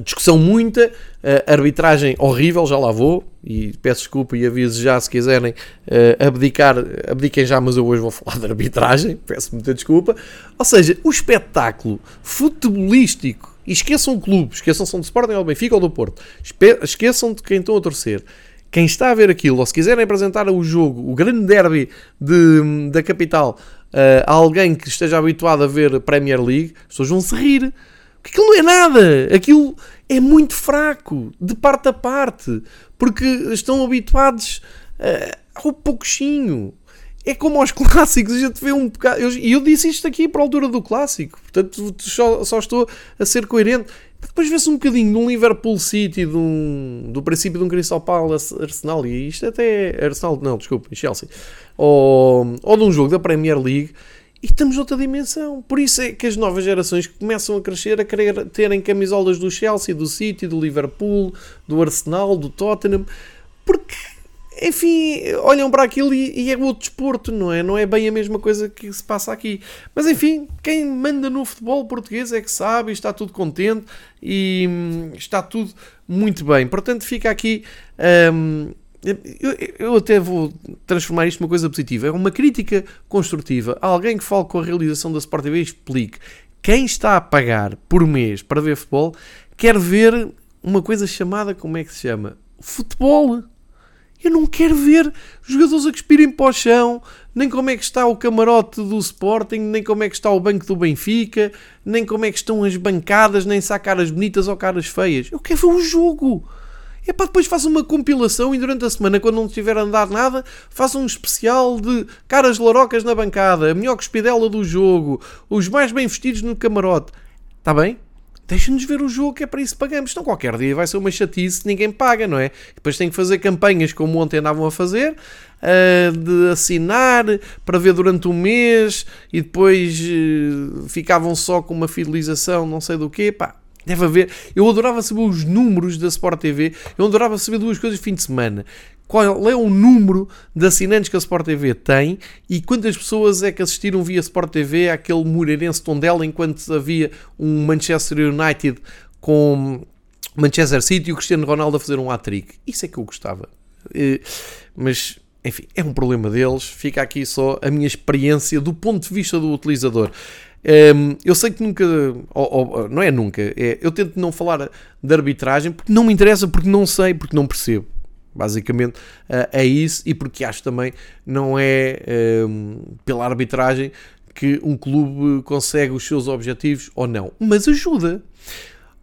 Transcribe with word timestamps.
discussão 0.00 0.38
muita, 0.38 0.86
uh, 0.86 1.50
arbitragem 1.52 2.16
horrível, 2.18 2.66
já 2.66 2.78
lá 2.78 2.90
vou, 2.90 3.24
e 3.44 3.72
peço 3.82 4.00
desculpa 4.00 4.36
e 4.36 4.46
aviso 4.46 4.80
já 4.80 4.98
se 5.00 5.10
quiserem 5.10 5.52
uh, 5.52 6.26
abdicar, 6.26 6.76
abdiquem 7.08 7.44
já, 7.44 7.60
mas 7.60 7.76
eu 7.76 7.86
hoje 7.86 8.00
vou 8.00 8.10
falar 8.12 8.38
de 8.38 8.46
arbitragem, 8.46 9.16
peço 9.26 9.54
muita 9.54 9.74
desculpa. 9.74 10.16
Ou 10.58 10.64
seja, 10.64 10.96
o 11.04 11.10
espetáculo 11.10 12.00
futebolístico, 12.22 13.52
e 13.66 13.72
esqueçam 13.72 14.14
o 14.14 14.20
clube, 14.20 14.54
esqueçam 14.54 14.84
se 14.84 14.90
são 14.90 15.00
de 15.00 15.06
Sporting 15.06 15.34
ou 15.34 15.44
do 15.44 15.46
Benfica 15.46 15.74
ou 15.74 15.80
do 15.80 15.90
Porto, 15.90 16.20
esqueçam 16.82 17.32
de 17.32 17.42
quem 17.42 17.60
estão 17.60 17.76
a 17.76 17.80
torcer. 17.80 18.22
Quem 18.72 18.86
está 18.86 19.10
a 19.10 19.14
ver 19.14 19.28
aquilo, 19.28 19.58
ou 19.58 19.66
se 19.66 19.74
quiserem 19.74 20.02
apresentar 20.02 20.48
o 20.48 20.64
jogo, 20.64 21.12
o 21.12 21.14
grande 21.14 21.44
derby 21.44 21.90
de, 22.18 22.88
da 22.90 23.02
capital, 23.02 23.58
uh, 23.92 24.24
a 24.26 24.32
alguém 24.32 24.74
que 24.74 24.88
esteja 24.88 25.18
habituado 25.18 25.62
a 25.62 25.66
ver 25.66 26.00
Premier 26.00 26.42
League, 26.42 26.72
as 26.80 26.88
pessoas 26.88 27.08
vão 27.10 27.20
se 27.20 27.34
rir 27.34 27.72
aquilo 28.24 28.46
não 28.46 28.58
é 28.58 28.62
nada. 28.62 29.34
Aquilo 29.34 29.76
é 30.08 30.20
muito 30.20 30.54
fraco, 30.54 31.32
de 31.40 31.54
parte 31.54 31.88
a 31.88 31.92
parte. 31.92 32.62
Porque 32.98 33.24
estão 33.52 33.84
habituados 33.84 34.62
uh, 34.98 35.38
ao 35.54 35.72
pouquinho. 35.72 36.74
É 37.24 37.34
como 37.34 37.60
aos 37.60 37.70
clássicos, 37.72 38.34
a 38.34 38.38
gente 38.38 38.62
vê 38.62 38.72
um 38.72 38.88
bocado. 38.88 39.20
E 39.20 39.52
eu, 39.52 39.58
eu, 39.58 39.60
disse 39.60 39.88
isto 39.88 40.06
aqui 40.06 40.28
para 40.28 40.40
a 40.40 40.44
altura 40.44 40.68
do 40.68 40.82
clássico, 40.82 41.40
portanto 41.40 41.94
só, 41.98 42.44
só 42.44 42.58
estou 42.58 42.88
a 43.18 43.24
ser 43.24 43.46
coerente. 43.46 43.86
Depois 44.20 44.48
vê-se 44.48 44.68
um 44.70 44.74
bocadinho 44.74 45.12
de 45.12 45.18
um 45.18 45.28
Liverpool 45.28 45.78
City, 45.78 46.24
de 46.24 46.36
um, 46.36 47.10
do 47.12 47.20
princípio 47.22 47.58
de 47.58 47.64
um 47.64 47.68
Crystal 47.68 48.00
Palace 48.00 48.54
Arsenal, 48.60 49.04
e 49.04 49.28
isto 49.28 49.46
até 49.46 49.90
é 49.90 50.04
Arsenal, 50.04 50.38
não, 50.40 50.56
desculpa, 50.56 50.88
Chelsea, 50.92 51.28
ou, 51.76 52.56
ou 52.62 52.76
de 52.76 52.82
um 52.84 52.92
jogo 52.92 53.10
da 53.10 53.18
Premier 53.18 53.58
League 53.58 53.90
e 54.42 54.46
estamos 54.46 54.76
noutra 54.76 54.96
dimensão. 54.96 55.62
Por 55.62 55.78
isso 55.78 56.02
é 56.02 56.12
que 56.12 56.26
as 56.26 56.36
novas 56.36 56.64
gerações 56.64 57.06
começam 57.06 57.56
a 57.56 57.60
crescer 57.60 58.00
a 58.00 58.04
querer 58.04 58.46
terem 58.46 58.80
camisolas 58.80 59.38
do 59.38 59.50
Chelsea, 59.50 59.94
do 59.94 60.06
City, 60.06 60.48
do 60.48 60.60
Liverpool, 60.60 61.32
do 61.66 61.80
Arsenal, 61.80 62.36
do 62.36 62.48
Tottenham, 62.48 63.06
porque, 63.64 63.94
enfim, 64.60 65.22
olham 65.42 65.70
para 65.70 65.84
aquilo 65.84 66.12
e, 66.12 66.46
e 66.46 66.50
é 66.50 66.56
outro 66.56 66.80
desporto, 66.80 67.30
não 67.30 67.52
é? 67.52 67.62
Não 67.62 67.78
é 67.78 67.86
bem 67.86 68.08
a 68.08 68.12
mesma 68.12 68.40
coisa 68.40 68.68
que 68.68 68.92
se 68.92 69.04
passa 69.04 69.32
aqui. 69.32 69.60
Mas, 69.94 70.06
enfim, 70.06 70.48
quem 70.60 70.84
manda 70.84 71.30
no 71.30 71.44
futebol 71.44 71.84
português 71.84 72.32
é 72.32 72.40
que 72.40 72.50
sabe, 72.50 72.90
está 72.90 73.12
tudo 73.12 73.32
contente 73.32 73.86
e 74.20 74.66
hum, 74.68 75.12
está 75.14 75.40
tudo 75.40 75.72
muito 76.08 76.44
bem. 76.44 76.66
Portanto, 76.66 77.04
fica 77.04 77.30
aqui. 77.30 77.62
Hum, 78.32 78.72
eu, 79.04 79.56
eu, 79.78 79.96
até 79.96 80.20
vou 80.20 80.52
transformar 80.86 81.26
isto 81.26 81.40
numa 81.40 81.48
coisa 81.48 81.68
positiva. 81.68 82.06
É 82.06 82.10
uma 82.10 82.30
crítica 82.30 82.84
construtiva. 83.08 83.76
Alguém 83.80 84.16
que 84.16 84.24
fale 84.24 84.44
com 84.44 84.60
a 84.60 84.64
realização 84.64 85.12
da 85.12 85.18
Sport 85.18 85.42
TV 85.44 85.60
explique 85.60 86.18
quem 86.62 86.84
está 86.84 87.16
a 87.16 87.20
pagar 87.20 87.76
por 87.88 88.06
mês 88.06 88.40
para 88.42 88.60
ver 88.60 88.76
futebol 88.76 89.14
quer 89.56 89.76
ver 89.76 90.32
uma 90.62 90.80
coisa 90.80 91.06
chamada, 91.06 91.54
como 91.54 91.76
é 91.76 91.84
que 91.84 91.92
se 91.92 92.02
chama? 92.02 92.38
Futebol. 92.60 93.42
Eu 94.22 94.30
não 94.30 94.46
quero 94.46 94.76
ver 94.76 95.12
jogadores 95.42 95.84
a 95.84 95.90
cuspirem 95.90 96.30
para 96.30 96.46
o 96.46 96.52
chão, 96.52 97.02
nem 97.34 97.48
como 97.48 97.70
é 97.70 97.76
que 97.76 97.82
está 97.82 98.06
o 98.06 98.16
camarote 98.16 98.80
do 98.80 98.96
Sporting, 98.98 99.58
nem 99.58 99.82
como 99.82 100.04
é 100.04 100.08
que 100.08 100.14
está 100.14 100.30
o 100.30 100.38
banco 100.38 100.64
do 100.64 100.76
Benfica, 100.76 101.50
nem 101.84 102.06
como 102.06 102.24
é 102.24 102.30
que 102.30 102.38
estão 102.38 102.62
as 102.62 102.76
bancadas, 102.76 103.44
nem 103.44 103.60
se 103.60 103.72
há 103.72 103.78
caras 103.80 104.12
bonitas 104.12 104.46
ou 104.46 104.56
caras 104.56 104.86
feias. 104.86 105.28
Eu 105.32 105.40
quero 105.40 105.60
ver 105.60 105.66
o 105.66 105.82
jogo. 105.82 106.48
É 107.06 107.12
para 107.12 107.26
depois 107.26 107.46
faça 107.46 107.66
uma 107.68 107.82
compilação 107.82 108.54
e 108.54 108.58
durante 108.58 108.84
a 108.84 108.90
semana, 108.90 109.18
quando 109.18 109.36
não 109.36 109.48
tiver 109.48 109.76
andado 109.76 110.12
nada, 110.12 110.44
faça 110.70 110.98
um 110.98 111.06
especial 111.06 111.80
de 111.80 112.06
caras 112.28 112.58
larocas 112.58 113.02
na 113.02 113.14
bancada, 113.14 113.70
a 113.70 113.74
melhor 113.74 113.96
cuspidela 113.96 114.48
do 114.48 114.62
jogo, 114.62 115.20
os 115.50 115.68
mais 115.68 115.90
bem 115.90 116.06
vestidos 116.06 116.42
no 116.42 116.54
camarote. 116.54 117.12
Está 117.58 117.74
bem? 117.74 117.98
Deixa-nos 118.46 118.84
ver 118.84 119.00
o 119.00 119.08
jogo 119.08 119.34
que 119.34 119.44
é 119.44 119.46
para 119.46 119.62
isso 119.62 119.74
que 119.74 119.80
pagamos. 119.80 120.10
Então 120.10 120.22
qualquer 120.22 120.56
dia 120.58 120.74
vai 120.74 120.86
ser 120.86 120.96
uma 120.96 121.10
chatice, 121.10 121.66
ninguém 121.66 121.90
paga, 121.90 122.28
não 122.28 122.38
é? 122.38 122.50
Depois 122.74 122.96
tem 122.96 123.08
que 123.08 123.16
fazer 123.16 123.38
campanhas 123.38 123.92
como 123.92 124.18
ontem 124.18 124.38
andavam 124.38 124.66
a 124.66 124.70
fazer, 124.70 125.12
uh, 125.62 126.16
de 126.16 126.50
assinar 126.50 127.24
para 127.64 127.78
ver 127.78 127.94
durante 127.94 128.28
um 128.28 128.32
mês 128.32 129.06
e 129.32 129.40
depois 129.40 129.98
uh, 130.00 130.88
ficavam 130.88 131.34
só 131.34 131.62
com 131.62 131.72
uma 131.72 131.88
fidelização, 131.88 132.66
não 132.66 132.80
sei 132.80 132.96
do 132.96 133.08
quê. 133.08 133.32
Pá, 133.32 133.56
Deve 133.84 134.04
haver. 134.04 134.30
Eu 134.54 134.68
adorava 134.68 135.02
saber 135.02 135.22
os 135.22 135.44
números 135.44 135.98
da 135.98 136.08
Sport 136.08 136.40
TV. 136.40 136.74
Eu 136.96 137.06
adorava 137.06 137.36
saber 137.38 137.58
duas 137.58 137.78
coisas 137.78 137.98
de 137.98 138.04
fim 138.04 138.14
de 138.14 138.22
semana. 138.22 138.64
Qual 139.08 139.50
é 139.50 139.54
o 139.54 139.68
número 139.68 140.26
de 140.56 140.66
assinantes 140.66 141.10
que 141.10 141.16
a 141.16 141.18
Sport 141.18 141.44
TV 141.44 141.74
tem 141.74 142.18
e 142.48 142.62
quantas 142.62 142.96
pessoas 142.96 143.42
é 143.42 143.52
que 143.52 143.60
assistiram 143.60 144.02
via 144.02 144.20
Sport 144.20 144.50
TV 144.50 144.88
àquele 144.88 145.22
Moreirense 145.24 145.82
Tondela 145.82 146.24
enquanto 146.24 146.72
havia 146.72 147.10
um 147.38 147.66
Manchester 147.66 148.32
United 148.32 148.78
com 149.20 149.84
Manchester 150.34 150.80
City 150.80 151.10
e 151.10 151.12
o 151.12 151.16
Cristiano 151.16 151.44
Ronaldo 151.46 151.76
a 151.76 151.80
fazer 151.80 151.98
um 151.98 152.10
hat-trick. 152.10 152.54
Isso 152.66 152.86
é 152.86 152.88
que 152.88 152.96
eu 152.96 153.04
gostava. 153.04 153.50
Mas, 154.74 155.18
enfim, 155.44 155.64
é 155.74 155.84
um 155.84 155.92
problema 155.92 156.30
deles. 156.30 156.64
Fica 156.64 157.02
aqui 157.02 157.26
só 157.26 157.58
a 157.60 157.70
minha 157.70 157.86
experiência 157.86 158.62
do 158.62 158.72
ponto 158.72 159.06
de 159.06 159.14
vista 159.14 159.38
do 159.38 159.52
utilizador. 159.52 160.10
Um, 160.64 161.16
eu 161.24 161.34
sei 161.34 161.50
que 161.50 161.62
nunca, 161.62 161.84
ou, 161.84 162.70
ou, 162.70 162.88
não 162.88 163.02
é 163.02 163.10
nunca, 163.10 163.42
é, 163.42 163.78
eu 163.80 163.90
tento 163.90 164.18
não 164.18 164.30
falar 164.30 164.70
de 165.02 165.14
arbitragem 165.14 165.72
porque 165.72 165.92
não 165.92 166.04
me 166.04 166.12
interessa, 166.12 166.46
porque 166.46 166.68
não 166.68 166.86
sei, 166.86 167.12
porque 167.14 167.34
não 167.34 167.46
percebo. 167.46 167.86
Basicamente 168.34 168.96
uh, 169.28 169.48
é 169.52 169.64
isso, 169.64 170.02
e 170.06 170.14
porque 170.14 170.44
acho 170.44 170.62
também 170.62 170.94
não 171.26 171.58
é 171.58 172.00
um, 172.48 172.80
pela 173.04 173.26
arbitragem 173.26 173.92
que 174.34 174.58
um 174.62 174.74
clube 174.76 175.42
consegue 175.42 175.92
os 175.92 176.06
seus 176.06 176.28
objetivos 176.28 176.90
ou 176.94 177.06
não, 177.06 177.32
mas 177.38 177.68
ajuda. 177.68 178.22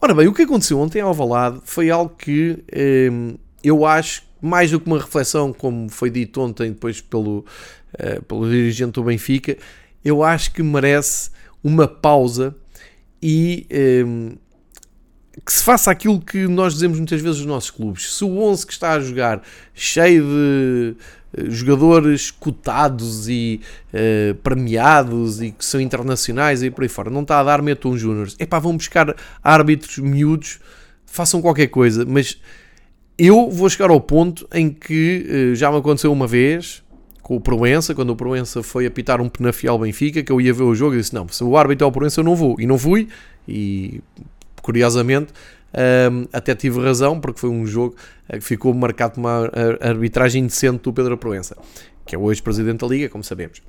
Ora 0.02 0.16
bem, 0.16 0.28
o 0.28 0.34
que 0.34 0.44
aconteceu 0.44 0.80
ontem 0.80 1.02
ao 1.02 1.14
Valade 1.14 1.60
foi 1.66 1.92
algo 1.92 2.16
que 2.18 2.58
um, 3.12 3.36
eu 3.64 3.86
acho 3.86 4.24
mais 4.42 4.72
do 4.72 4.80
que 4.80 4.88
uma 4.88 4.98
reflexão, 4.98 5.52
como 5.52 5.90
foi 5.90 6.10
dito 6.10 6.42
ontem 6.42 6.72
depois 6.72 7.02
pelo, 7.02 7.46
uh, 7.94 8.24
pelo 8.24 8.50
dirigente 8.50 8.94
do 8.94 9.04
Benfica, 9.04 9.58
eu 10.04 10.24
acho 10.24 10.54
que 10.54 10.64
merece 10.64 11.30
uma 11.64 11.88
pausa 11.88 12.56
e 13.22 13.68
um, 13.70 13.76
ehm, 13.76 14.38
que 15.46 15.54
se 15.54 15.64
faça 15.64 15.92
aquilo 15.92 16.20
que 16.20 16.48
nós 16.48 16.74
dizemos 16.74 16.98
muitas 16.98 17.22
vezes 17.22 17.40
nos 17.40 17.48
nossos 17.48 17.72
clubes. 17.72 18.16
Se 18.16 18.24
o 18.24 18.40
11 18.40 18.66
que 18.66 18.74
está 18.74 18.94
a 18.94 19.00
jogar 19.00 19.42
cheio 19.74 20.24
de 20.24 20.96
eh, 21.38 21.50
jogadores 21.50 22.32
cotados 22.32 23.30
e 23.30 23.62
uh, 23.94 24.36
premiados 24.36 25.42
e 25.42 25.52
que 25.52 25.64
são 25.64 25.80
internacionais 25.80 26.64
e 26.64 26.72
por 26.72 26.84
aí 26.84 26.90
fora, 26.90 27.10
não 27.10 27.22
está 27.22 27.40
a 27.40 27.44
dar 27.44 27.62
metam 27.62 27.98
júniores. 27.98 28.36
É 28.40 28.46
pá, 28.46 28.60
vão 28.60 28.76
buscar 28.76 29.16
árbitros 29.44 30.00
miúdos, 30.00 30.60
façam 31.06 31.42
qualquer 31.42 31.68
coisa, 31.68 32.04
mas 32.06 32.40
eu 33.18 33.50
vou 33.50 33.70
chegar 33.70 33.92
ao 33.92 34.02
ponto 34.02 34.48
em 34.54 34.70
que 34.70 35.52
uh, 35.52 35.56
já 35.56 35.72
me 35.72 35.78
aconteceu 35.78 36.12
uma 36.12 36.26
vez, 36.26 36.84
com 37.30 37.36
o 37.36 37.40
Proença, 37.40 37.94
quando 37.94 38.10
o 38.10 38.16
Proença 38.16 38.64
foi 38.64 38.88
apitar 38.88 39.22
um 39.22 39.30
penafial 39.30 39.78
Benfica, 39.78 40.24
que 40.24 40.32
eu 40.32 40.42
ia 40.42 40.52
ver 40.52 40.64
o 40.64 40.74
jogo 40.74 40.96
e 40.96 40.98
disse: 40.98 41.14
Não, 41.14 41.28
se 41.28 41.44
o 41.44 41.56
árbitro 41.56 41.86
é 41.86 41.88
o 41.88 41.92
Proença, 41.92 42.22
eu 42.22 42.24
não 42.24 42.36
vou. 42.36 42.60
E 42.60 42.66
não 42.66 42.76
fui, 42.76 43.08
e 43.48 44.02
curiosamente. 44.64 45.32
Um, 46.12 46.26
até 46.34 46.56
tive 46.56 46.82
razão, 46.82 47.20
porque 47.20 47.40
foi 47.40 47.52
um 47.52 47.64
jogo 47.68 47.96
eh, 48.28 48.40
que 48.40 48.44
ficou 48.44 48.74
marcado 48.74 49.14
por 49.14 49.20
uma 49.20 49.52
arbitragem 49.80 50.44
indecente 50.44 50.82
do 50.82 50.92
Pedro 50.92 51.16
Proença, 51.16 51.56
que 52.04 52.16
é 52.16 52.18
hoje 52.18 52.42
presidente 52.42 52.80
da 52.80 52.88
Liga, 52.88 53.08
como 53.08 53.24
sabemos. 53.24 53.62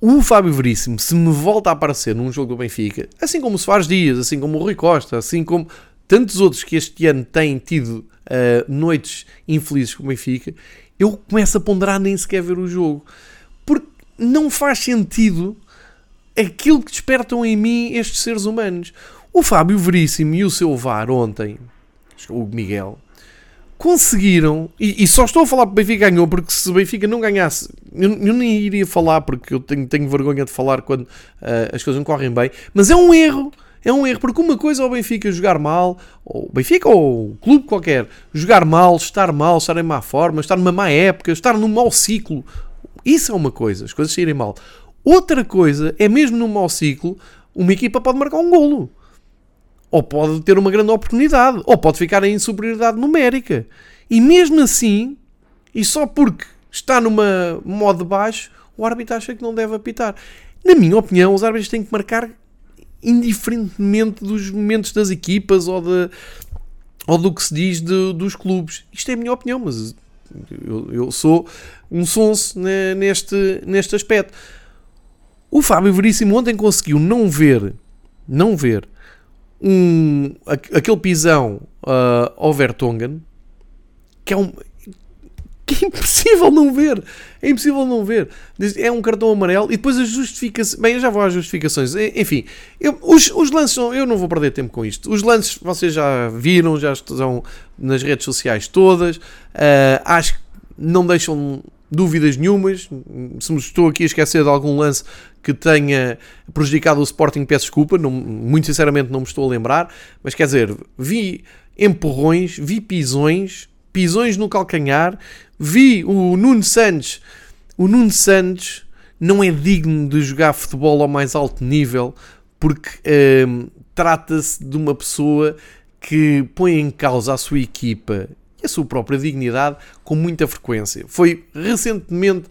O 0.00 0.22
Fábio 0.22 0.50
Veríssimo, 0.54 0.98
se 0.98 1.14
me 1.14 1.30
volta 1.30 1.68
a 1.68 1.74
aparecer 1.74 2.14
num 2.14 2.32
jogo 2.32 2.54
do 2.54 2.56
Benfica, 2.56 3.06
assim 3.20 3.42
como 3.42 3.56
o 3.56 3.58
Soares 3.58 3.86
Dias, 3.86 4.18
assim 4.18 4.40
como 4.40 4.56
o 4.56 4.62
Rui 4.62 4.74
Costa, 4.74 5.18
assim 5.18 5.44
como 5.44 5.68
tantos 6.06 6.40
outros 6.40 6.64
que 6.64 6.74
este 6.74 7.04
ano 7.06 7.26
têm 7.26 7.58
tido 7.58 8.06
uh, 8.24 8.64
noites 8.66 9.26
infelizes 9.46 9.94
com 9.94 10.04
o 10.04 10.06
Benfica, 10.06 10.54
eu 10.98 11.18
começo 11.28 11.58
a 11.58 11.60
ponderar 11.60 12.00
nem 12.00 12.16
sequer 12.16 12.42
ver 12.42 12.58
o 12.58 12.68
jogo. 12.68 13.04
Porque 13.64 13.86
não 14.18 14.50
faz 14.50 14.80
sentido 14.80 15.56
aquilo 16.36 16.82
que 16.82 16.90
despertam 16.90 17.44
em 17.44 17.56
mim 17.56 17.92
estes 17.92 18.20
seres 18.20 18.44
humanos. 18.44 18.92
O 19.32 19.42
Fábio 19.42 19.78
Veríssimo 19.78 20.34
e 20.34 20.44
o 20.44 20.50
seu 20.50 20.76
VAR 20.76 21.10
ontem, 21.10 21.58
o 22.28 22.44
Miguel, 22.44 22.98
conseguiram, 23.76 24.68
e, 24.78 25.04
e, 25.04 25.06
só 25.06 25.24
estou 25.24 25.42
a 25.42 25.46
falar 25.46 25.64
que 25.66 25.72
o 25.72 25.74
Benfica 25.74 26.10
ganhou, 26.10 26.26
porque 26.26 26.50
se 26.50 26.68
o 26.68 26.72
Benfica 26.72 27.06
não 27.06 27.20
ganhasse, 27.20 27.68
eu, 27.94 28.10
eu 28.12 28.34
nem 28.34 28.60
iria 28.60 28.84
falar, 28.84 29.20
porque 29.20 29.54
eu 29.54 29.60
tenho, 29.60 29.86
tenho 29.86 30.08
vergonha 30.08 30.44
de 30.44 30.50
falar 30.50 30.82
quando 30.82 31.02
uh, 31.02 31.72
as 31.72 31.84
coisas 31.84 31.96
não 31.96 32.04
correm 32.04 32.30
bem, 32.30 32.50
mas 32.74 32.90
é 32.90 32.96
um 32.96 33.14
erro 33.14 33.52
é 33.90 33.92
um 33.92 34.06
erro, 34.06 34.20
porque 34.20 34.40
uma 34.40 34.56
coisa 34.56 34.82
é 34.82 34.86
o 34.86 34.90
Benfica 34.90 35.30
jogar 35.32 35.58
mal, 35.58 35.98
ou 36.24 36.50
Benfica 36.52 36.88
ou 36.88 37.36
clube 37.40 37.64
qualquer, 37.64 38.06
jogar 38.32 38.64
mal, 38.64 38.96
estar 38.96 39.32
mal, 39.32 39.58
estar 39.58 39.76
em 39.76 39.82
má 39.82 40.00
forma, 40.00 40.40
estar 40.40 40.56
numa 40.56 40.72
má 40.72 40.90
época, 40.90 41.32
estar 41.32 41.56
num 41.56 41.68
mau 41.68 41.90
ciclo. 41.90 42.44
Isso 43.04 43.32
é 43.32 43.34
uma 43.34 43.50
coisa, 43.50 43.84
as 43.84 43.92
coisas 43.92 44.14
saírem 44.14 44.34
mal. 44.34 44.54
Outra 45.04 45.44
coisa 45.44 45.94
é 45.98 46.08
mesmo 46.08 46.36
num 46.36 46.48
mau 46.48 46.68
ciclo, 46.68 47.16
uma 47.54 47.72
equipa 47.72 48.00
pode 48.00 48.18
marcar 48.18 48.38
um 48.38 48.50
golo. 48.50 48.90
Ou 49.90 50.02
pode 50.02 50.42
ter 50.42 50.58
uma 50.58 50.70
grande 50.70 50.90
oportunidade, 50.90 51.62
ou 51.64 51.78
pode 51.78 51.98
ficar 51.98 52.22
em 52.24 52.38
superioridade 52.38 52.98
numérica. 53.00 53.66
E 54.10 54.20
mesmo 54.20 54.60
assim, 54.60 55.16
e 55.74 55.84
só 55.84 56.06
porque 56.06 56.44
está 56.70 57.00
numa 57.00 57.60
modo 57.64 58.04
baixo, 58.04 58.50
o 58.76 58.84
árbitro 58.84 59.16
acha 59.16 59.34
que 59.34 59.42
não 59.42 59.54
deve 59.54 59.74
apitar. 59.74 60.14
Na 60.64 60.74
minha 60.74 60.96
opinião, 60.96 61.32
os 61.32 61.42
árbitros 61.42 61.68
têm 61.68 61.82
que 61.82 61.90
marcar 61.90 62.30
indiferentemente 63.02 64.24
dos 64.24 64.50
momentos 64.50 64.92
das 64.92 65.10
equipas 65.10 65.68
ou, 65.68 65.80
de, 65.80 66.10
ou 67.06 67.18
do 67.18 67.32
que 67.32 67.42
se 67.42 67.54
diz 67.54 67.80
de, 67.80 68.12
dos 68.12 68.34
clubes. 68.34 68.84
Isto 68.92 69.10
é 69.10 69.14
a 69.14 69.16
minha 69.16 69.32
opinião, 69.32 69.58
mas 69.58 69.94
eu, 70.66 70.92
eu 70.92 71.12
sou 71.12 71.46
um 71.90 72.04
sonso 72.04 72.58
neste, 72.96 73.62
neste 73.66 73.94
aspecto. 73.94 74.32
O 75.50 75.62
Fábio 75.62 75.92
Veríssimo 75.92 76.36
ontem 76.36 76.54
conseguiu 76.54 76.98
não 76.98 77.28
ver, 77.30 77.74
não 78.28 78.56
ver 78.56 78.86
um, 79.60 80.34
aquele 80.46 80.96
pisão 80.98 81.60
uh, 81.82 82.32
ao 82.36 82.52
Vertonghen, 82.52 83.22
que 84.24 84.34
é 84.34 84.36
um, 84.36 84.52
que 85.68 85.84
é 85.84 85.88
impossível 85.88 86.50
não 86.50 86.72
ver. 86.72 87.02
É 87.42 87.50
impossível 87.50 87.84
não 87.84 88.04
ver. 88.04 88.28
É 88.76 88.90
um 88.90 89.02
cartão 89.02 89.30
amarelo 89.30 89.66
e 89.66 89.76
depois 89.76 89.98
as 89.98 90.08
justificações. 90.08 90.80
Bem, 90.80 90.94
eu 90.94 91.00
já 91.00 91.10
vou 91.10 91.22
às 91.22 91.32
justificações. 91.32 91.94
Enfim, 91.94 92.44
eu, 92.80 92.98
os, 93.02 93.30
os 93.30 93.50
lances, 93.50 93.76
eu 93.76 94.06
não 94.06 94.16
vou 94.16 94.28
perder 94.28 94.50
tempo 94.52 94.72
com 94.72 94.84
isto. 94.84 95.12
Os 95.12 95.22
lances 95.22 95.58
vocês 95.60 95.92
já 95.92 96.28
viram, 96.30 96.78
já 96.78 96.92
estão 96.92 97.42
nas 97.78 98.02
redes 98.02 98.24
sociais 98.24 98.66
todas. 98.66 99.16
Uh, 99.18 100.00
acho 100.04 100.34
que 100.34 100.40
não 100.76 101.06
deixam 101.06 101.62
dúvidas 101.90 102.36
nenhumas. 102.36 102.88
Se 103.40 103.52
me 103.52 103.58
estou 103.58 103.88
aqui 103.88 104.04
a 104.04 104.06
esquecer 104.06 104.42
de 104.42 104.48
algum 104.48 104.76
lance 104.76 105.04
que 105.42 105.52
tenha 105.52 106.18
prejudicado 106.52 107.00
o 107.00 107.04
Sporting, 107.04 107.44
peço 107.44 107.66
desculpa. 107.66 107.98
Não, 107.98 108.10
muito 108.10 108.66
sinceramente, 108.66 109.12
não 109.12 109.20
me 109.20 109.26
estou 109.26 109.44
a 109.44 109.48
lembrar. 109.50 109.92
Mas 110.22 110.34
quer 110.34 110.46
dizer, 110.46 110.74
vi 110.96 111.44
empurrões, 111.78 112.56
vi 112.58 112.80
pisões 112.80 113.68
pisões 113.98 114.36
no 114.36 114.48
calcanhar. 114.48 115.18
Vi 115.58 116.04
o 116.04 116.36
Nuno 116.36 116.62
Santos. 116.62 117.20
O 117.76 117.88
Nuno 117.88 118.10
Santos 118.10 118.86
não 119.18 119.42
é 119.42 119.50
digno 119.50 120.08
de 120.08 120.20
jogar 120.22 120.52
futebol 120.52 121.02
ao 121.02 121.08
mais 121.08 121.34
alto 121.34 121.64
nível 121.64 122.14
porque 122.60 123.00
hum, 123.46 123.68
trata-se 123.94 124.62
de 124.64 124.76
uma 124.76 124.94
pessoa 124.94 125.56
que 126.00 126.44
põe 126.54 126.78
em 126.78 126.90
causa 126.90 127.34
a 127.34 127.36
sua 127.36 127.58
equipa 127.58 128.28
e 128.62 128.66
a 128.66 128.68
sua 128.68 128.84
própria 128.84 129.18
dignidade 129.18 129.76
com 130.04 130.14
muita 130.14 130.46
frequência. 130.46 131.04
Foi 131.08 131.44
recentemente 131.52 132.46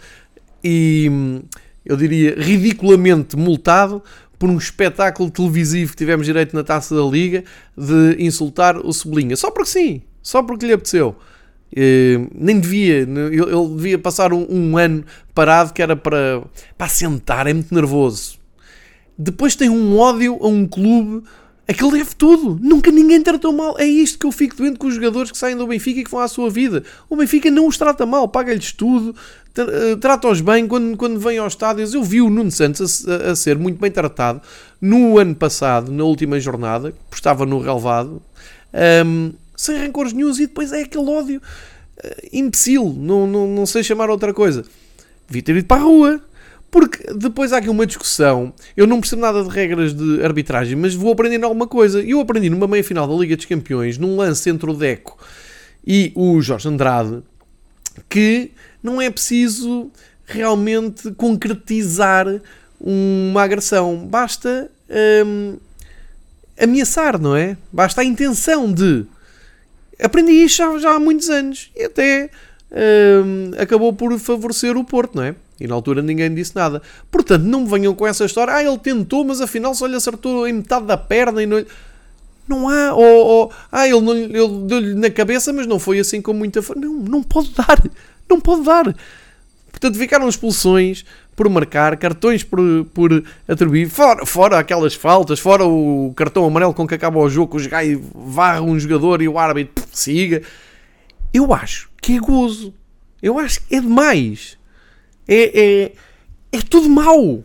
e 0.64 1.08
hum, 1.10 1.42
eu 1.86 1.96
diria 1.96 2.36
ridiculamente 2.38 3.38
multado 3.38 4.04
por 4.38 4.50
um 4.50 4.58
espetáculo 4.58 5.32
televisivo 5.32 5.92
que 5.92 5.98
tivemos 5.98 6.26
direito 6.26 6.56
na 6.56 6.64
taça 6.64 6.94
da 6.94 7.02
Liga 7.02 7.44
de 7.76 8.18
insultar 8.20 8.78
o 8.78 8.92
Sublinha. 8.92 9.36
Só 9.36 9.50
porque 9.50 9.70
sim, 9.70 10.02
só 10.22 10.44
porque 10.44 10.66
lhe 10.66 10.74
apeteceu. 10.74 11.16
Uh, 11.74 12.30
nem 12.34 12.60
devia, 12.60 13.00
ele, 13.00 13.36
ele 13.36 13.76
devia 13.76 14.00
passar 14.00 14.32
um, 14.32 14.48
um, 14.50 14.78
ano 14.78 15.04
parado 15.36 15.74
que 15.74 15.82
era 15.82 15.96
para, 15.96 16.42
para 16.78 16.88
sentar, 16.88 17.46
é 17.46 17.54
muito 17.54 17.74
nervoso. 17.74 18.38
Depois 19.18 19.56
tem 19.56 19.70
um 19.70 19.98
ódio 19.98 20.38
a 20.42 20.48
um 20.48 20.66
clube, 20.66 21.24
aquele 21.68 21.92
deve 21.92 22.16
tudo, 22.16 22.58
nunca 22.62 22.90
ninguém 22.90 23.22
tratou 23.22 23.52
mal. 23.52 23.76
É 23.78 23.86
isto 23.86 24.18
que 24.18 24.26
eu 24.26 24.32
fico 24.32 24.56
doente 24.56 24.78
com 24.78 24.88
os 24.88 24.96
jogadores 24.96 25.32
que 25.32 25.38
saem 25.38 25.58
do 25.58 25.68
Benfica 25.68 26.00
e 26.00 26.04
que 26.04 26.12
vão 26.12 26.22
à 26.22 26.28
sua 26.28 26.50
vida. 26.50 26.84
O 27.10 27.18
Benfica 27.18 27.52
não 27.52 27.68
os 27.68 27.78
trata 27.78 28.06
mal, 28.06 28.28
paga-lhes 28.30 28.72
tudo, 28.72 29.14
eh, 29.58 29.96
trata-os 30.00 30.40
bem 30.40 30.68
quando, 30.68 30.96
quando 30.96 31.20
vêm 31.20 31.38
aos 31.38 31.54
estádios. 31.54 31.94
Eu 31.94 32.04
vi 32.04 32.22
o 32.22 32.30
Nuno 32.30 32.52
Santos 32.52 33.08
a, 33.08 33.32
a, 33.32 33.36
ser 33.36 33.58
muito 33.58 33.80
bem 33.80 33.92
tratado 33.92 34.42
no 34.80 35.18
ano 35.18 35.36
passado, 35.36 35.92
na 35.92 36.04
última 36.04 36.40
jornada, 36.40 36.94
que 37.10 37.16
estava 37.16 37.46
no 37.46 37.60
relevado. 37.60 38.22
Um, 39.06 39.34
sem 39.58 39.78
rancores 39.78 40.14
nenhums, 40.14 40.40
e 40.40 40.48
depois 40.48 40.72
é 40.72 40.84
aquele 40.84 41.10
ódio 41.10 41.42
uh, 41.42 42.28
imbecil, 42.32 42.96
não, 42.98 43.28
não, 43.28 43.48
não 43.48 43.66
sei 43.66 43.84
chamar 43.84 44.10
outra 44.10 44.34
coisa. 44.34 44.64
Devia 45.28 45.42
ter 45.42 45.58
ido 45.58 45.68
para 45.68 45.82
a 45.82 45.84
rua. 45.84 46.22
Porque 46.70 47.14
depois 47.14 47.54
há 47.54 47.58
aqui 47.58 47.70
uma 47.70 47.86
discussão. 47.86 48.54
Eu 48.76 48.86
não 48.86 49.00
percebo 49.00 49.22
nada 49.22 49.42
de 49.42 49.50
regras 49.50 49.94
de 49.94 50.22
arbitragem, 50.24 50.76
mas 50.76 50.94
vou 50.94 51.12
aprender 51.14 51.44
alguma 51.44 51.66
coisa. 51.66 52.02
Eu 52.02 52.20
aprendi 52.20 52.50
numa 52.50 52.68
meia 52.68 52.84
final 52.84 53.08
da 53.08 53.14
Liga 53.16 53.38
dos 53.38 53.46
Campeões, 53.46 53.98
num 53.98 54.18
lance 54.18 54.50
entre 54.50 54.70
o 54.70 54.74
Deco 54.74 55.18
e 55.86 56.12
o 56.14 56.42
Jorge 56.42 56.68
Andrade, 56.68 57.24
que 58.10 58.52
não 58.84 59.02
é 59.02 59.10
preciso 59.10 59.90
realmente 60.26 61.10
concretizar 61.12 62.28
uma 62.80 63.42
agressão. 63.42 64.06
Basta 64.06 64.70
hum, 65.26 65.58
ameaçar, 66.60 67.20
não 67.20 67.36
é? 67.36 67.58
Basta 67.72 68.02
a 68.02 68.06
intenção 68.06 68.72
de. 68.72 69.06
Aprendi 70.02 70.32
isto 70.32 70.58
já, 70.58 70.80
já 70.80 70.96
há 70.96 71.00
muitos 71.00 71.30
anos 71.30 71.72
e 71.76 71.84
até 71.84 72.30
hum, 72.72 73.52
acabou 73.58 73.92
por 73.94 74.18
favorecer 74.20 74.78
o 74.78 74.84
Porto, 74.84 75.16
não 75.16 75.24
é? 75.24 75.36
E 75.60 75.68
na 75.68 75.74
altura 75.74 76.02
ninguém 76.02 76.34
disse 76.34 76.56
nada. 76.56 76.82
Portanto, 77.10 77.44
não 77.44 77.62
me 77.62 77.70
venham 77.70 77.94
com 77.96 78.06
essa 78.06 78.26
história. 78.26 78.54
Ah, 78.54 78.64
ele 78.64 78.78
tentou, 78.78 79.26
mas 79.26 79.42
afinal 79.42 79.74
só 79.74 79.88
lhe 79.88 79.96
acertou 79.96 80.48
em 80.48 80.54
metade 80.54 80.86
da 80.86 80.98
perna 80.98 81.42
e 81.42 81.46
não 81.46 81.66
Não 82.48 82.70
há. 82.70 82.94
Ou, 82.94 83.26
ou 83.26 83.52
ah, 83.72 83.88
ele, 83.88 83.98
ele 84.10 84.66
deu-lhe 84.68 84.94
na 84.94 85.10
cabeça, 85.10 85.52
mas 85.52 85.66
não 85.66 85.80
foi 85.80 86.00
assim 86.00 86.22
com 86.22 86.34
muita. 86.34 86.62
Não, 86.76 86.94
não 86.94 87.24
pode 87.24 87.52
dar. 87.54 87.82
Não 88.30 88.40
pode 88.40 88.64
dar. 88.64 88.96
Portanto, 89.80 90.00
ficaram 90.00 90.28
expulsões 90.28 91.06
por 91.36 91.48
marcar, 91.48 91.96
cartões 91.98 92.44
por, 92.44 92.60
por 92.96 93.24
atribuir, 93.48 93.88
fora, 93.88 94.26
fora 94.26 94.58
aquelas 94.58 94.96
faltas, 94.96 95.40
fora 95.40 95.64
o 95.66 96.12
cartão 96.16 96.46
amarelo 96.46 96.74
com 96.74 96.88
que 96.88 96.96
acaba 96.96 97.20
o 97.20 97.30
jogo, 97.30 97.58
os 97.58 97.68
gajos 97.68 98.02
varram 98.16 98.70
um 98.70 98.80
jogador 98.80 99.22
e 99.22 99.28
o 99.28 99.38
árbitro 99.38 99.86
siga. 99.94 100.42
Eu 101.32 101.54
acho 101.54 101.92
que 102.02 102.18
é 102.18 102.20
gozo. 102.20 102.74
Eu 103.22 103.38
acho 103.38 103.62
que 103.62 103.76
é 103.76 103.80
demais. 103.80 104.58
É, 105.28 105.62
é, 105.62 105.92
é 106.52 106.62
tudo 106.68 106.90
mau. 106.90 107.44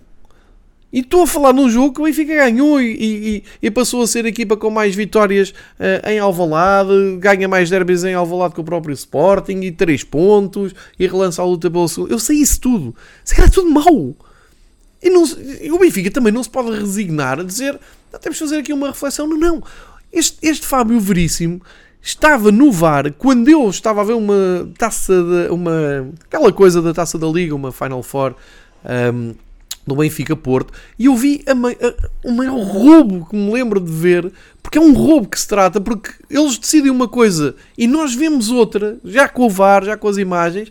E 0.92 1.00
estou 1.00 1.22
a 1.22 1.26
falar 1.26 1.52
num 1.52 1.70
jogo 1.70 1.94
que 1.94 2.00
o 2.00 2.04
Benfica 2.04 2.34
ganhou 2.34 2.80
e, 2.80 2.92
e, 2.92 3.44
e, 3.62 3.70
passou 3.70 4.02
a 4.02 4.06
ser 4.06 4.26
a 4.26 4.28
equipa 4.28 4.56
com 4.56 4.68
mais 4.68 4.94
vitórias 4.94 5.50
uh, 5.50 6.08
em 6.08 6.18
Alvalade, 6.18 7.16
ganha 7.18 7.48
mais 7.48 7.70
derbys 7.70 8.04
em 8.04 8.14
Alvalade 8.14 8.54
que 8.54 8.60
o 8.60 8.64
próprio 8.64 8.92
Sporting 8.92 9.60
e 9.60 9.72
3 9.72 10.04
pontos 10.04 10.74
e 10.98 11.06
relança 11.06 11.40
a 11.40 11.44
luta 11.46 11.70
pelo 11.70 11.88
segundo. 11.88 12.10
Eu 12.10 12.18
sei 12.18 12.36
isso 12.36 12.60
tudo. 12.60 12.94
Isso 13.24 13.40
era 13.40 13.50
tudo 13.50 13.70
mau. 13.70 14.14
E, 15.02 15.08
não, 15.08 15.24
e 15.60 15.72
o 15.72 15.78
Benfica 15.78 16.10
também 16.10 16.32
não 16.32 16.42
se 16.42 16.50
pode 16.50 16.78
resignar 16.78 17.40
a 17.40 17.42
dizer 17.42 17.80
temos 18.18 18.36
de 18.36 18.44
fazer 18.44 18.58
aqui 18.58 18.72
uma 18.72 18.88
reflexão. 18.88 19.26
Não, 19.26 19.38
não. 19.38 19.62
Este, 20.12 20.38
este 20.42 20.66
Fábio 20.66 21.00
Veríssimo 21.00 21.60
estava 22.00 22.50
no 22.50 22.70
VAR 22.70 23.12
quando 23.12 23.48
eu 23.48 23.68
estava 23.70 24.00
a 24.00 24.04
ver 24.04 24.14
uma 24.14 24.68
taça 24.76 25.14
de, 25.14 25.52
uma 25.52 26.12
aquela 26.24 26.52
coisa 26.52 26.82
da 26.82 26.92
taça 26.92 27.18
da 27.18 27.26
Liga, 27.26 27.54
uma 27.54 27.72
Final 27.72 28.02
Four. 28.02 28.34
Um, 28.84 29.34
do 29.86 29.96
Benfica 29.96 30.36
Porto 30.36 30.72
e 30.98 31.06
eu 31.06 31.16
vi 31.16 31.42
a, 31.46 31.52
a, 31.52 32.28
o 32.28 32.32
maior 32.32 32.58
roubo 32.60 33.26
que 33.28 33.36
me 33.36 33.52
lembro 33.52 33.80
de 33.80 33.90
ver, 33.90 34.32
porque 34.62 34.78
é 34.78 34.80
um 34.80 34.92
roubo 34.92 35.28
que 35.28 35.38
se 35.38 35.48
trata, 35.48 35.80
porque 35.80 36.10
eles 36.30 36.56
decidem 36.56 36.90
uma 36.90 37.08
coisa 37.08 37.54
e 37.76 37.86
nós 37.86 38.14
vemos 38.14 38.50
outra, 38.50 38.98
já 39.04 39.28
com 39.28 39.46
o 39.46 39.50
VAR, 39.50 39.84
já 39.84 39.96
com 39.96 40.08
as 40.08 40.16
imagens. 40.16 40.70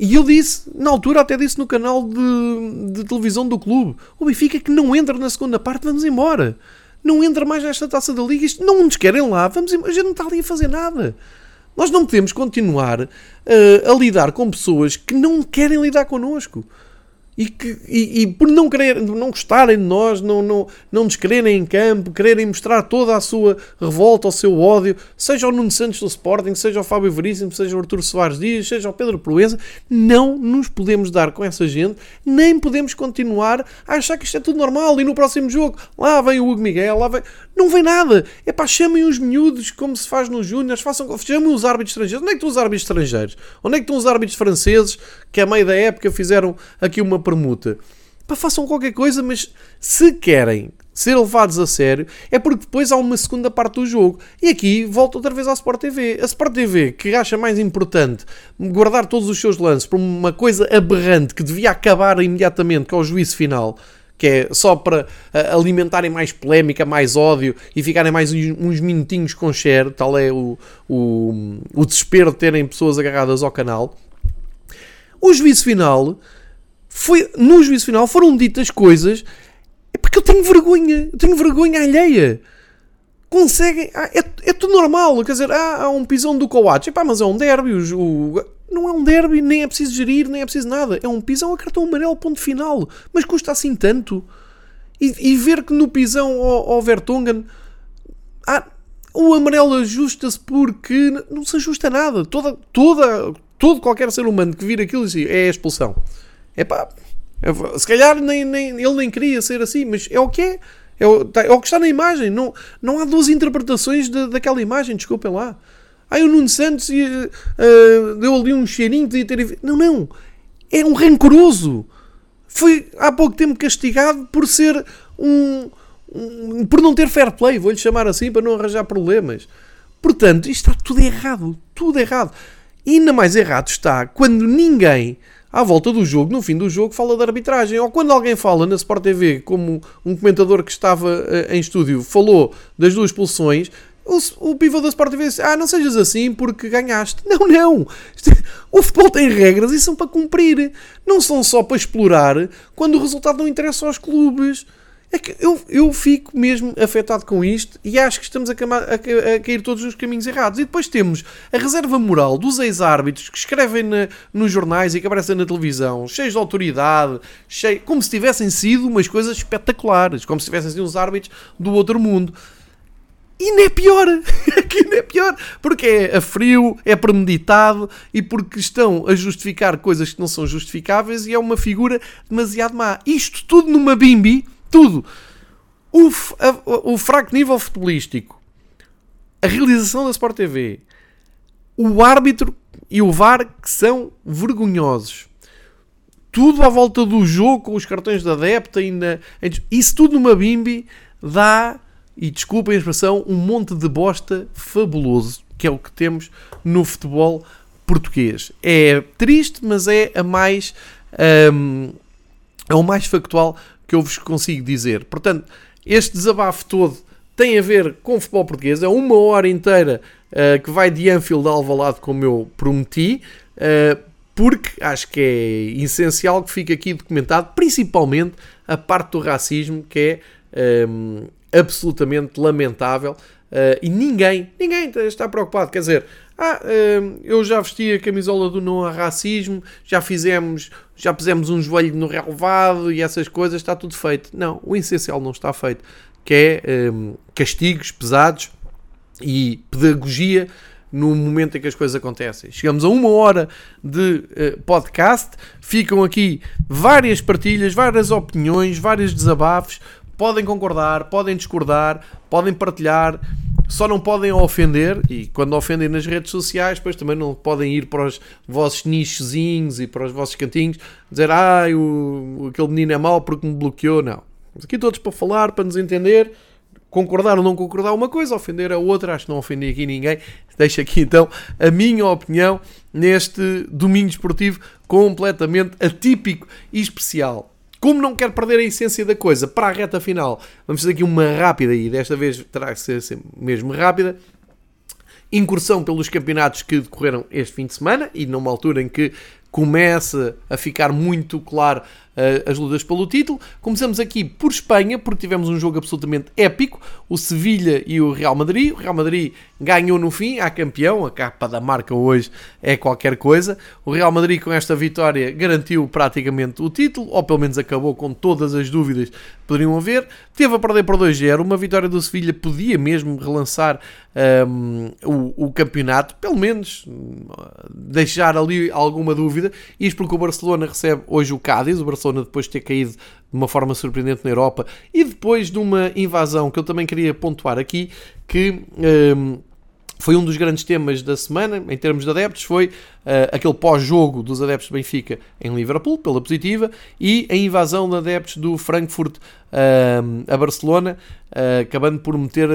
E 0.00 0.14
eu 0.14 0.22
disse, 0.22 0.70
na 0.74 0.90
altura, 0.90 1.22
até 1.22 1.36
disse 1.36 1.58
no 1.58 1.66
canal 1.66 2.08
de, 2.08 2.92
de 2.92 3.04
televisão 3.04 3.46
do 3.46 3.58
clube: 3.58 3.96
o 4.18 4.24
Benfica 4.26 4.60
que 4.60 4.70
não 4.70 4.94
entra 4.94 5.18
na 5.18 5.28
segunda 5.28 5.58
parte, 5.58 5.84
vamos 5.84 6.04
embora. 6.04 6.56
Não 7.02 7.22
entra 7.22 7.44
mais 7.44 7.62
nesta 7.62 7.88
taça 7.88 8.14
da 8.14 8.22
liga. 8.22 8.44
Isto 8.44 8.64
não 8.64 8.84
nos 8.84 8.96
querem 8.96 9.28
lá, 9.28 9.48
vamos 9.48 9.72
embora. 9.72 9.90
A 9.90 9.94
gente 9.94 10.04
não 10.04 10.12
está 10.12 10.24
ali 10.24 10.38
a 10.38 10.44
fazer 10.44 10.68
nada. 10.68 11.16
Nós 11.76 11.90
não 11.90 12.04
podemos 12.04 12.32
continuar 12.32 13.00
uh, 13.02 13.08
a 13.90 13.94
lidar 13.94 14.32
com 14.32 14.50
pessoas 14.50 14.96
que 14.96 15.14
não 15.14 15.42
querem 15.42 15.80
lidar 15.80 16.06
connosco 16.06 16.64
e, 17.38 17.48
que, 17.48 17.78
e, 17.86 18.22
e, 18.22 18.26
por 18.26 18.48
não 18.48 18.68
querer, 18.68 19.00
não 19.00 19.30
gostarem 19.30 19.78
de 19.78 19.84
nós, 19.84 20.20
não, 20.20 20.42
não, 20.42 20.66
não 20.90 21.04
nos 21.04 21.14
quererem 21.14 21.56
em 21.56 21.64
campo, 21.64 22.10
quererem 22.10 22.46
mostrar 22.46 22.82
toda 22.82 23.16
a 23.16 23.20
sua 23.20 23.56
revolta, 23.80 24.26
o 24.26 24.32
seu 24.32 24.58
ódio, 24.58 24.96
seja 25.16 25.46
o 25.46 25.52
Nuno 25.52 25.70
Santos 25.70 26.00
do 26.00 26.06
Sporting, 26.06 26.56
seja 26.56 26.80
o 26.80 26.84
Fábio 26.84 27.12
Veríssimo, 27.12 27.52
seja 27.52 27.76
o 27.76 27.78
Artur 27.78 28.02
Soares 28.02 28.40
Dias, 28.40 28.66
seja 28.66 28.90
o 28.90 28.92
Pedro 28.92 29.20
Proença, 29.20 29.56
não 29.88 30.36
nos 30.36 30.68
podemos 30.68 31.12
dar 31.12 31.30
com 31.30 31.44
essa 31.44 31.68
gente, 31.68 31.96
nem 32.26 32.58
podemos 32.58 32.92
continuar 32.92 33.64
a 33.86 33.94
achar 33.94 34.18
que 34.18 34.24
isto 34.24 34.36
é 34.36 34.40
tudo 34.40 34.58
normal 34.58 35.00
e 35.00 35.04
no 35.04 35.14
próximo 35.14 35.48
jogo, 35.48 35.78
lá 35.96 36.20
vem 36.20 36.40
o 36.40 36.48
Hugo 36.48 36.60
Miguel, 36.60 36.98
lá 36.98 37.06
vem... 37.06 37.22
Não 37.58 37.68
vem 37.68 37.82
nada. 37.82 38.24
É 38.46 38.52
pá, 38.52 38.68
chamem 38.68 39.02
os 39.02 39.18
miúdos 39.18 39.72
como 39.72 39.96
se 39.96 40.08
faz 40.08 40.28
nos 40.28 40.46
Júniors, 40.46 40.80
façam, 40.80 41.18
chamem 41.18 41.52
os 41.52 41.64
árbitros 41.64 41.90
estrangeiros. 41.90 42.22
Onde 42.22 42.28
é 42.28 42.30
que 42.30 42.36
estão 42.36 42.48
os 42.48 42.56
árbitros 42.56 42.82
estrangeiros? 42.82 43.36
Onde 43.64 43.74
é 43.74 43.78
que 43.78 43.82
estão 43.82 43.96
os 43.96 44.06
árbitros 44.06 44.38
franceses 44.38 44.96
que 45.32 45.40
a 45.40 45.46
meio 45.46 45.66
da 45.66 45.74
época 45.74 46.08
fizeram 46.12 46.54
aqui 46.80 47.00
uma 47.00 47.18
permuta? 47.28 47.78
Pá, 48.26 48.36
façam 48.36 48.66
qualquer 48.66 48.92
coisa, 48.92 49.22
mas 49.22 49.52
se 49.80 50.12
querem 50.12 50.70
ser 50.92 51.16
levados 51.16 51.58
a 51.58 51.66
sério, 51.66 52.06
é 52.30 52.38
porque 52.38 52.60
depois 52.60 52.90
há 52.90 52.96
uma 52.96 53.16
segunda 53.16 53.50
parte 53.50 53.76
do 53.76 53.86
jogo. 53.86 54.18
E 54.42 54.48
aqui 54.48 54.84
volta 54.84 55.16
outra 55.16 55.32
vez 55.32 55.46
à 55.46 55.52
Sport 55.52 55.80
TV. 55.80 56.18
A 56.20 56.24
Sport 56.24 56.52
TV, 56.52 56.92
que 56.92 57.14
acha 57.14 57.38
mais 57.38 57.58
importante 57.58 58.24
guardar 58.58 59.06
todos 59.06 59.28
os 59.28 59.40
seus 59.40 59.58
lances 59.58 59.86
para 59.86 59.98
uma 59.98 60.32
coisa 60.32 60.68
aberrante 60.76 61.34
que 61.34 61.42
devia 61.42 61.70
acabar 61.70 62.20
imediatamente, 62.20 62.92
é 62.92 62.96
o 62.96 63.04
juízo 63.04 63.36
final, 63.36 63.78
que 64.18 64.26
é 64.26 64.48
só 64.50 64.74
para 64.74 65.02
uh, 65.04 65.56
alimentarem 65.56 66.10
mais 66.10 66.32
polémica, 66.32 66.84
mais 66.84 67.16
ódio 67.16 67.54
e 67.74 67.82
ficarem 67.82 68.10
mais 68.10 68.32
uns 68.32 68.80
minutinhos 68.80 69.32
com 69.32 69.52
share, 69.52 69.90
tal 69.90 70.18
é 70.18 70.32
o, 70.32 70.58
o, 70.88 71.60
o 71.74 71.86
desespero 71.86 72.32
de 72.32 72.38
terem 72.38 72.66
pessoas 72.66 72.98
agarradas 72.98 73.42
ao 73.42 73.50
canal. 73.50 73.96
O 75.20 75.32
juízo 75.32 75.64
final 75.64 76.18
foi, 76.88 77.30
no 77.36 77.62
juízo 77.62 77.86
final 77.86 78.06
foram 78.06 78.36
ditas 78.36 78.70
coisas 78.70 79.24
é 79.92 79.98
porque 79.98 80.18
eu 80.18 80.22
tenho 80.22 80.42
vergonha, 80.44 81.08
eu 81.12 81.18
tenho 81.18 81.36
vergonha 81.36 81.80
alheia. 81.80 82.40
Conseguem, 83.30 83.90
ah, 83.94 84.10
é, 84.14 84.24
é 84.50 84.52
tudo 84.52 84.72
normal, 84.72 85.22
quer 85.24 85.32
dizer, 85.32 85.50
ah, 85.50 85.82
há 85.82 85.90
um 85.90 86.04
pisão 86.04 86.36
do 86.36 86.48
Coates, 86.48 86.92
mas 87.04 87.20
é 87.20 87.24
um 87.24 87.36
derby, 87.36 87.72
o, 87.92 88.44
não 88.70 88.88
é 88.88 88.92
um 88.92 89.04
derby, 89.04 89.42
nem 89.42 89.62
é 89.62 89.66
preciso 89.66 89.94
gerir, 89.94 90.28
nem 90.28 90.42
é 90.42 90.44
preciso 90.44 90.68
nada. 90.68 90.98
É 91.02 91.08
um 91.08 91.20
pisão 91.20 91.52
a 91.52 91.58
cartão 91.58 91.84
amarelo, 91.84 92.16
ponto 92.16 92.40
final. 92.40 92.88
Mas 93.12 93.24
custa 93.24 93.52
assim 93.52 93.74
tanto. 93.74 94.24
E, 95.00 95.32
e 95.32 95.36
ver 95.36 95.62
que 95.62 95.72
no 95.72 95.88
pisão 95.88 96.42
ao, 96.42 96.72
ao 96.72 96.82
Vertonghen 96.82 97.44
ah, 98.46 98.66
o 99.14 99.34
amarelo 99.34 99.74
ajusta-se 99.74 100.38
porque 100.38 101.10
não 101.30 101.44
se 101.44 101.56
ajusta 101.56 101.88
nada. 101.90 102.24
Toda, 102.24 102.56
toda, 102.72 103.34
todo 103.58 103.80
qualquer 103.80 104.10
ser 104.10 104.26
humano 104.26 104.54
que 104.54 104.64
vir 104.64 104.80
aquilo 104.80 105.04
é 105.28 105.48
expulsão. 105.48 105.96
É 106.58 106.64
pá, 106.64 106.88
se 107.78 107.86
calhar 107.86 108.20
nem, 108.20 108.44
nem, 108.44 108.70
ele 108.70 108.94
nem 108.94 109.08
queria 109.08 109.40
ser 109.40 109.62
assim, 109.62 109.84
mas 109.84 110.08
é 110.10 110.18
o 110.18 110.28
que 110.28 110.42
é. 110.42 110.58
É 111.00 111.06
o, 111.06 111.24
tá, 111.24 111.44
é 111.44 111.50
o 111.52 111.60
que 111.60 111.68
está 111.68 111.78
na 111.78 111.86
imagem. 111.86 112.30
Não, 112.30 112.52
não 112.82 112.98
há 112.98 113.04
duas 113.04 113.28
interpretações 113.28 114.08
de, 114.08 114.26
daquela 114.26 114.60
imagem, 114.60 114.96
desculpem 114.96 115.30
lá. 115.30 115.56
Aí 116.10 116.24
o 116.24 116.28
Nuno 116.28 116.48
Santos 116.48 116.88
uh, 116.88 118.14
deu 118.16 118.34
ali 118.34 118.52
um 118.52 118.66
cheirinho, 118.66 119.06
podia 119.06 119.24
ter. 119.24 119.58
Não, 119.62 119.76
não. 119.76 120.08
É 120.68 120.84
um 120.84 120.94
rancoroso. 120.94 121.86
Foi 122.48 122.90
há 122.98 123.12
pouco 123.12 123.36
tempo 123.36 123.56
castigado 123.56 124.26
por 124.32 124.48
ser 124.48 124.84
um. 125.16 125.70
um 126.12 126.66
por 126.66 126.82
não 126.82 126.92
ter 126.92 127.08
fair 127.08 127.30
play, 127.30 127.56
vou-lhe 127.60 127.78
chamar 127.78 128.08
assim 128.08 128.32
para 128.32 128.42
não 128.42 128.54
arranjar 128.54 128.82
problemas. 128.82 129.46
Portanto, 130.02 130.50
isto 130.50 130.70
está 130.70 130.82
tudo 130.82 131.00
errado. 131.00 131.56
Tudo 131.72 132.00
errado. 132.00 132.32
E 132.84 132.98
ainda 132.98 133.12
mais 133.12 133.36
errado 133.36 133.68
está 133.68 134.04
quando 134.04 134.48
ninguém 134.48 135.18
à 135.52 135.62
volta 135.62 135.92
do 135.92 136.04
jogo, 136.04 136.32
no 136.32 136.42
fim 136.42 136.56
do 136.56 136.68
jogo, 136.68 136.94
fala 136.94 137.16
de 137.16 137.22
arbitragem. 137.22 137.78
Ou 137.78 137.90
quando 137.90 138.12
alguém 138.12 138.36
fala 138.36 138.66
na 138.66 138.76
Sport 138.76 139.02
TV, 139.02 139.40
como 139.40 139.80
um 140.04 140.16
comentador 140.16 140.62
que 140.62 140.70
estava 140.70 141.08
uh, 141.08 141.52
em 141.52 141.60
estúdio 141.60 142.02
falou 142.02 142.52
das 142.78 142.94
duas 142.94 143.10
expulsões, 143.10 143.70
o, 144.08 144.50
o 144.50 144.56
pivô 144.56 144.80
da 144.80 144.88
Sport 144.88 145.10
TV 145.10 145.24
disse: 145.24 145.42
Ah, 145.42 145.56
não 145.56 145.66
sejas 145.66 145.96
assim 145.96 146.32
porque 146.32 146.68
ganhaste. 146.68 147.22
Não, 147.28 147.46
não. 147.46 147.86
O 148.72 148.82
futebol 148.82 149.10
tem 149.10 149.28
regras 149.28 149.70
e 149.70 149.80
são 149.80 149.94
para 149.94 150.06
cumprir. 150.06 150.72
Não 151.06 151.20
são 151.20 151.42
só 151.44 151.62
para 151.62 151.76
explorar 151.76 152.48
quando 152.74 152.94
o 152.94 153.00
resultado 153.00 153.38
não 153.38 153.48
interessa 153.48 153.86
aos 153.86 153.98
clubes. 153.98 154.66
É 155.10 155.18
que 155.18 155.34
eu, 155.40 155.58
eu 155.70 155.90
fico 155.90 156.36
mesmo 156.36 156.74
afetado 156.78 157.24
com 157.24 157.42
isto 157.42 157.80
e 157.82 157.98
acho 157.98 158.18
que 158.18 158.24
estamos 158.26 158.50
a, 158.50 158.52
a, 158.52 159.34
a 159.34 159.40
cair 159.40 159.62
todos 159.62 159.82
nos 159.82 159.94
caminhos 159.94 160.26
errados. 160.26 160.58
E 160.58 160.64
depois 160.64 160.86
temos 160.86 161.24
a 161.50 161.56
reserva 161.56 161.98
moral 161.98 162.36
dos 162.36 162.58
ex-árbitros 162.58 163.30
que 163.30 163.38
escrevem 163.38 163.84
na, 163.84 164.08
nos 164.34 164.52
jornais 164.52 164.94
e 164.94 165.00
que 165.00 165.06
aparecem 165.06 165.34
na 165.34 165.46
televisão, 165.46 166.06
cheios 166.06 166.32
de 166.32 166.38
autoridade, 166.38 167.20
cheio, 167.48 167.80
como 167.80 168.02
se 168.02 168.10
tivessem 168.10 168.50
sido 168.50 168.86
umas 168.86 169.08
coisas 169.08 169.38
espetaculares, 169.38 170.26
como 170.26 170.38
se 170.38 170.46
tivessem 170.46 170.72
sido 170.72 170.84
os 170.84 170.94
árbitros 170.94 171.34
do 171.58 171.72
outro 171.72 171.98
mundo. 171.98 172.34
E 173.40 173.52
não 173.52 173.64
é 173.64 173.68
pior. 173.68 174.06
Aqui 174.58 174.84
não 174.84 174.98
é 174.98 175.02
pior. 175.02 175.34
Porque 175.62 175.86
é 175.86 176.16
a 176.16 176.20
frio, 176.20 176.76
é 176.84 176.96
premeditado 176.96 177.88
e 178.12 178.20
porque 178.20 178.58
estão 178.58 179.06
a 179.06 179.14
justificar 179.14 179.78
coisas 179.78 180.12
que 180.12 180.20
não 180.20 180.28
são 180.28 180.46
justificáveis 180.46 181.26
e 181.26 181.32
é 181.32 181.38
uma 181.38 181.56
figura 181.56 182.00
demasiado 182.28 182.74
má. 182.74 182.98
Isto 183.06 183.44
tudo 183.46 183.70
numa 183.70 183.94
bimbi, 183.94 184.44
tudo. 184.70 185.04
O, 185.92 186.08
a, 186.38 186.90
o 186.90 186.98
fraco 186.98 187.34
nível 187.34 187.58
futebolístico, 187.58 188.40
a 189.40 189.46
realização 189.46 190.04
da 190.04 190.10
Sport 190.10 190.36
TV, 190.36 190.80
o 191.76 192.02
árbitro 192.02 192.54
e 192.90 193.00
o 193.00 193.12
VAR 193.12 193.46
que 193.62 193.70
são 193.70 194.12
vergonhosos. 194.24 195.26
Tudo 196.30 196.62
à 196.62 196.68
volta 196.68 197.06
do 197.06 197.24
jogo, 197.24 197.64
com 197.64 197.74
os 197.74 197.86
cartões 197.86 198.22
da 198.22 198.32
adepta, 198.32 198.80
ainda, 198.80 199.20
isso 199.70 199.94
tudo 199.94 200.14
numa 200.14 200.34
bimbi 200.34 200.86
dá 201.22 201.80
e 202.16 202.30
desculpem 202.30 202.74
a 202.74 202.78
expressão, 202.78 203.24
um 203.26 203.34
monte 203.34 203.74
de 203.74 203.88
bosta 203.88 204.48
fabuloso, 204.52 205.40
que 205.56 205.66
é 205.66 205.70
o 205.70 205.78
que 205.78 205.90
temos 205.92 206.30
no 206.64 206.84
futebol 206.84 207.44
português. 207.86 208.52
É 208.62 209.00
triste, 209.16 209.64
mas 209.64 209.86
é 209.86 210.10
a 210.14 210.22
mais 210.22 210.74
um, 211.52 211.92
é 212.68 212.74
o 212.74 212.82
mais 212.82 213.06
factual 213.06 213.56
que 213.88 213.94
eu 213.94 214.02
vos 214.02 214.18
consigo 214.18 214.62
dizer. 214.62 215.04
Portanto, 215.06 215.50
este 215.84 216.12
desabafo 216.12 216.66
todo 216.66 216.98
tem 217.34 217.58
a 217.58 217.62
ver 217.62 217.94
com 218.02 218.20
futebol 218.20 218.44
português. 218.44 218.82
É 218.82 218.88
uma 218.88 219.16
hora 219.16 219.48
inteira 219.48 220.00
uh, 220.30 220.62
que 220.62 220.70
vai 220.70 220.90
de 220.90 221.08
Anfield 221.08 221.48
a 221.48 221.50
Alvalade, 221.50 221.98
como 222.00 222.22
eu 222.22 222.50
prometi, 222.56 223.22
uh, 223.56 223.98
porque 224.34 224.70
acho 224.82 225.08
que 225.08 225.20
é 225.20 225.82
essencial 225.82 226.42
que 226.42 226.50
fique 226.50 226.72
aqui 226.72 226.94
documentado, 226.94 227.52
principalmente 227.56 228.34
a 228.66 228.76
parte 228.76 229.12
do 229.12 229.20
racismo, 229.20 229.82
que 229.88 230.20
é 230.52 230.86
um, 230.86 231.26
absolutamente 231.52 232.38
lamentável. 232.38 233.12
Uh, 233.50 233.80
e 233.80 233.88
ninguém, 233.88 234.50
ninguém 234.60 234.92
está 235.06 235.26
preocupado. 235.28 235.70
Quer 235.70 235.80
dizer, 235.80 236.04
ah, 236.38 236.60
eu 237.24 237.42
já 237.42 237.60
vesti 237.60 237.92
a 237.92 237.98
camisola 237.98 238.48
do 238.48 238.60
não 238.60 238.84
a 238.84 238.92
racismo, 238.92 239.60
já 239.84 240.00
fizemos, 240.00 240.70
já 240.94 241.12
pusemos 241.12 241.50
um 241.50 241.60
joelho 241.60 241.96
no 241.96 242.06
relevado 242.06 242.92
e 242.92 243.02
essas 243.02 243.26
coisas, 243.26 243.60
está 243.60 243.74
tudo 243.74 243.96
feito. 243.96 244.30
Não, 244.32 244.60
o 244.62 244.76
essencial 244.76 245.20
não 245.20 245.32
está 245.32 245.52
feito, 245.52 245.82
que 246.24 246.62
é 246.64 246.90
um, 246.92 247.16
castigos 247.34 247.90
pesados 247.90 248.52
e 249.20 249.64
pedagogia 249.68 250.46
no 250.92 251.14
momento 251.14 251.56
em 251.56 251.60
que 251.60 251.66
as 251.66 251.74
coisas 251.74 251.96
acontecem. 251.96 252.52
Chegamos 252.52 252.84
a 252.84 252.88
uma 252.88 253.08
hora 253.08 253.48
de 253.82 254.24
uh, 254.30 254.62
podcast, 254.62 255.30
ficam 255.60 256.04
aqui 256.04 256.40
várias 256.68 257.20
partilhas, 257.20 257.74
várias 257.74 258.12
opiniões, 258.12 258.78
vários 258.78 259.12
desabafos. 259.12 259.80
Podem 260.16 260.44
concordar, 260.44 261.04
podem 261.04 261.36
discordar, 261.36 262.00
podem 262.30 262.54
partilhar, 262.54 263.20
só 263.68 263.86
não 263.86 264.00
podem 264.00 264.32
ofender, 264.32 265.00
e 265.10 265.26
quando 265.26 265.52
ofendem 265.54 265.88
nas 265.88 266.06
redes 266.06 266.30
sociais, 266.30 266.78
depois 266.78 266.96
também 266.96 267.14
não 267.14 267.34
podem 267.34 267.74
ir 267.76 267.86
para 267.86 268.06
os 268.06 268.18
vossos 268.46 268.84
nichozinhos 268.84 269.78
e 269.78 269.86
para 269.86 270.06
os 270.06 270.12
vossos 270.12 270.34
cantinhos, 270.34 270.78
dizer, 271.10 271.30
ah, 271.30 271.64
o, 271.72 272.48
aquele 272.48 272.68
menino 272.68 272.92
é 272.94 272.98
mau 272.98 273.20
porque 273.20 273.46
me 273.46 273.54
bloqueou. 273.54 274.02
Não. 274.02 274.22
Aqui 274.62 274.78
todos 274.78 274.98
para 274.98 275.12
falar, 275.12 275.52
para 275.52 275.64
nos 275.64 275.76
entender, 275.76 276.32
concordar 276.90 277.36
ou 277.36 277.44
não 277.44 277.54
concordar 277.54 277.92
uma 277.92 278.08
coisa, 278.08 278.34
ofender 278.34 278.72
a 278.72 278.78
outra, 278.78 279.14
acho 279.14 279.26
que 279.26 279.30
não 279.30 279.38
ofendi 279.38 279.68
aqui 279.68 279.86
ninguém. 279.86 280.18
Deixo 280.56 280.80
aqui 280.80 281.02
então 281.02 281.28
a 281.58 281.70
minha 281.70 282.04
opinião 282.06 282.60
neste 282.92 283.64
domingo 283.70 284.08
esportivo 284.08 284.58
completamente 284.88 285.76
atípico 285.78 286.48
e 286.72 286.80
especial. 286.80 287.54
Como 287.80 288.02
não 288.02 288.16
quero 288.16 288.32
perder 288.32 288.58
a 288.58 288.62
essência 288.64 289.04
da 289.04 289.14
coisa 289.14 289.46
para 289.46 289.68
a 289.68 289.72
reta 289.72 290.00
final, 290.00 290.40
vamos 290.66 290.82
fazer 290.82 290.94
aqui 290.94 291.04
uma 291.04 291.30
rápida 291.32 291.74
e 291.74 291.88
desta 291.88 292.16
vez 292.16 292.44
terá 292.50 292.74
que 292.74 292.80
ser 292.80 293.00
mesmo 293.36 293.72
rápida. 293.72 294.16
Incursão 295.30 295.84
pelos 295.84 296.08
campeonatos 296.08 296.62
que 296.62 296.80
decorreram 296.80 297.24
este 297.30 297.54
fim 297.54 297.66
de 297.66 297.74
semana 297.74 298.10
e 298.14 298.26
numa 298.26 298.50
altura 298.50 298.82
em 298.82 298.88
que 298.88 299.12
começa 299.50 300.36
a 300.48 300.56
ficar 300.56 300.92
muito 300.92 301.40
claro 301.40 301.82
uh, 302.18 302.50
as 302.50 302.58
lutas 302.58 302.82
pelo 302.82 303.06
título. 303.06 303.40
Começamos 303.60 304.00
aqui 304.00 304.24
por 304.24 304.50
Espanha, 304.50 304.98
porque 304.98 305.20
tivemos 305.20 305.48
um 305.48 305.58
jogo 305.58 305.78
absolutamente 305.78 306.26
épico, 306.36 306.80
o 307.08 307.16
Sevilha 307.16 307.82
e 307.86 308.00
o 308.00 308.12
Real 308.12 308.34
Madrid. 308.34 308.72
O 308.72 308.76
Real 308.76 308.94
Madrid 308.94 309.32
ganhou 309.60 309.98
no 309.98 310.10
fim, 310.10 310.40
a 310.40 310.50
campeão, 310.50 311.06
a 311.06 311.10
capa 311.10 311.48
da 311.48 311.60
marca 311.60 311.94
hoje 311.94 312.30
é 312.62 312.76
qualquer 312.76 313.16
coisa. 313.16 313.56
O 313.84 313.92
Real 313.92 314.10
Madrid 314.10 314.40
com 314.40 314.52
esta 314.52 314.74
vitória 314.74 315.30
garantiu 315.30 315.86
praticamente 315.88 316.60
o 316.60 316.68
título, 316.68 317.08
ou 317.10 317.22
pelo 317.22 317.38
menos 317.38 317.56
acabou 317.56 317.94
com 317.94 318.12
todas 318.12 318.54
as 318.54 318.68
dúvidas 318.68 319.10
que 319.10 319.16
poderiam 319.46 319.76
haver. 319.76 320.06
Teve 320.36 320.54
a 320.54 320.58
perder 320.58 320.84
por 320.84 320.96
2-0, 320.96 321.40
uma 321.40 321.56
vitória 321.56 321.88
do 321.88 322.00
Sevilha 322.00 322.32
podia 322.32 322.78
mesmo 322.78 323.16
relançar 323.16 323.80
um, 324.46 324.90
o, 325.04 325.46
o 325.46 325.52
campeonato, 325.52 326.14
pelo 326.16 326.36
menos 326.36 326.84
deixar 327.70 328.36
ali 328.36 328.70
alguma 328.70 329.14
dúvida. 329.14 329.52
Isto 329.78 329.98
porque 329.98 330.14
o 330.14 330.18
Barcelona 330.18 330.66
recebe 330.66 331.02
hoje 331.06 331.32
o 331.32 331.38
Cádiz, 331.38 331.80
o 331.80 331.84
Barcelona 331.84 332.07
depois 332.12 332.46
de 332.46 332.52
ter 332.52 332.60
caído 332.60 332.92
de 332.92 332.98
uma 333.32 333.48
forma 333.48 333.74
surpreendente 333.74 334.22
na 334.24 334.30
Europa 334.30 334.66
e 334.92 335.04
depois 335.04 335.50
de 335.50 335.58
uma 335.58 335.92
invasão 335.94 336.50
que 336.50 336.58
eu 336.58 336.64
também 336.64 336.86
queria 336.86 337.12
pontuar 337.12 337.58
aqui, 337.58 337.90
que 338.26 338.62
um, 339.16 339.38
foi 339.98 340.14
um 340.14 340.24
dos 340.24 340.36
grandes 340.36 340.62
temas 340.62 341.02
da 341.02 341.16
semana, 341.16 341.62
em 341.68 341.76
termos 341.76 342.04
de 342.04 342.10
adeptos, 342.10 342.44
foi 342.44 342.66
uh, 342.66 342.70
aquele 343.32 343.54
pós-jogo 343.54 344.22
dos 344.22 344.40
adeptos 344.40 344.68
do 344.68 344.74
Benfica 344.74 345.18
em 345.40 345.54
Liverpool, 345.54 345.98
pela 345.98 346.20
positiva, 346.20 346.70
e 347.00 347.26
a 347.28 347.34
invasão 347.34 347.90
de 347.90 347.96
adeptos 347.96 348.36
do 348.36 348.56
Frankfurt 348.56 349.16
uh, 349.16 350.24
a 350.32 350.36
Barcelona, 350.36 350.96
uh, 351.32 351.62
acabando 351.62 351.98
por 351.98 352.16
meter 352.16 352.48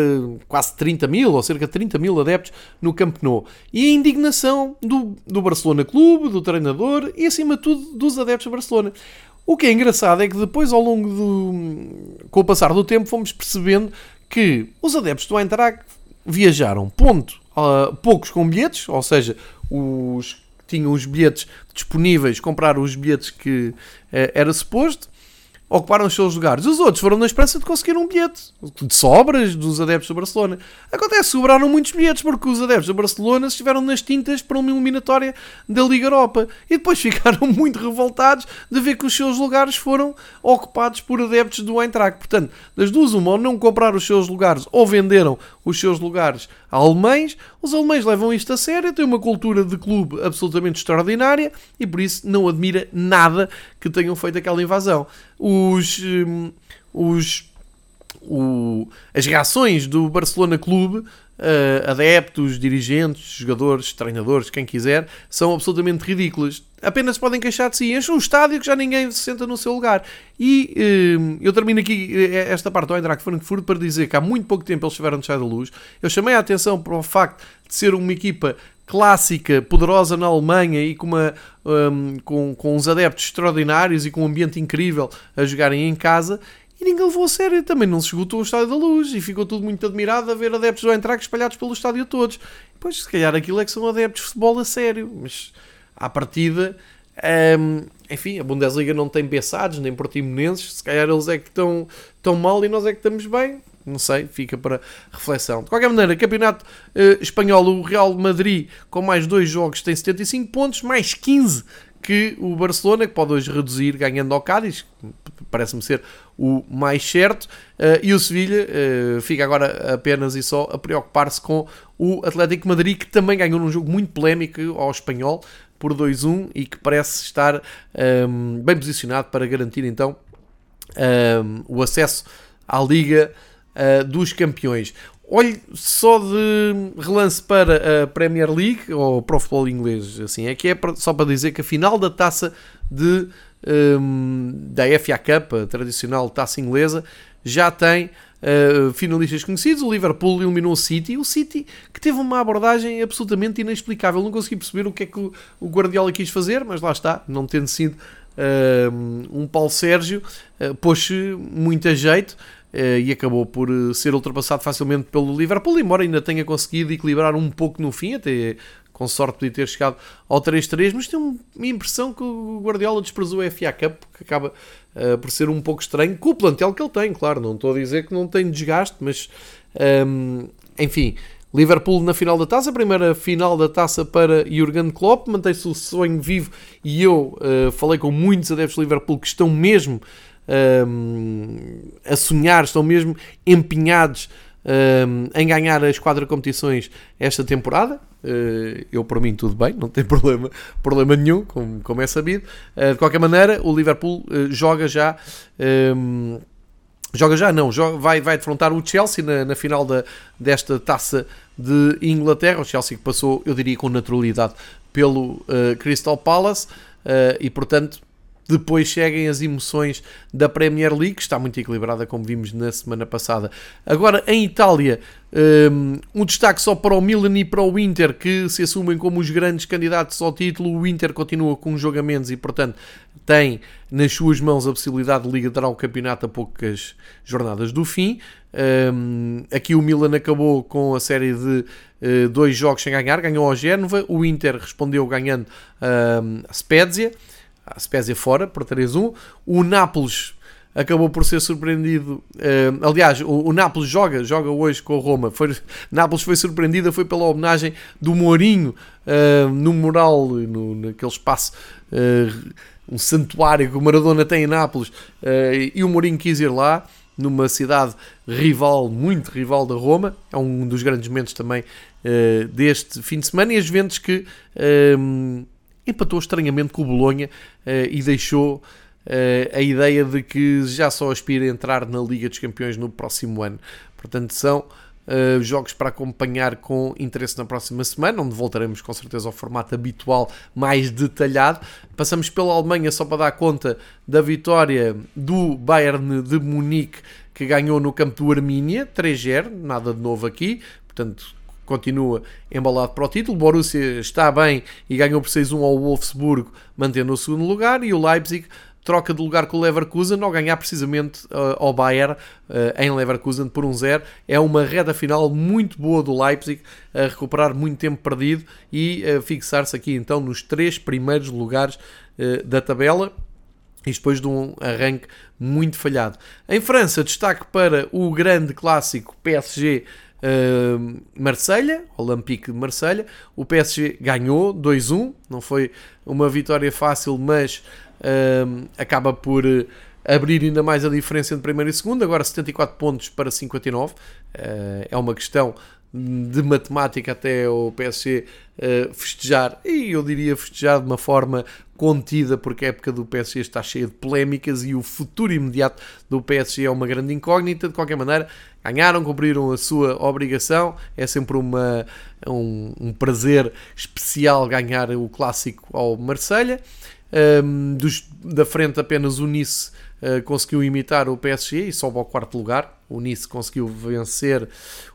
quase 0.47 0.76
30 0.78 1.06
mil, 1.08 1.34
ou 1.34 1.43
cerca 1.43 1.66
de 1.66 1.72
30 1.74 1.99
mil 1.99 2.20
adeptos 2.20 2.54
no 2.82 2.93
Camp 2.93 3.18
Nou. 3.22 3.45
E 3.74 3.91
a 3.91 3.93
indignação 3.93 4.78
do, 4.82 5.14
do 5.28 5.41
Barcelona 5.41 5.84
Clube, 5.84 6.30
do 6.30 6.41
treinador 6.41 7.12
e, 7.16 7.26
acima 7.26 7.58
de 7.58 7.64
tudo, 7.64 7.97
dos 7.97 8.18
adeptos 8.18 8.45
do 8.45 8.51
Barcelona. 8.51 8.93
O 9.46 9.58
que 9.58 9.68
é 9.68 9.72
engraçado 9.72 10.24
é 10.24 10.28
que 10.28 10.38
depois, 10.38 10.72
ao 10.72 10.82
longo 10.82 11.10
do... 11.10 12.28
com 12.32 12.39
o 12.39 12.44
passar 12.44 12.74
do 12.74 12.84
tempo, 12.84 13.08
fomos 13.08 13.32
percebendo 13.32 13.91
que 14.30 14.70
os 14.82 14.96
adeptos 14.96 15.28
do 15.28 15.38
Eintracht 15.38 15.80
viajaram, 16.26 16.89
ponto, 16.89 17.39
uh, 17.56 17.96
poucos 17.98 18.32
com 18.32 18.48
bilhetes, 18.48 18.88
ou 18.88 19.04
seja, 19.04 19.36
os 19.70 20.34
que 20.34 20.78
tinham 20.78 20.94
os 20.94 21.06
bilhetes 21.06 21.46
disponíveis 21.74 22.39
compraram 22.39 22.82
os 22.82 22.96
bilhetes 22.96 23.30
que 23.30 23.68
uh, 23.70 23.76
era 24.12 24.52
suposto, 24.54 25.10
ocuparam 25.70 26.05
os 26.05 26.14
seus 26.14 26.36
lugares. 26.36 26.66
Os 26.66 26.80
outros 26.80 26.99
foram 26.99 27.18
na 27.18 27.26
esperança 27.26 27.57
de 27.57 27.66
conseguir 27.66 27.97
um 27.97 28.07
bilhete. 28.07 28.53
De 28.61 28.93
sobras 28.93 29.55
dos 29.55 29.82
adeptos 29.82 30.07
do 30.07 30.14
Barcelona. 30.14 30.59
Acontece, 30.91 31.30
sobraram 31.30 31.68
muitos 31.68 31.91
bilhetes 31.91 32.22
porque 32.22 32.47
os 32.47 32.61
adeptos 32.61 32.88
do 32.88 32.93
Barcelona 32.93 33.47
estiveram 33.47 33.82
nas 33.82 34.01
tintas 34.01 34.41
para 34.41 34.59
uma 34.59 34.70
eliminatória 34.70 35.34
da 35.68 35.84
Liga 35.84 36.07
Europa. 36.07 36.47
E 36.70 36.78
depois 36.78 36.99
ficaram 37.01 37.47
muito 37.47 37.80
revoltados 37.80 38.45
de 38.70 38.80
ver 38.80 38.97
que 38.97 39.05
os 39.05 39.16
seus 39.16 39.38
lugares 39.38 39.76
foram 39.76 40.14
ocupados 40.41 41.01
por 41.01 41.22
adeptos 41.22 41.59
do 41.59 41.82
Eintracht. 41.82 42.18
Portanto, 42.18 42.51
das 42.76 42.91
duas 42.91 43.14
uma, 43.14 43.32
ou 43.32 43.38
não 43.38 43.57
compraram 43.57 43.97
os 43.97 44.05
seus 44.05 44.28
lugares 44.28 44.68
ou 44.72 44.86
venderam 44.86 45.38
os 45.64 45.80
seus 45.80 45.99
lugares 45.99 46.49
alemães. 46.72 47.38
Os 47.61 47.74
alemães 47.74 48.05
levam 48.05 48.34
isto 48.34 48.53
a 48.53 48.57
sério, 48.57 48.93
têm 48.93 49.05
uma 49.05 49.20
cultura 49.20 49.64
de 49.64 49.78
clube 49.78 50.22
absolutamente 50.22 50.80
extraordinária 50.80 51.51
e 51.80 51.88
por 51.88 51.99
isso 51.99 52.28
não 52.28 52.47
admira 52.47 52.88
nada 52.91 53.49
que 53.80 53.89
tenham 53.89 54.16
feito 54.16 54.38
aquela 54.38 54.61
invasão. 54.61 55.07
Os, 55.39 55.99
hum, 55.99 56.51
os, 56.93 57.51
o, 58.22 58.88
as 59.14 59.26
reações 59.26 59.88
do 59.88 60.09
Barcelona 60.09 60.57
Clube 60.57 61.03
uh, 61.40 61.90
adeptos, 61.90 62.60
dirigentes, 62.60 63.38
jogadores, 63.38 63.94
treinadores, 63.94 64.50
quem 64.50 64.66
quiser, 64.66 65.08
são 65.30 65.54
absolutamente 65.54 66.04
ridículas. 66.04 66.64
Apenas 66.82 67.18
podem 67.18 67.40
queixar 67.40 67.70
de 67.70 67.78
si, 67.78 67.94
enchem 67.94 68.14
um 68.14 68.18
estádio 68.18 68.60
que 68.60 68.66
já 68.66 68.76
ninguém 68.76 69.10
se 69.10 69.20
senta 69.20 69.48
no 69.48 69.56
seu 69.56 69.74
lugar. 69.74 70.04
E 70.40 70.74
uh, 70.76 71.38
eu 71.42 71.54
termino 71.54 71.80
aqui 71.80 72.14
eh, 72.14 72.52
esta 72.52 72.70
parte 72.70 72.90
do 72.90 72.96
Eintracht 72.96 73.24
Frankfurt 73.24 73.64
para 73.64 73.80
dizer 73.80 74.08
que 74.08 74.16
há 74.16 74.22
muito 74.22 74.46
pouco 74.46 74.64
tempo 74.64 74.86
eles 74.86 74.94
estiveram 74.94 75.18
deixar 75.18 75.38
da 75.38 75.46
luz. 75.46 75.72
Eu 76.02 76.10
chamei 76.10 76.36
a 76.36 76.40
atenção 76.40 76.82
para 76.82 76.96
o 76.96 77.04
facto 77.04 77.44
de 77.68 77.74
ser 77.74 77.94
uma 77.96 78.12
equipa 78.12 78.56
clássica, 78.86 79.62
poderosa 79.62 80.18
na 80.18 80.26
Alemanha 80.26 80.84
e 80.84 80.94
com, 80.94 81.08
uma, 81.08 81.34
um, 81.66 82.18
com, 82.24 82.54
com 82.56 82.76
uns 82.76 82.88
adeptos 82.88 83.26
extraordinários 83.26 84.06
e 84.06 84.12
com 84.12 84.22
um 84.22 84.26
ambiente 84.26 84.60
incrível 84.60 85.10
a 85.36 85.46
jogarem 85.46 85.88
em 85.88 85.96
casa 85.96 86.40
ninguém 86.84 87.06
levou 87.06 87.24
a 87.24 87.28
sério. 87.28 87.64
Também 87.64 87.88
não 87.88 88.02
se 88.02 88.08
esgotou 88.08 88.40
o 88.40 88.44
Estádio 88.44 88.68
da 88.68 88.76
Luz 88.76 89.14
e 89.14 89.22
ficou 89.22 89.46
tudo 89.46 89.64
muito 89.64 89.86
admirado 89.86 90.32
a 90.32 90.36
ver 90.36 90.54
adeptos 90.54 90.84
do 90.84 90.92
Eintracht 90.92 91.24
espalhados 91.24 91.58
pelo 91.58 91.74
estádio 91.74 92.06
todos. 92.06 92.40
Pois, 92.80 93.04
se 93.04 93.10
calhar 93.10 93.34
aquilo 93.36 93.60
é 93.60 93.66
que 93.66 93.72
são 93.72 93.88
adeptos 93.88 94.24
de 94.24 94.28
futebol 94.30 94.60
a 94.60 94.66
sério, 94.66 95.12
mas 95.22 95.54
à 95.96 96.10
partida, 96.10 96.78
hum, 97.60 97.86
enfim, 98.10 98.40
a 98.40 98.44
Bundesliga 98.44 98.94
não 98.94 99.08
tem 99.08 99.28
pensados 99.28 99.80
nem 99.80 99.94
portimonenses, 99.94 100.74
se 100.74 100.84
calhar 100.84 101.10
eles 101.10 101.28
é 101.28 101.38
que 101.38 101.50
estão, 101.50 101.88
estão 102.18 102.36
mal 102.36 102.64
e 102.64 102.70
nós 102.70 102.86
é 102.86 102.92
que 102.92 103.00
estamos 103.00 103.26
bem. 103.26 103.62
Não 103.86 104.00
sei, 104.00 104.28
fica 104.28 104.58
para 104.58 104.80
reflexão. 105.12 105.62
De 105.62 105.70
qualquer 105.70 105.90
maneira, 105.90 106.16
campeonato 106.16 106.64
uh, 106.96 107.22
espanhol, 107.22 107.66
o 107.66 107.82
Real 107.82 108.14
Madrid 108.14 108.70
com 108.90 109.02
mais 109.02 109.28
dois 109.28 109.50
jogos 109.50 109.82
tem 109.82 109.94
75 109.94 110.52
pontos, 110.52 110.82
mais 110.82 111.14
15 111.14 111.66
que 112.04 112.36
o 112.39 112.56
Barcelona, 112.56 113.08
que 113.08 113.14
pode 113.14 113.34
hoje 113.34 113.51
reduzir 113.51 113.97
ganhando 113.97 114.34
ao 114.34 114.41
Cádiz, 114.41 114.86
parece-me 115.49 115.82
ser 115.82 116.01
o 116.38 116.64
mais 116.70 117.04
certo, 117.10 117.45
uh, 117.45 117.99
e 118.04 118.14
o 118.14 118.20
Sevilha 118.20 118.68
uh, 119.18 119.22
fica 119.22 119.43
agora 119.43 119.93
apenas 119.93 120.36
e 120.36 120.43
só 120.43 120.70
a 120.72 120.78
preocupar-se 120.78 121.39
com 121.39 121.68
o 121.97 122.22
Atlético 122.26 122.68
Madrid, 122.68 122.97
que 122.97 123.08
também 123.08 123.38
ganhou 123.38 123.60
num 123.60 123.72
jogo 123.72 123.89
muito 123.89 124.12
polémico 124.12 124.62
ao 124.78 124.91
espanhol 124.91 125.41
por 125.80 125.93
2-1 125.93 126.49
e 126.54 126.66
que 126.66 126.78
parece 126.78 127.24
estar 127.24 127.62
ehm, 127.93 128.62
bem 128.62 128.78
posicionado 128.78 129.28
para 129.30 129.45
garantir 129.45 129.84
então 129.84 130.16
ehm, 130.95 131.62
o 131.68 131.84
acesso 131.84 132.24
à 132.66 132.80
Liga 132.82 133.34
uh, 133.76 134.04
dos 134.06 134.32
Campeões. 134.32 134.93
Olhe 135.26 135.62
só 135.74 136.20
de 136.20 137.02
relance 137.02 137.42
para 137.42 138.04
a 138.04 138.08
Premier 138.08 138.52
League, 138.52 138.94
ou 138.94 139.22
para 139.22 139.38
o 139.38 139.40
futebol 139.40 139.68
inglês, 139.70 140.20
assim, 140.20 140.48
é 140.48 140.56
que 140.56 140.68
é 140.68 140.78
só 140.96 141.14
para 141.14 141.26
dizer 141.26 141.54
que 141.54 141.62
a 141.62 141.64
final 141.64 141.98
da 141.98 142.10
taça 142.10 142.54
de, 142.92 143.30
um, 143.66 144.52
da 144.54 144.84
FA 145.00 145.18
Cup, 145.18 145.54
a 145.54 145.66
tradicional 145.66 146.30
taça 146.30 146.60
inglesa, 146.60 147.06
já 147.44 147.72
tem 147.72 148.10
uh, 148.44 148.92
finalistas 148.94 149.44
conhecidos. 149.44 149.82
O 149.82 149.92
Liverpool 149.92 150.42
eliminou 150.42 150.74
o 150.74 150.78
City. 150.78 151.18
O 151.18 151.24
City 151.24 151.66
que 151.94 152.00
teve 152.00 152.18
uma 152.20 152.40
abordagem 152.40 153.02
absolutamente 153.02 153.62
inexplicável. 153.62 154.22
Não 154.22 154.32
consegui 154.32 154.58
perceber 154.58 154.88
o 154.88 154.92
que 154.92 155.04
é 155.04 155.06
que 155.06 155.20
o, 155.20 155.34
o 155.60 155.68
Guardiola 155.68 156.12
quis 156.12 156.30
fazer, 156.30 156.64
mas 156.64 156.82
lá 156.82 156.92
está, 156.92 157.24
não 157.28 157.48
tendo 157.48 157.68
sido 157.68 157.96
uh, 158.38 159.30
um 159.32 159.48
Paulo 159.48 159.70
Sérgio, 159.70 160.22
uh, 160.60 160.76
pôs 160.76 161.10
muito 161.52 161.88
a 161.88 161.96
jeito. 161.96 162.38
E 162.74 163.12
acabou 163.12 163.46
por 163.46 163.70
ser 163.94 164.16
ultrapassado 164.16 164.64
facilmente 164.64 165.08
pelo 165.12 165.38
Liverpool, 165.38 165.80
embora 165.80 166.02
ainda 166.02 166.22
tenha 166.22 166.44
conseguido 166.44 166.92
equilibrar 166.92 167.36
um 167.36 167.52
pouco 167.52 167.82
no 167.82 167.92
fim, 167.92 168.16
até 168.16 168.56
com 168.94 169.08
sorte 169.08 169.40
de 169.42 169.52
ter 169.52 169.68
chegado 169.68 169.98
ao 170.30 170.40
3-3, 170.40 170.94
mas 170.94 171.08
tenho 171.08 171.38
uma 171.56 171.68
impressão 171.68 172.14
que 172.14 172.24
o 172.24 172.62
Guardiola 172.64 173.02
desprezou 173.02 173.42
a 173.42 173.50
FA 173.50 173.74
Cup, 173.74 174.04
que 174.16 174.24
acaba 174.24 174.54
uh, 174.96 175.18
por 175.18 175.32
ser 175.32 175.50
um 175.50 175.60
pouco 175.60 175.82
estranho, 175.82 176.16
com 176.18 176.30
o 176.30 176.36
plantel 176.36 176.74
que 176.74 176.82
ele 176.82 176.90
tem, 176.90 177.12
claro, 177.12 177.42
não 177.42 177.56
estou 177.56 177.72
a 177.72 177.74
dizer 177.74 178.06
que 178.06 178.14
não 178.14 178.28
tem 178.28 178.50
desgaste, 178.50 178.96
mas 179.00 179.30
um, 180.08 180.48
enfim, 180.80 181.16
Liverpool 181.54 182.02
na 182.02 182.14
final 182.14 182.38
da 182.38 182.46
taça, 182.46 182.70
a 182.70 182.74
primeira 182.74 183.14
final 183.16 183.58
da 183.58 183.68
taça 183.68 184.06
para 184.06 184.46
Jurgen 184.50 184.92
Klopp, 184.92 185.28
mantém-se 185.28 185.68
o 185.68 185.74
sonho 185.74 186.22
vivo 186.22 186.52
e 186.84 187.02
eu 187.04 187.38
uh, 187.40 187.72
falei 187.72 187.98
com 188.00 188.12
muitos 188.12 188.52
adeptos 188.52 188.76
de 188.76 188.82
Liverpool 188.82 189.20
que 189.20 189.28
estão 189.28 189.50
mesmo 189.50 190.00
um, 190.48 191.91
a 192.06 192.16
sonhar, 192.16 192.64
estão 192.64 192.84
mesmo 192.84 193.16
empenhados 193.46 194.30
um, 194.66 195.30
em 195.36 195.48
ganhar 195.48 195.84
as 195.84 196.00
quatro 196.00 196.26
competições 196.26 196.89
esta 197.20 197.44
temporada. 197.44 198.00
Uh, 198.24 198.86
eu, 198.91 199.04
por 199.04 199.20
mim, 199.20 199.36
tudo 199.36 199.54
bem, 199.54 199.74
não 199.74 199.89
tem 199.89 200.04
problema, 200.06 200.50
problema 200.82 201.16
nenhum, 201.16 201.44
como, 201.44 201.82
como 201.82 202.02
é 202.02 202.08
sabido. 202.08 202.46
Uh, 202.76 202.94
de 202.94 202.98
qualquer 202.98 203.20
maneira, 203.20 203.62
o 203.62 203.76
Liverpool 203.76 204.24
uh, 204.30 204.52
joga 204.52 204.88
já. 204.88 205.18
Um, 205.60 206.39
joga 207.14 207.38
já, 207.38 207.52
não, 207.52 207.72
joga, 207.72 207.98
vai, 207.98 208.22
vai 208.22 208.38
defrontar 208.38 208.74
o 208.74 208.86
Chelsea 208.86 209.24
na, 209.24 209.46
na 209.46 209.56
final 209.56 209.86
da, 209.86 210.04
desta 210.39 210.80
taça 210.80 211.28
de 211.58 211.98
Inglaterra. 212.02 212.62
O 212.62 212.66
Chelsea 212.66 212.98
que 212.98 213.04
passou, 213.04 213.44
eu 213.46 213.54
diria, 213.54 213.76
com 213.78 213.89
naturalidade 213.89 214.54
pelo 214.91 215.44
Crystal 215.80 216.16
Palace 216.16 216.68
e, 217.39 217.50
portanto, 217.50 218.00
depois 218.54 218.91
seguem 218.91 219.28
as 219.28 219.41
emoções 219.41 220.04
da 220.34 220.47
Premier 220.47 220.93
League, 220.93 221.16
que 221.16 221.22
está 221.22 221.38
muito 221.38 221.60
equilibrada, 221.60 222.06
como 222.06 222.24
vimos 222.24 222.54
na 222.54 222.72
semana 222.72 223.06
passada. 223.06 223.51
Agora, 223.86 224.24
em 224.28 224.45
Itália, 224.45 224.99
um, 225.72 225.99
um 226.14 226.26
destaque 226.26 226.62
só 226.62 226.76
para 226.76 226.95
o 226.95 227.01
Milan 227.01 227.38
e 227.38 227.43
para 227.43 227.62
o 227.62 227.78
Inter, 227.78 228.14
que 228.14 228.47
se 228.49 228.64
assumem 228.64 228.97
como 228.97 229.20
os 229.20 229.30
grandes 229.30 229.66
candidatos 229.66 230.22
ao 230.22 230.32
título. 230.32 230.78
O 230.78 230.86
Inter 230.86 231.12
continua 231.12 231.56
com 231.58 231.78
jogamentos 231.78 232.30
e, 232.30 232.38
portanto, 232.38 232.76
tem 233.26 233.60
nas 233.91 234.14
suas 234.14 234.39
mãos 234.39 234.68
a 234.68 234.72
possibilidade 234.72 235.28
de 235.28 235.32
liderar 235.32 235.70
o 235.70 235.76
campeonato 235.76 236.26
a 236.26 236.30
poucas 236.30 236.95
jornadas 237.24 237.72
do 237.72 237.84
fim. 237.84 238.20
Um, 238.93 239.45
aqui 239.51 239.74
o 239.74 239.82
Milan 239.82 240.16
acabou 240.16 240.64
com 240.64 240.93
a 240.93 240.99
série 240.99 241.34
de 241.34 241.66
uh, 242.01 242.30
dois 242.30 242.56
jogos 242.56 242.84
sem 242.84 242.93
ganhar, 242.93 243.20
ganhou 243.20 243.47
ao 243.47 243.56
Génova. 243.56 244.06
O 244.08 244.24
Inter 244.24 244.58
respondeu 244.58 245.06
ganhando 245.08 245.47
um, 245.82 246.43
a 246.47 246.54
Spezia 246.54 247.12
a 247.66 247.80
Spezia 247.80 248.16
fora 248.16 248.47
por 248.47 248.64
3-1. 248.64 249.14
O 249.45 249.64
Nápoles 249.64 250.34
acabou 250.76 251.09
por 251.09 251.24
ser 251.24 251.39
surpreendido. 251.39 252.24
Uh, 252.36 252.88
aliás, 252.88 253.22
o, 253.22 253.47
o, 253.47 253.53
Nápoles 253.53 253.89
joga, 253.89 254.24
joga 254.24 254.49
hoje 254.49 254.82
com 254.82 254.95
o 254.97 254.99
Roma. 254.99 255.32
Foi, 255.32 255.55
Nápoles 255.91 256.24
foi 256.24 256.36
surpreendida, 256.36 256.91
foi 256.91 257.05
pela 257.05 257.26
homenagem 257.26 257.74
do 258.01 258.16
Mourinho 258.16 258.74
uh, 259.05 259.49
no 259.49 259.74
mural, 259.74 260.28
no, 260.28 260.76
naquele 260.76 261.11
espaço, 261.11 261.53
uh, 261.91 262.53
um 262.89 262.97
santuário 262.97 263.70
que 263.70 263.78
o 263.78 263.82
Maradona 263.82 264.26
tem 264.26 264.43
em 264.43 264.47
Nápoles. 264.47 264.91
e 265.74 265.84
o 265.84 265.89
Mourinho 265.89 266.18
quis 266.18 266.41
ir 266.41 266.49
lá, 266.49 266.86
numa 267.18 267.47
cidade 267.47 267.95
rival, 268.28 268.89
muito 268.89 269.30
rival 269.30 269.66
da 269.66 269.76
Roma. 269.76 270.18
É 270.32 270.38
um 270.38 270.68
dos 270.68 270.84
grandes 270.84 271.07
momentos 271.07 271.32
também 271.32 271.64
deste 272.51 273.01
fim 273.01 273.20
de 273.20 273.28
semana. 273.28 273.53
E 273.53 273.57
as 273.57 273.64
Juventus 273.64 273.99
que 273.99 274.26
empatou 275.86 276.20
estranhamente 276.20 276.74
com 276.74 276.82
o 276.82 276.86
Bolonha 276.86 277.30
uh, 277.66 277.70
e 277.90 278.02
deixou 278.02 278.56
uh, 279.06 279.58
a 279.58 279.62
ideia 279.62 280.04
de 280.04 280.22
que 280.24 280.64
já 280.66 280.90
só 280.90 281.12
aspira 281.12 281.46
a 281.46 281.48
entrar 281.48 281.88
na 281.88 282.00
Liga 282.00 282.30
dos 282.30 282.40
Campeões 282.40 282.78
no 282.78 282.90
próximo 282.90 283.44
ano. 283.44 283.60
Portanto, 283.98 284.34
são 284.34 284.66
Uh, 285.06 285.44
jogos 285.44 285.74
para 285.74 285.90
acompanhar 285.90 286.56
com 286.56 286.96
interesse 286.98 287.38
na 287.38 287.44
próxima 287.44 287.84
semana, 287.84 288.22
onde 288.22 288.34
voltaremos 288.34 288.80
com 288.80 288.94
certeza 288.94 289.28
ao 289.28 289.34
formato 289.34 289.76
habitual 289.76 290.32
mais 290.56 290.90
detalhado. 290.90 291.60
Passamos 291.98 292.30
pela 292.30 292.54
Alemanha 292.54 292.90
só 292.90 293.04
para 293.04 293.18
dar 293.18 293.34
conta 293.34 293.78
da 294.08 294.22
vitória 294.22 294.96
do 295.14 295.58
Bayern 295.58 296.22
de 296.22 296.40
Munique, 296.40 297.00
que 297.34 297.46
ganhou 297.46 297.82
no 297.82 297.92
campo 297.92 298.24
do 298.24 298.32
Armínia, 298.32 298.86
3-0, 298.96 299.50
nada 299.50 299.94
de 299.94 300.00
novo 300.00 300.26
aqui, 300.26 300.62
portanto 300.88 301.36
continua 301.66 302.22
embalado 302.51 302.93
para 302.93 303.05
o 303.05 303.07
título. 303.07 303.38
Borussia 303.38 303.99
está 303.99 304.32
bem 304.32 304.64
e 304.89 304.97
ganhou 304.97 305.22
por 305.22 305.30
6-1 305.30 305.61
ao 305.61 305.80
Wolfsburgo, 305.80 306.51
mantendo 306.76 307.14
o 307.14 307.18
segundo 307.18 307.45
lugar. 307.45 307.84
E 307.84 307.93
o 307.93 308.01
Leipzig 308.01 308.47
troca 308.84 309.14
de 309.14 309.22
lugar 309.22 309.47
com 309.47 309.57
o 309.57 309.61
Leverkusen 309.61 310.22
ao 310.22 310.32
ganhar 310.32 310.57
precisamente 310.57 311.26
uh, 311.26 311.55
ao 311.57 311.74
Bayern 311.74 312.16
uh, 312.16 312.53
em 312.78 312.91
Leverkusen 312.91 313.47
por 313.47 313.64
1-0. 313.64 314.01
É 314.28 314.39
uma 314.39 314.64
reta 314.64 314.93
final 314.93 315.30
muito 315.30 315.82
boa 315.82 316.03
do 316.03 316.22
Leipzig 316.22 316.61
a 316.93 317.03
recuperar 317.03 317.55
muito 317.55 317.80
tempo 317.80 317.97
perdido 317.97 318.43
e 318.72 319.03
uh, 319.05 319.22
fixar-se 319.22 319.76
aqui 319.76 319.93
então 319.93 320.20
nos 320.20 320.41
três 320.41 320.78
primeiros 320.78 321.30
lugares 321.30 321.76
uh, 321.76 322.45
da 322.45 322.61
tabela. 322.61 323.11
Isto 323.86 323.99
depois 323.99 324.22
de 324.22 324.28
um 324.28 324.55
arranque 324.61 325.07
muito 325.38 325.78
falhado. 325.78 326.18
Em 326.47 326.61
França, 326.61 327.03
destaque 327.03 327.45
para 327.51 327.88
o 327.91 328.11
grande 328.11 328.53
clássico 328.53 329.16
PSG 329.22 329.84
Uh, 330.24 331.02
Marselha, 331.20 331.84
Olympique 331.98 332.50
de 332.50 332.58
Marselha, 332.58 333.06
o 333.36 333.44
PSG 333.44 333.98
ganhou 334.00 334.54
2-1, 334.54 335.14
não 335.30 335.42
foi 335.42 335.70
uma 336.06 336.30
vitória 336.30 336.72
fácil, 336.72 337.18
mas 337.18 337.62
uh, 338.00 338.66
acaba 338.78 339.12
por 339.12 339.46
uh, 339.46 339.68
abrir 340.06 340.42
ainda 340.42 340.64
mais 340.64 340.86
a 340.86 340.90
diferença 340.90 341.34
entre 341.34 341.44
primeiro 341.44 341.70
e 341.70 341.74
segundo, 341.74 342.04
agora 342.04 342.24
74 342.24 342.78
pontos 342.78 343.10
para 343.10 343.30
59, 343.30 343.96
eh, 344.34 344.88
é 344.92 344.98
uma 344.98 345.16
questão 345.16 345.56
de 345.94 346.41
matemática 346.41 347.12
até 347.12 347.48
o 347.48 347.72
PSG 347.72 348.26
uh, 348.58 348.94
festejar, 348.94 349.60
e 349.64 349.91
eu 349.91 350.02
diria 350.02 350.36
festejar 350.36 350.80
de 350.80 350.88
uma 350.88 350.98
forma 350.98 351.46
contida, 351.78 352.36
porque 352.38 352.66
a 352.66 352.68
época 352.70 352.91
do 352.91 353.06
PSG 353.06 353.41
está 353.41 353.62
cheia 353.62 353.86
de 353.86 353.94
polémicas 353.94 354.64
e 354.64 354.74
o 354.74 354.82
futuro 354.82 355.32
imediato 355.32 355.84
do 356.10 356.22
PSG 356.22 356.66
é 356.66 356.70
uma 356.70 356.88
grande 356.88 357.14
incógnita. 357.14 357.68
De 357.68 357.74
qualquer 357.76 357.96
maneira, 357.96 358.28
ganharam, 358.64 359.04
cumpriram 359.04 359.52
a 359.52 359.58
sua 359.58 360.02
obrigação, 360.04 360.76
é 360.98 361.06
sempre 361.06 361.38
uma, 361.38 361.86
um, 362.26 362.74
um 362.80 362.94
prazer 362.94 363.52
especial 363.76 364.48
ganhar 364.48 364.89
o 364.91 365.08
clássico 365.10 365.68
ao 365.78 365.96
Marselha. 365.98 366.60
Um, 367.44 367.78
da 368.24 368.44
frente 368.44 368.80
apenas 368.80 369.20
o 369.20 369.28
Nice 369.28 369.72
uh, 370.02 370.24
conseguiu 370.24 370.64
imitar 370.64 371.08
o 371.08 371.16
PSG 371.16 371.68
e 371.68 371.74
sobe 371.74 372.00
ao 372.00 372.06
quarto 372.06 372.38
lugar. 372.38 372.73
O 372.90 373.00
Nice 373.00 373.28
conseguiu 373.28 373.68
vencer 373.68 374.48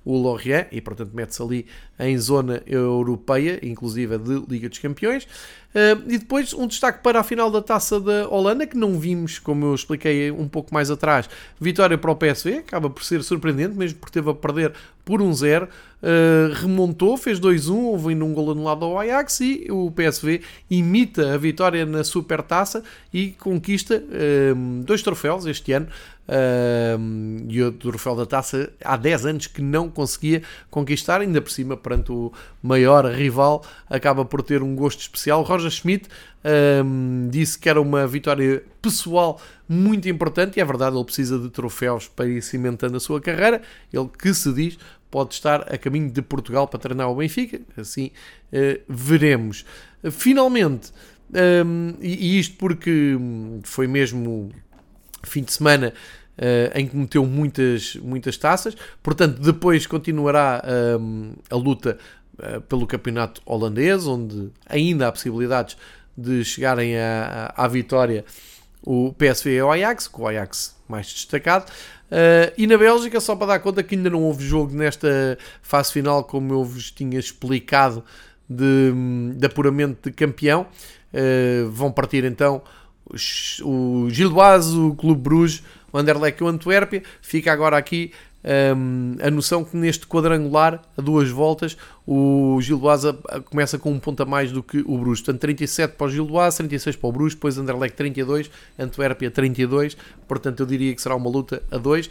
o 0.05 0.17
Lorient 0.17 0.69
e, 0.71 0.81
portanto, 0.81 1.11
mete-se 1.15 1.43
ali 1.43 1.67
em 1.99 2.17
zona 2.19 2.63
europeia, 2.67 3.59
inclusive 3.63 4.19
de 4.19 4.45
Liga 4.49 4.69
dos 4.69 4.79
Campeões. 4.79 5.27
Uh, 5.69 6.03
e 6.09 6.17
depois 6.17 6.55
um 6.55 6.67
destaque 6.67 7.03
para 7.03 7.21
a 7.21 7.23
final 7.23 7.51
da 7.51 7.61
Taça 7.61 8.01
da 8.01 8.27
Holanda, 8.29 8.67
que 8.67 8.77
não 8.77 8.99
vimos, 8.99 9.39
como 9.39 9.67
eu 9.67 9.75
expliquei 9.75 10.31
um 10.31 10.49
pouco 10.49 10.73
mais 10.73 10.91
atrás. 10.91 11.29
Vitória 11.61 11.99
para 11.99 12.11
o 12.11 12.17
PSV, 12.17 12.59
acaba 12.59 12.89
por 12.89 13.05
ser 13.05 13.23
surpreendente, 13.23 13.77
mesmo 13.77 13.99
porque 13.99 14.13
teve 14.13 14.31
a 14.31 14.35
perder 14.35 14.73
por 15.05 15.21
1-0. 15.21 15.65
Um 15.65 15.67
uh, 15.67 16.55
remontou, 16.55 17.17
fez 17.17 17.39
2-1, 17.39 17.75
houve 17.75 18.11
ainda 18.11 18.25
um 18.25 18.33
gol 18.33 18.53
anulado 18.53 18.85
ao 18.85 18.99
Ajax 18.99 19.41
e 19.41 19.67
o 19.71 19.91
PSV 19.91 20.41
imita 20.71 21.35
a 21.35 21.37
vitória 21.37 21.85
na 21.85 22.03
Super 22.03 22.43
Taça 22.43 22.83
e 23.13 23.31
conquista 23.33 24.03
dois 24.85 25.03
troféus 25.03 25.45
este 25.47 25.73
ano 25.73 25.89
e 27.49 27.63
o 27.63 27.73
troféu 27.73 28.15
da 28.15 28.27
taça 28.27 28.71
há 28.85 28.97
10 28.97 29.27
anos 29.27 29.47
que 29.47 29.63
não 29.63 29.89
conseguia 29.89 30.43
conquistar, 30.71 31.21
ainda 31.23 31.41
por 31.41 31.51
cima, 31.51 31.77
perante 31.77 32.13
o 32.13 32.31
maior 32.63 33.07
rival, 33.07 33.65
acaba 33.89 34.25
por 34.25 34.43
ter 34.43 34.63
um 34.63 34.77
gosto 34.77 35.01
especial. 35.01 35.43
Roger 35.59 35.71
Schmidt 35.71 36.09
uh, 36.09 37.29
disse 37.31 37.59
que 37.59 37.69
era 37.69 37.81
uma 37.81 38.07
vitória 38.07 38.63
pessoal 38.81 39.41
muito 39.69 40.09
importante, 40.09 40.57
e 40.57 40.61
é 40.61 40.65
verdade, 40.65 40.97
ele 40.97 41.05
precisa 41.05 41.39
de 41.39 41.51
troféus 41.51 42.09
para 42.09 42.27
ir 42.27 42.41
cimentando 42.43 42.97
a 42.97 43.01
sua 43.01 43.21
carreira. 43.21 43.61
Ele 43.93 44.09
que 44.19 44.33
se 44.33 44.53
diz 44.53 44.79
pode 45.11 45.35
estar 45.35 45.63
a 45.73 45.79
caminho 45.79 46.11
de 46.11 46.23
Portugal 46.23 46.69
para 46.69 46.79
treinar 46.79 47.11
o 47.11 47.17
Benfica, 47.17 47.61
assim 47.77 48.11
uh, 48.53 48.81
veremos. 48.89 49.65
Finalmente, 50.11 50.93
um, 51.67 51.95
e, 52.01 52.39
isto 52.39 52.57
porque 52.57 53.17
foi 53.63 53.87
mesmo 53.87 54.51
fim 55.25 55.43
de 55.43 55.53
semana 55.53 55.93
uh, 56.39 56.79
em 56.79 56.87
que 56.87 56.97
meteu 56.97 57.27
muitas, 57.27 57.97
muitas 57.97 58.37
taças, 58.37 58.77
portanto, 59.03 59.41
depois 59.41 59.87
continuará 59.87 60.63
um, 61.01 61.33
a 61.51 61.57
luta 61.57 61.99
pelo 62.69 62.87
campeonato 62.87 63.43
holandês, 63.45 64.07
onde 64.07 64.51
ainda 64.67 65.09
há 65.09 65.13
possibilidades 65.13 65.77
de 66.17 66.45
chegarem 66.45 66.97
à, 66.97 67.53
à, 67.57 67.65
à 67.65 67.69
vitória 67.69 68.25
o 68.83 69.13
PSV 69.13 69.57
e 69.57 69.63
o 69.63 69.71
Ajax, 69.71 70.09
com 70.09 70.23
o 70.23 70.29
Ajax 70.29 70.77
mais 70.89 71.07
destacado. 71.07 71.71
Uh, 72.11 72.51
e 72.57 72.67
na 72.67 72.79
Bélgica, 72.79 73.21
só 73.21 73.37
para 73.37 73.49
dar 73.49 73.59
conta 73.59 73.83
que 73.83 73.95
ainda 73.95 74.09
não 74.09 74.23
houve 74.23 74.47
jogo 74.47 74.75
nesta 74.75 75.37
fase 75.63 75.93
final, 75.93 76.25
como 76.25 76.55
eu 76.55 76.65
vos 76.65 76.91
tinha 76.91 77.19
explicado, 77.19 78.03
de, 78.49 78.93
de 79.37 79.47
apuramento 79.47 80.09
de 80.09 80.17
campeão. 80.17 80.67
Uh, 81.13 81.71
vão 81.71 81.93
partir 81.93 82.25
então 82.25 82.63
o 83.63 84.09
Gilboas, 84.11 84.73
o 84.73 84.95
Clube 84.95 85.21
Bruges, 85.21 85.63
o 85.93 85.99
Anderlecht 85.99 86.41
e 86.41 86.45
o 86.45 86.49
Antuérpia. 86.49 87.03
Fica 87.21 87.53
agora 87.53 87.77
aqui 87.77 88.13
um, 88.45 89.17
a 89.21 89.31
noção 89.31 89.65
que 89.65 89.77
neste 89.77 90.07
quadrangular, 90.07 90.83
a 90.97 91.03
duas 91.03 91.29
voltas, 91.29 91.77
o 92.07 92.59
Gilboas 92.61 93.03
começa 93.47 93.79
com 93.79 93.91
um 93.91 93.99
ponto 93.99 94.23
a 94.23 94.27
mais 94.27 94.53
do 94.53 94.63
que 94.63 94.79
o 94.87 94.97
Bruges. 94.97 95.21
Portanto, 95.21 95.41
37 95.41 95.95
para 95.97 96.07
o 96.07 96.11
Gilboas, 96.11 96.57
36 96.57 96.97
para 96.97 97.09
o 97.09 97.13
Bruges, 97.13 97.35
depois 97.35 97.59
Anderlecht 97.59 97.97
32, 97.97 98.51
Antuérpia 98.79 99.31
32. 99.31 99.97
Portanto, 100.27 100.61
eu 100.61 100.67
diria 100.67 100.95
que 100.95 101.03
será 101.03 101.17
uma 101.17 101.29
luta 101.29 101.63
a 101.71 101.79
dois. 101.79 102.09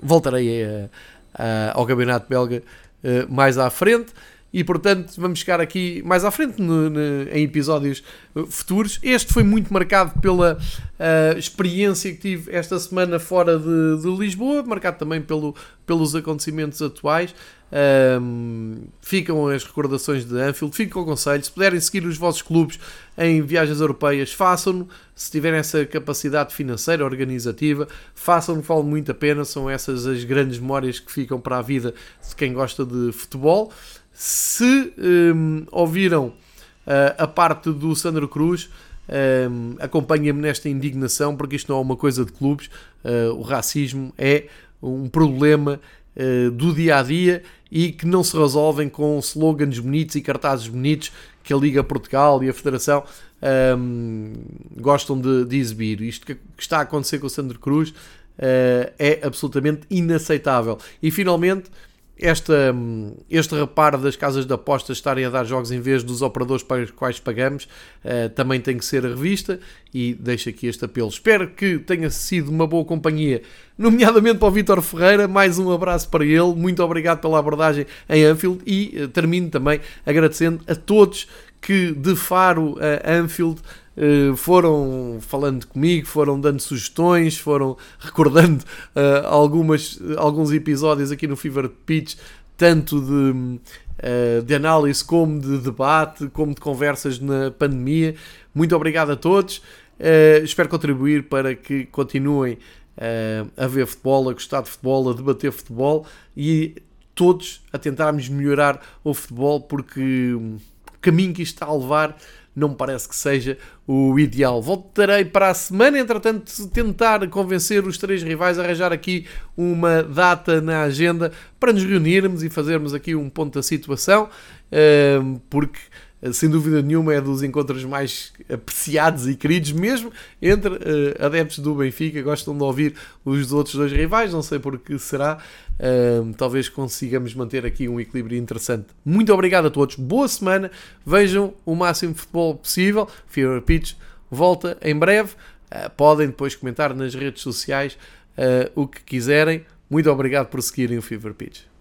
Voltarei 0.00 0.64
a, 0.64 0.88
a, 1.34 1.78
ao 1.78 1.86
campeonato 1.86 2.28
belga 2.28 2.62
uh, 3.02 3.32
mais 3.32 3.58
à 3.58 3.68
frente 3.70 4.12
e 4.56 4.64
portanto 4.64 5.12
vamos 5.18 5.40
chegar 5.40 5.60
aqui 5.60 6.02
mais 6.02 6.24
à 6.24 6.30
frente 6.30 6.62
no, 6.62 6.88
no, 6.88 7.28
em 7.30 7.44
episódios 7.44 8.02
uh, 8.34 8.46
futuros. 8.46 8.98
Este 9.02 9.30
foi 9.30 9.42
muito 9.42 9.70
marcado 9.70 10.18
pela 10.18 10.56
uh, 10.56 11.38
experiência 11.38 12.10
que 12.10 12.16
tive 12.16 12.56
esta 12.56 12.78
semana 12.78 13.18
fora 13.18 13.58
de, 13.58 14.00
de 14.00 14.16
Lisboa, 14.16 14.62
marcado 14.62 14.96
também 14.96 15.20
pelo, 15.20 15.54
pelos 15.84 16.16
acontecimentos 16.16 16.80
atuais. 16.80 17.34
Um, 17.70 18.84
ficam 19.02 19.48
as 19.48 19.64
recordações 19.64 20.24
de 20.24 20.40
Anfield, 20.40 20.74
ficam 20.74 21.02
o 21.02 21.04
conselho. 21.04 21.44
Se 21.44 21.50
puderem 21.50 21.80
seguir 21.80 22.06
os 22.06 22.16
vossos 22.16 22.40
clubes 22.40 22.78
em 23.18 23.42
viagens 23.42 23.80
europeias, 23.80 24.32
façam-no. 24.32 24.88
Se 25.14 25.30
tiverem 25.30 25.58
essa 25.58 25.84
capacidade 25.84 26.54
financeira, 26.54 27.04
organizativa, 27.04 27.88
façam-no, 28.14 28.62
vale 28.62 28.84
muito 28.84 29.10
a 29.10 29.14
pena. 29.14 29.44
São 29.44 29.68
essas 29.68 30.06
as 30.06 30.24
grandes 30.24 30.58
memórias 30.58 30.98
que 30.98 31.12
ficam 31.12 31.40
para 31.40 31.58
a 31.58 31.62
vida 31.62 31.92
de 32.26 32.36
quem 32.36 32.52
gosta 32.52 32.86
de 32.86 33.12
futebol. 33.12 33.72
Se 34.18 34.94
um, 34.96 35.66
ouviram 35.70 36.28
uh, 36.28 36.32
a 37.18 37.26
parte 37.26 37.70
do 37.70 37.94
Sandro 37.94 38.26
Cruz, 38.26 38.70
um, 39.50 39.76
acompanhem-me 39.78 40.40
nesta 40.40 40.70
indignação, 40.70 41.36
porque 41.36 41.56
isto 41.56 41.70
não 41.70 41.78
é 41.78 41.82
uma 41.82 41.96
coisa 41.96 42.24
de 42.24 42.32
clubes. 42.32 42.70
Uh, 43.04 43.34
o 43.34 43.42
racismo 43.42 44.14
é 44.16 44.46
um 44.82 45.06
problema 45.06 45.78
uh, 46.16 46.50
do 46.50 46.72
dia 46.72 46.96
a 46.96 47.02
dia 47.02 47.42
e 47.70 47.92
que 47.92 48.06
não 48.06 48.24
se 48.24 48.34
resolvem 48.34 48.88
com 48.88 49.18
slogans 49.18 49.78
bonitos 49.78 50.16
e 50.16 50.22
cartazes 50.22 50.66
bonitos 50.66 51.12
que 51.44 51.52
a 51.52 51.56
Liga 51.58 51.84
Portugal 51.84 52.42
e 52.42 52.48
a 52.48 52.54
Federação 52.54 53.04
um, 53.76 54.32
gostam 54.80 55.20
de, 55.20 55.44
de, 55.44 55.58
exibir. 55.58 56.00
Isto 56.00 56.24
que 56.24 56.38
está 56.56 56.78
a 56.78 56.82
acontecer 56.82 57.18
com 57.18 57.26
o 57.26 57.30
Sandro 57.30 57.58
Cruz 57.58 57.92
é 58.38 59.20
absolutamente 59.22 59.82
inaceitável. 59.90 60.78
E 61.02 61.10
finalmente 61.10 61.70
esta, 62.18 62.74
este 63.30 63.54
reparo 63.54 63.98
das 63.98 64.16
casas 64.16 64.46
de 64.46 64.52
apostas 64.52 64.96
estarem 64.96 65.24
a 65.24 65.30
dar 65.30 65.44
jogos 65.44 65.70
em 65.70 65.80
vez 65.80 66.02
dos 66.02 66.22
operadores 66.22 66.62
para 66.62 66.82
os 66.82 66.90
quais 66.90 67.20
pagamos 67.20 67.64
uh, 68.04 68.30
também 68.34 68.60
tem 68.60 68.78
que 68.78 68.84
ser 68.84 69.02
revista 69.02 69.60
e 69.92 70.14
deixo 70.14 70.48
aqui 70.48 70.66
este 70.66 70.84
apelo. 70.84 71.08
Espero 71.08 71.48
que 71.48 71.78
tenha 71.78 72.08
sido 72.08 72.50
uma 72.50 72.66
boa 72.66 72.84
companhia, 72.84 73.42
nomeadamente 73.76 74.38
para 74.38 74.48
o 74.48 74.50
Vítor 74.50 74.80
Ferreira. 74.80 75.28
Mais 75.28 75.58
um 75.58 75.70
abraço 75.70 76.08
para 76.08 76.24
ele, 76.24 76.54
muito 76.54 76.82
obrigado 76.82 77.20
pela 77.20 77.38
abordagem 77.38 77.86
em 78.08 78.24
Anfield 78.24 78.60
e 78.66 78.94
uh, 79.02 79.08
termino 79.08 79.50
também 79.50 79.80
agradecendo 80.04 80.60
a 80.66 80.74
todos 80.74 81.28
que 81.60 81.92
de 81.92 82.14
Faro 82.16 82.76
a 82.80 83.12
Anfield 83.12 83.60
Uh, 83.60 83.85
foram 84.36 85.18
falando 85.20 85.66
comigo, 85.66 86.06
foram 86.06 86.38
dando 86.40 86.60
sugestões, 86.60 87.38
foram 87.38 87.76
recordando 87.98 88.62
uh, 88.94 89.26
algumas, 89.26 89.98
alguns 90.16 90.52
episódios 90.52 91.10
aqui 91.10 91.26
no 91.26 91.36
Fever 91.36 91.68
Pitch, 91.68 92.16
tanto 92.56 93.00
de, 93.00 93.10
uh, 93.12 94.42
de 94.44 94.54
análise 94.54 95.02
como 95.04 95.40
de 95.40 95.58
debate, 95.58 96.28
como 96.28 96.54
de 96.54 96.60
conversas 96.60 97.18
na 97.18 97.50
pandemia. 97.50 98.14
Muito 98.54 98.76
obrigado 98.76 99.12
a 99.12 99.16
todos. 99.16 99.62
espero 100.42 100.68
contribuir 100.68 101.24
para 101.24 101.54
que 101.54 101.86
continuem 101.86 102.58
a 103.56 103.66
ver 103.66 103.86
futebol, 103.86 104.30
a 104.30 104.32
gostar 104.32 104.62
de 104.62 104.70
futebol, 104.70 105.10
a 105.10 105.12
debater 105.14 105.52
futebol 105.52 106.06
e 106.34 106.76
todos 107.14 107.62
a 107.72 107.78
tentarmos 107.78 108.28
melhorar 108.28 108.80
o 109.02 109.12
futebol, 109.12 109.60
porque 109.60 110.32
o 110.34 110.58
caminho 111.00 111.34
que 111.34 111.42
isto 111.42 111.54
está 111.54 111.66
a 111.66 111.74
levar 111.74 112.16
não 112.56 112.70
me 112.70 112.74
parece 112.74 113.06
que 113.06 113.14
seja 113.14 113.58
o 113.86 114.18
ideal. 114.18 114.62
Voltarei 114.62 115.26
para 115.26 115.50
a 115.50 115.54
semana, 115.54 115.98
entretanto, 115.98 116.50
tentar 116.68 117.28
convencer 117.28 117.86
os 117.86 117.98
três 117.98 118.22
rivais 118.22 118.58
a 118.58 118.62
arranjar 118.62 118.94
aqui 118.94 119.26
uma 119.54 120.02
data 120.02 120.62
na 120.62 120.82
agenda 120.82 121.30
para 121.60 121.74
nos 121.74 121.84
reunirmos 121.84 122.42
e 122.42 122.48
fazermos 122.48 122.94
aqui 122.94 123.14
um 123.14 123.28
ponto 123.28 123.56
da 123.56 123.62
situação, 123.62 124.30
ehm, 124.72 125.36
porque 125.50 125.78
sem 126.32 126.48
dúvida 126.48 126.82
nenhuma 126.82 127.14
é 127.14 127.20
dos 127.20 127.42
encontros 127.42 127.84
mais 127.84 128.32
apreciados 128.52 129.26
e 129.28 129.34
queridos 129.34 129.72
mesmo 129.72 130.12
entre 130.40 130.74
uh, 130.74 130.78
adeptos 131.24 131.58
do 131.58 131.74
Benfica. 131.74 132.22
Gostam 132.22 132.56
de 132.56 132.62
ouvir 132.62 132.94
os 133.24 133.52
outros 133.52 133.74
dois 133.74 133.92
rivais 133.92 134.32
não 134.32 134.42
sei 134.42 134.58
por 134.58 134.78
que 134.78 134.98
será. 134.98 135.38
Uh, 135.78 136.32
talvez 136.34 136.68
consigamos 136.68 137.34
manter 137.34 137.66
aqui 137.66 137.88
um 137.88 138.00
equilíbrio 138.00 138.38
interessante. 138.38 138.86
Muito 139.04 139.32
obrigado 139.32 139.66
a 139.66 139.70
todos. 139.70 139.96
Boa 139.96 140.28
semana. 140.28 140.70
Vejam 141.04 141.54
o 141.64 141.74
máximo 141.74 142.12
de 142.12 142.20
futebol 142.20 142.54
possível. 142.54 143.08
Fever 143.26 143.60
Pitch 143.62 143.94
volta 144.30 144.78
em 144.82 144.96
breve. 144.96 145.34
Uh, 145.70 145.90
podem 145.96 146.28
depois 146.28 146.54
comentar 146.54 146.94
nas 146.94 147.14
redes 147.14 147.42
sociais 147.42 147.98
o 148.74 148.86
que 148.86 149.02
quiserem. 149.02 149.64
Muito 149.88 150.10
obrigado 150.10 150.48
por 150.48 150.60
seguirem 150.60 150.98
o 150.98 151.02
Fever 151.02 151.32
Pitch 151.32 151.75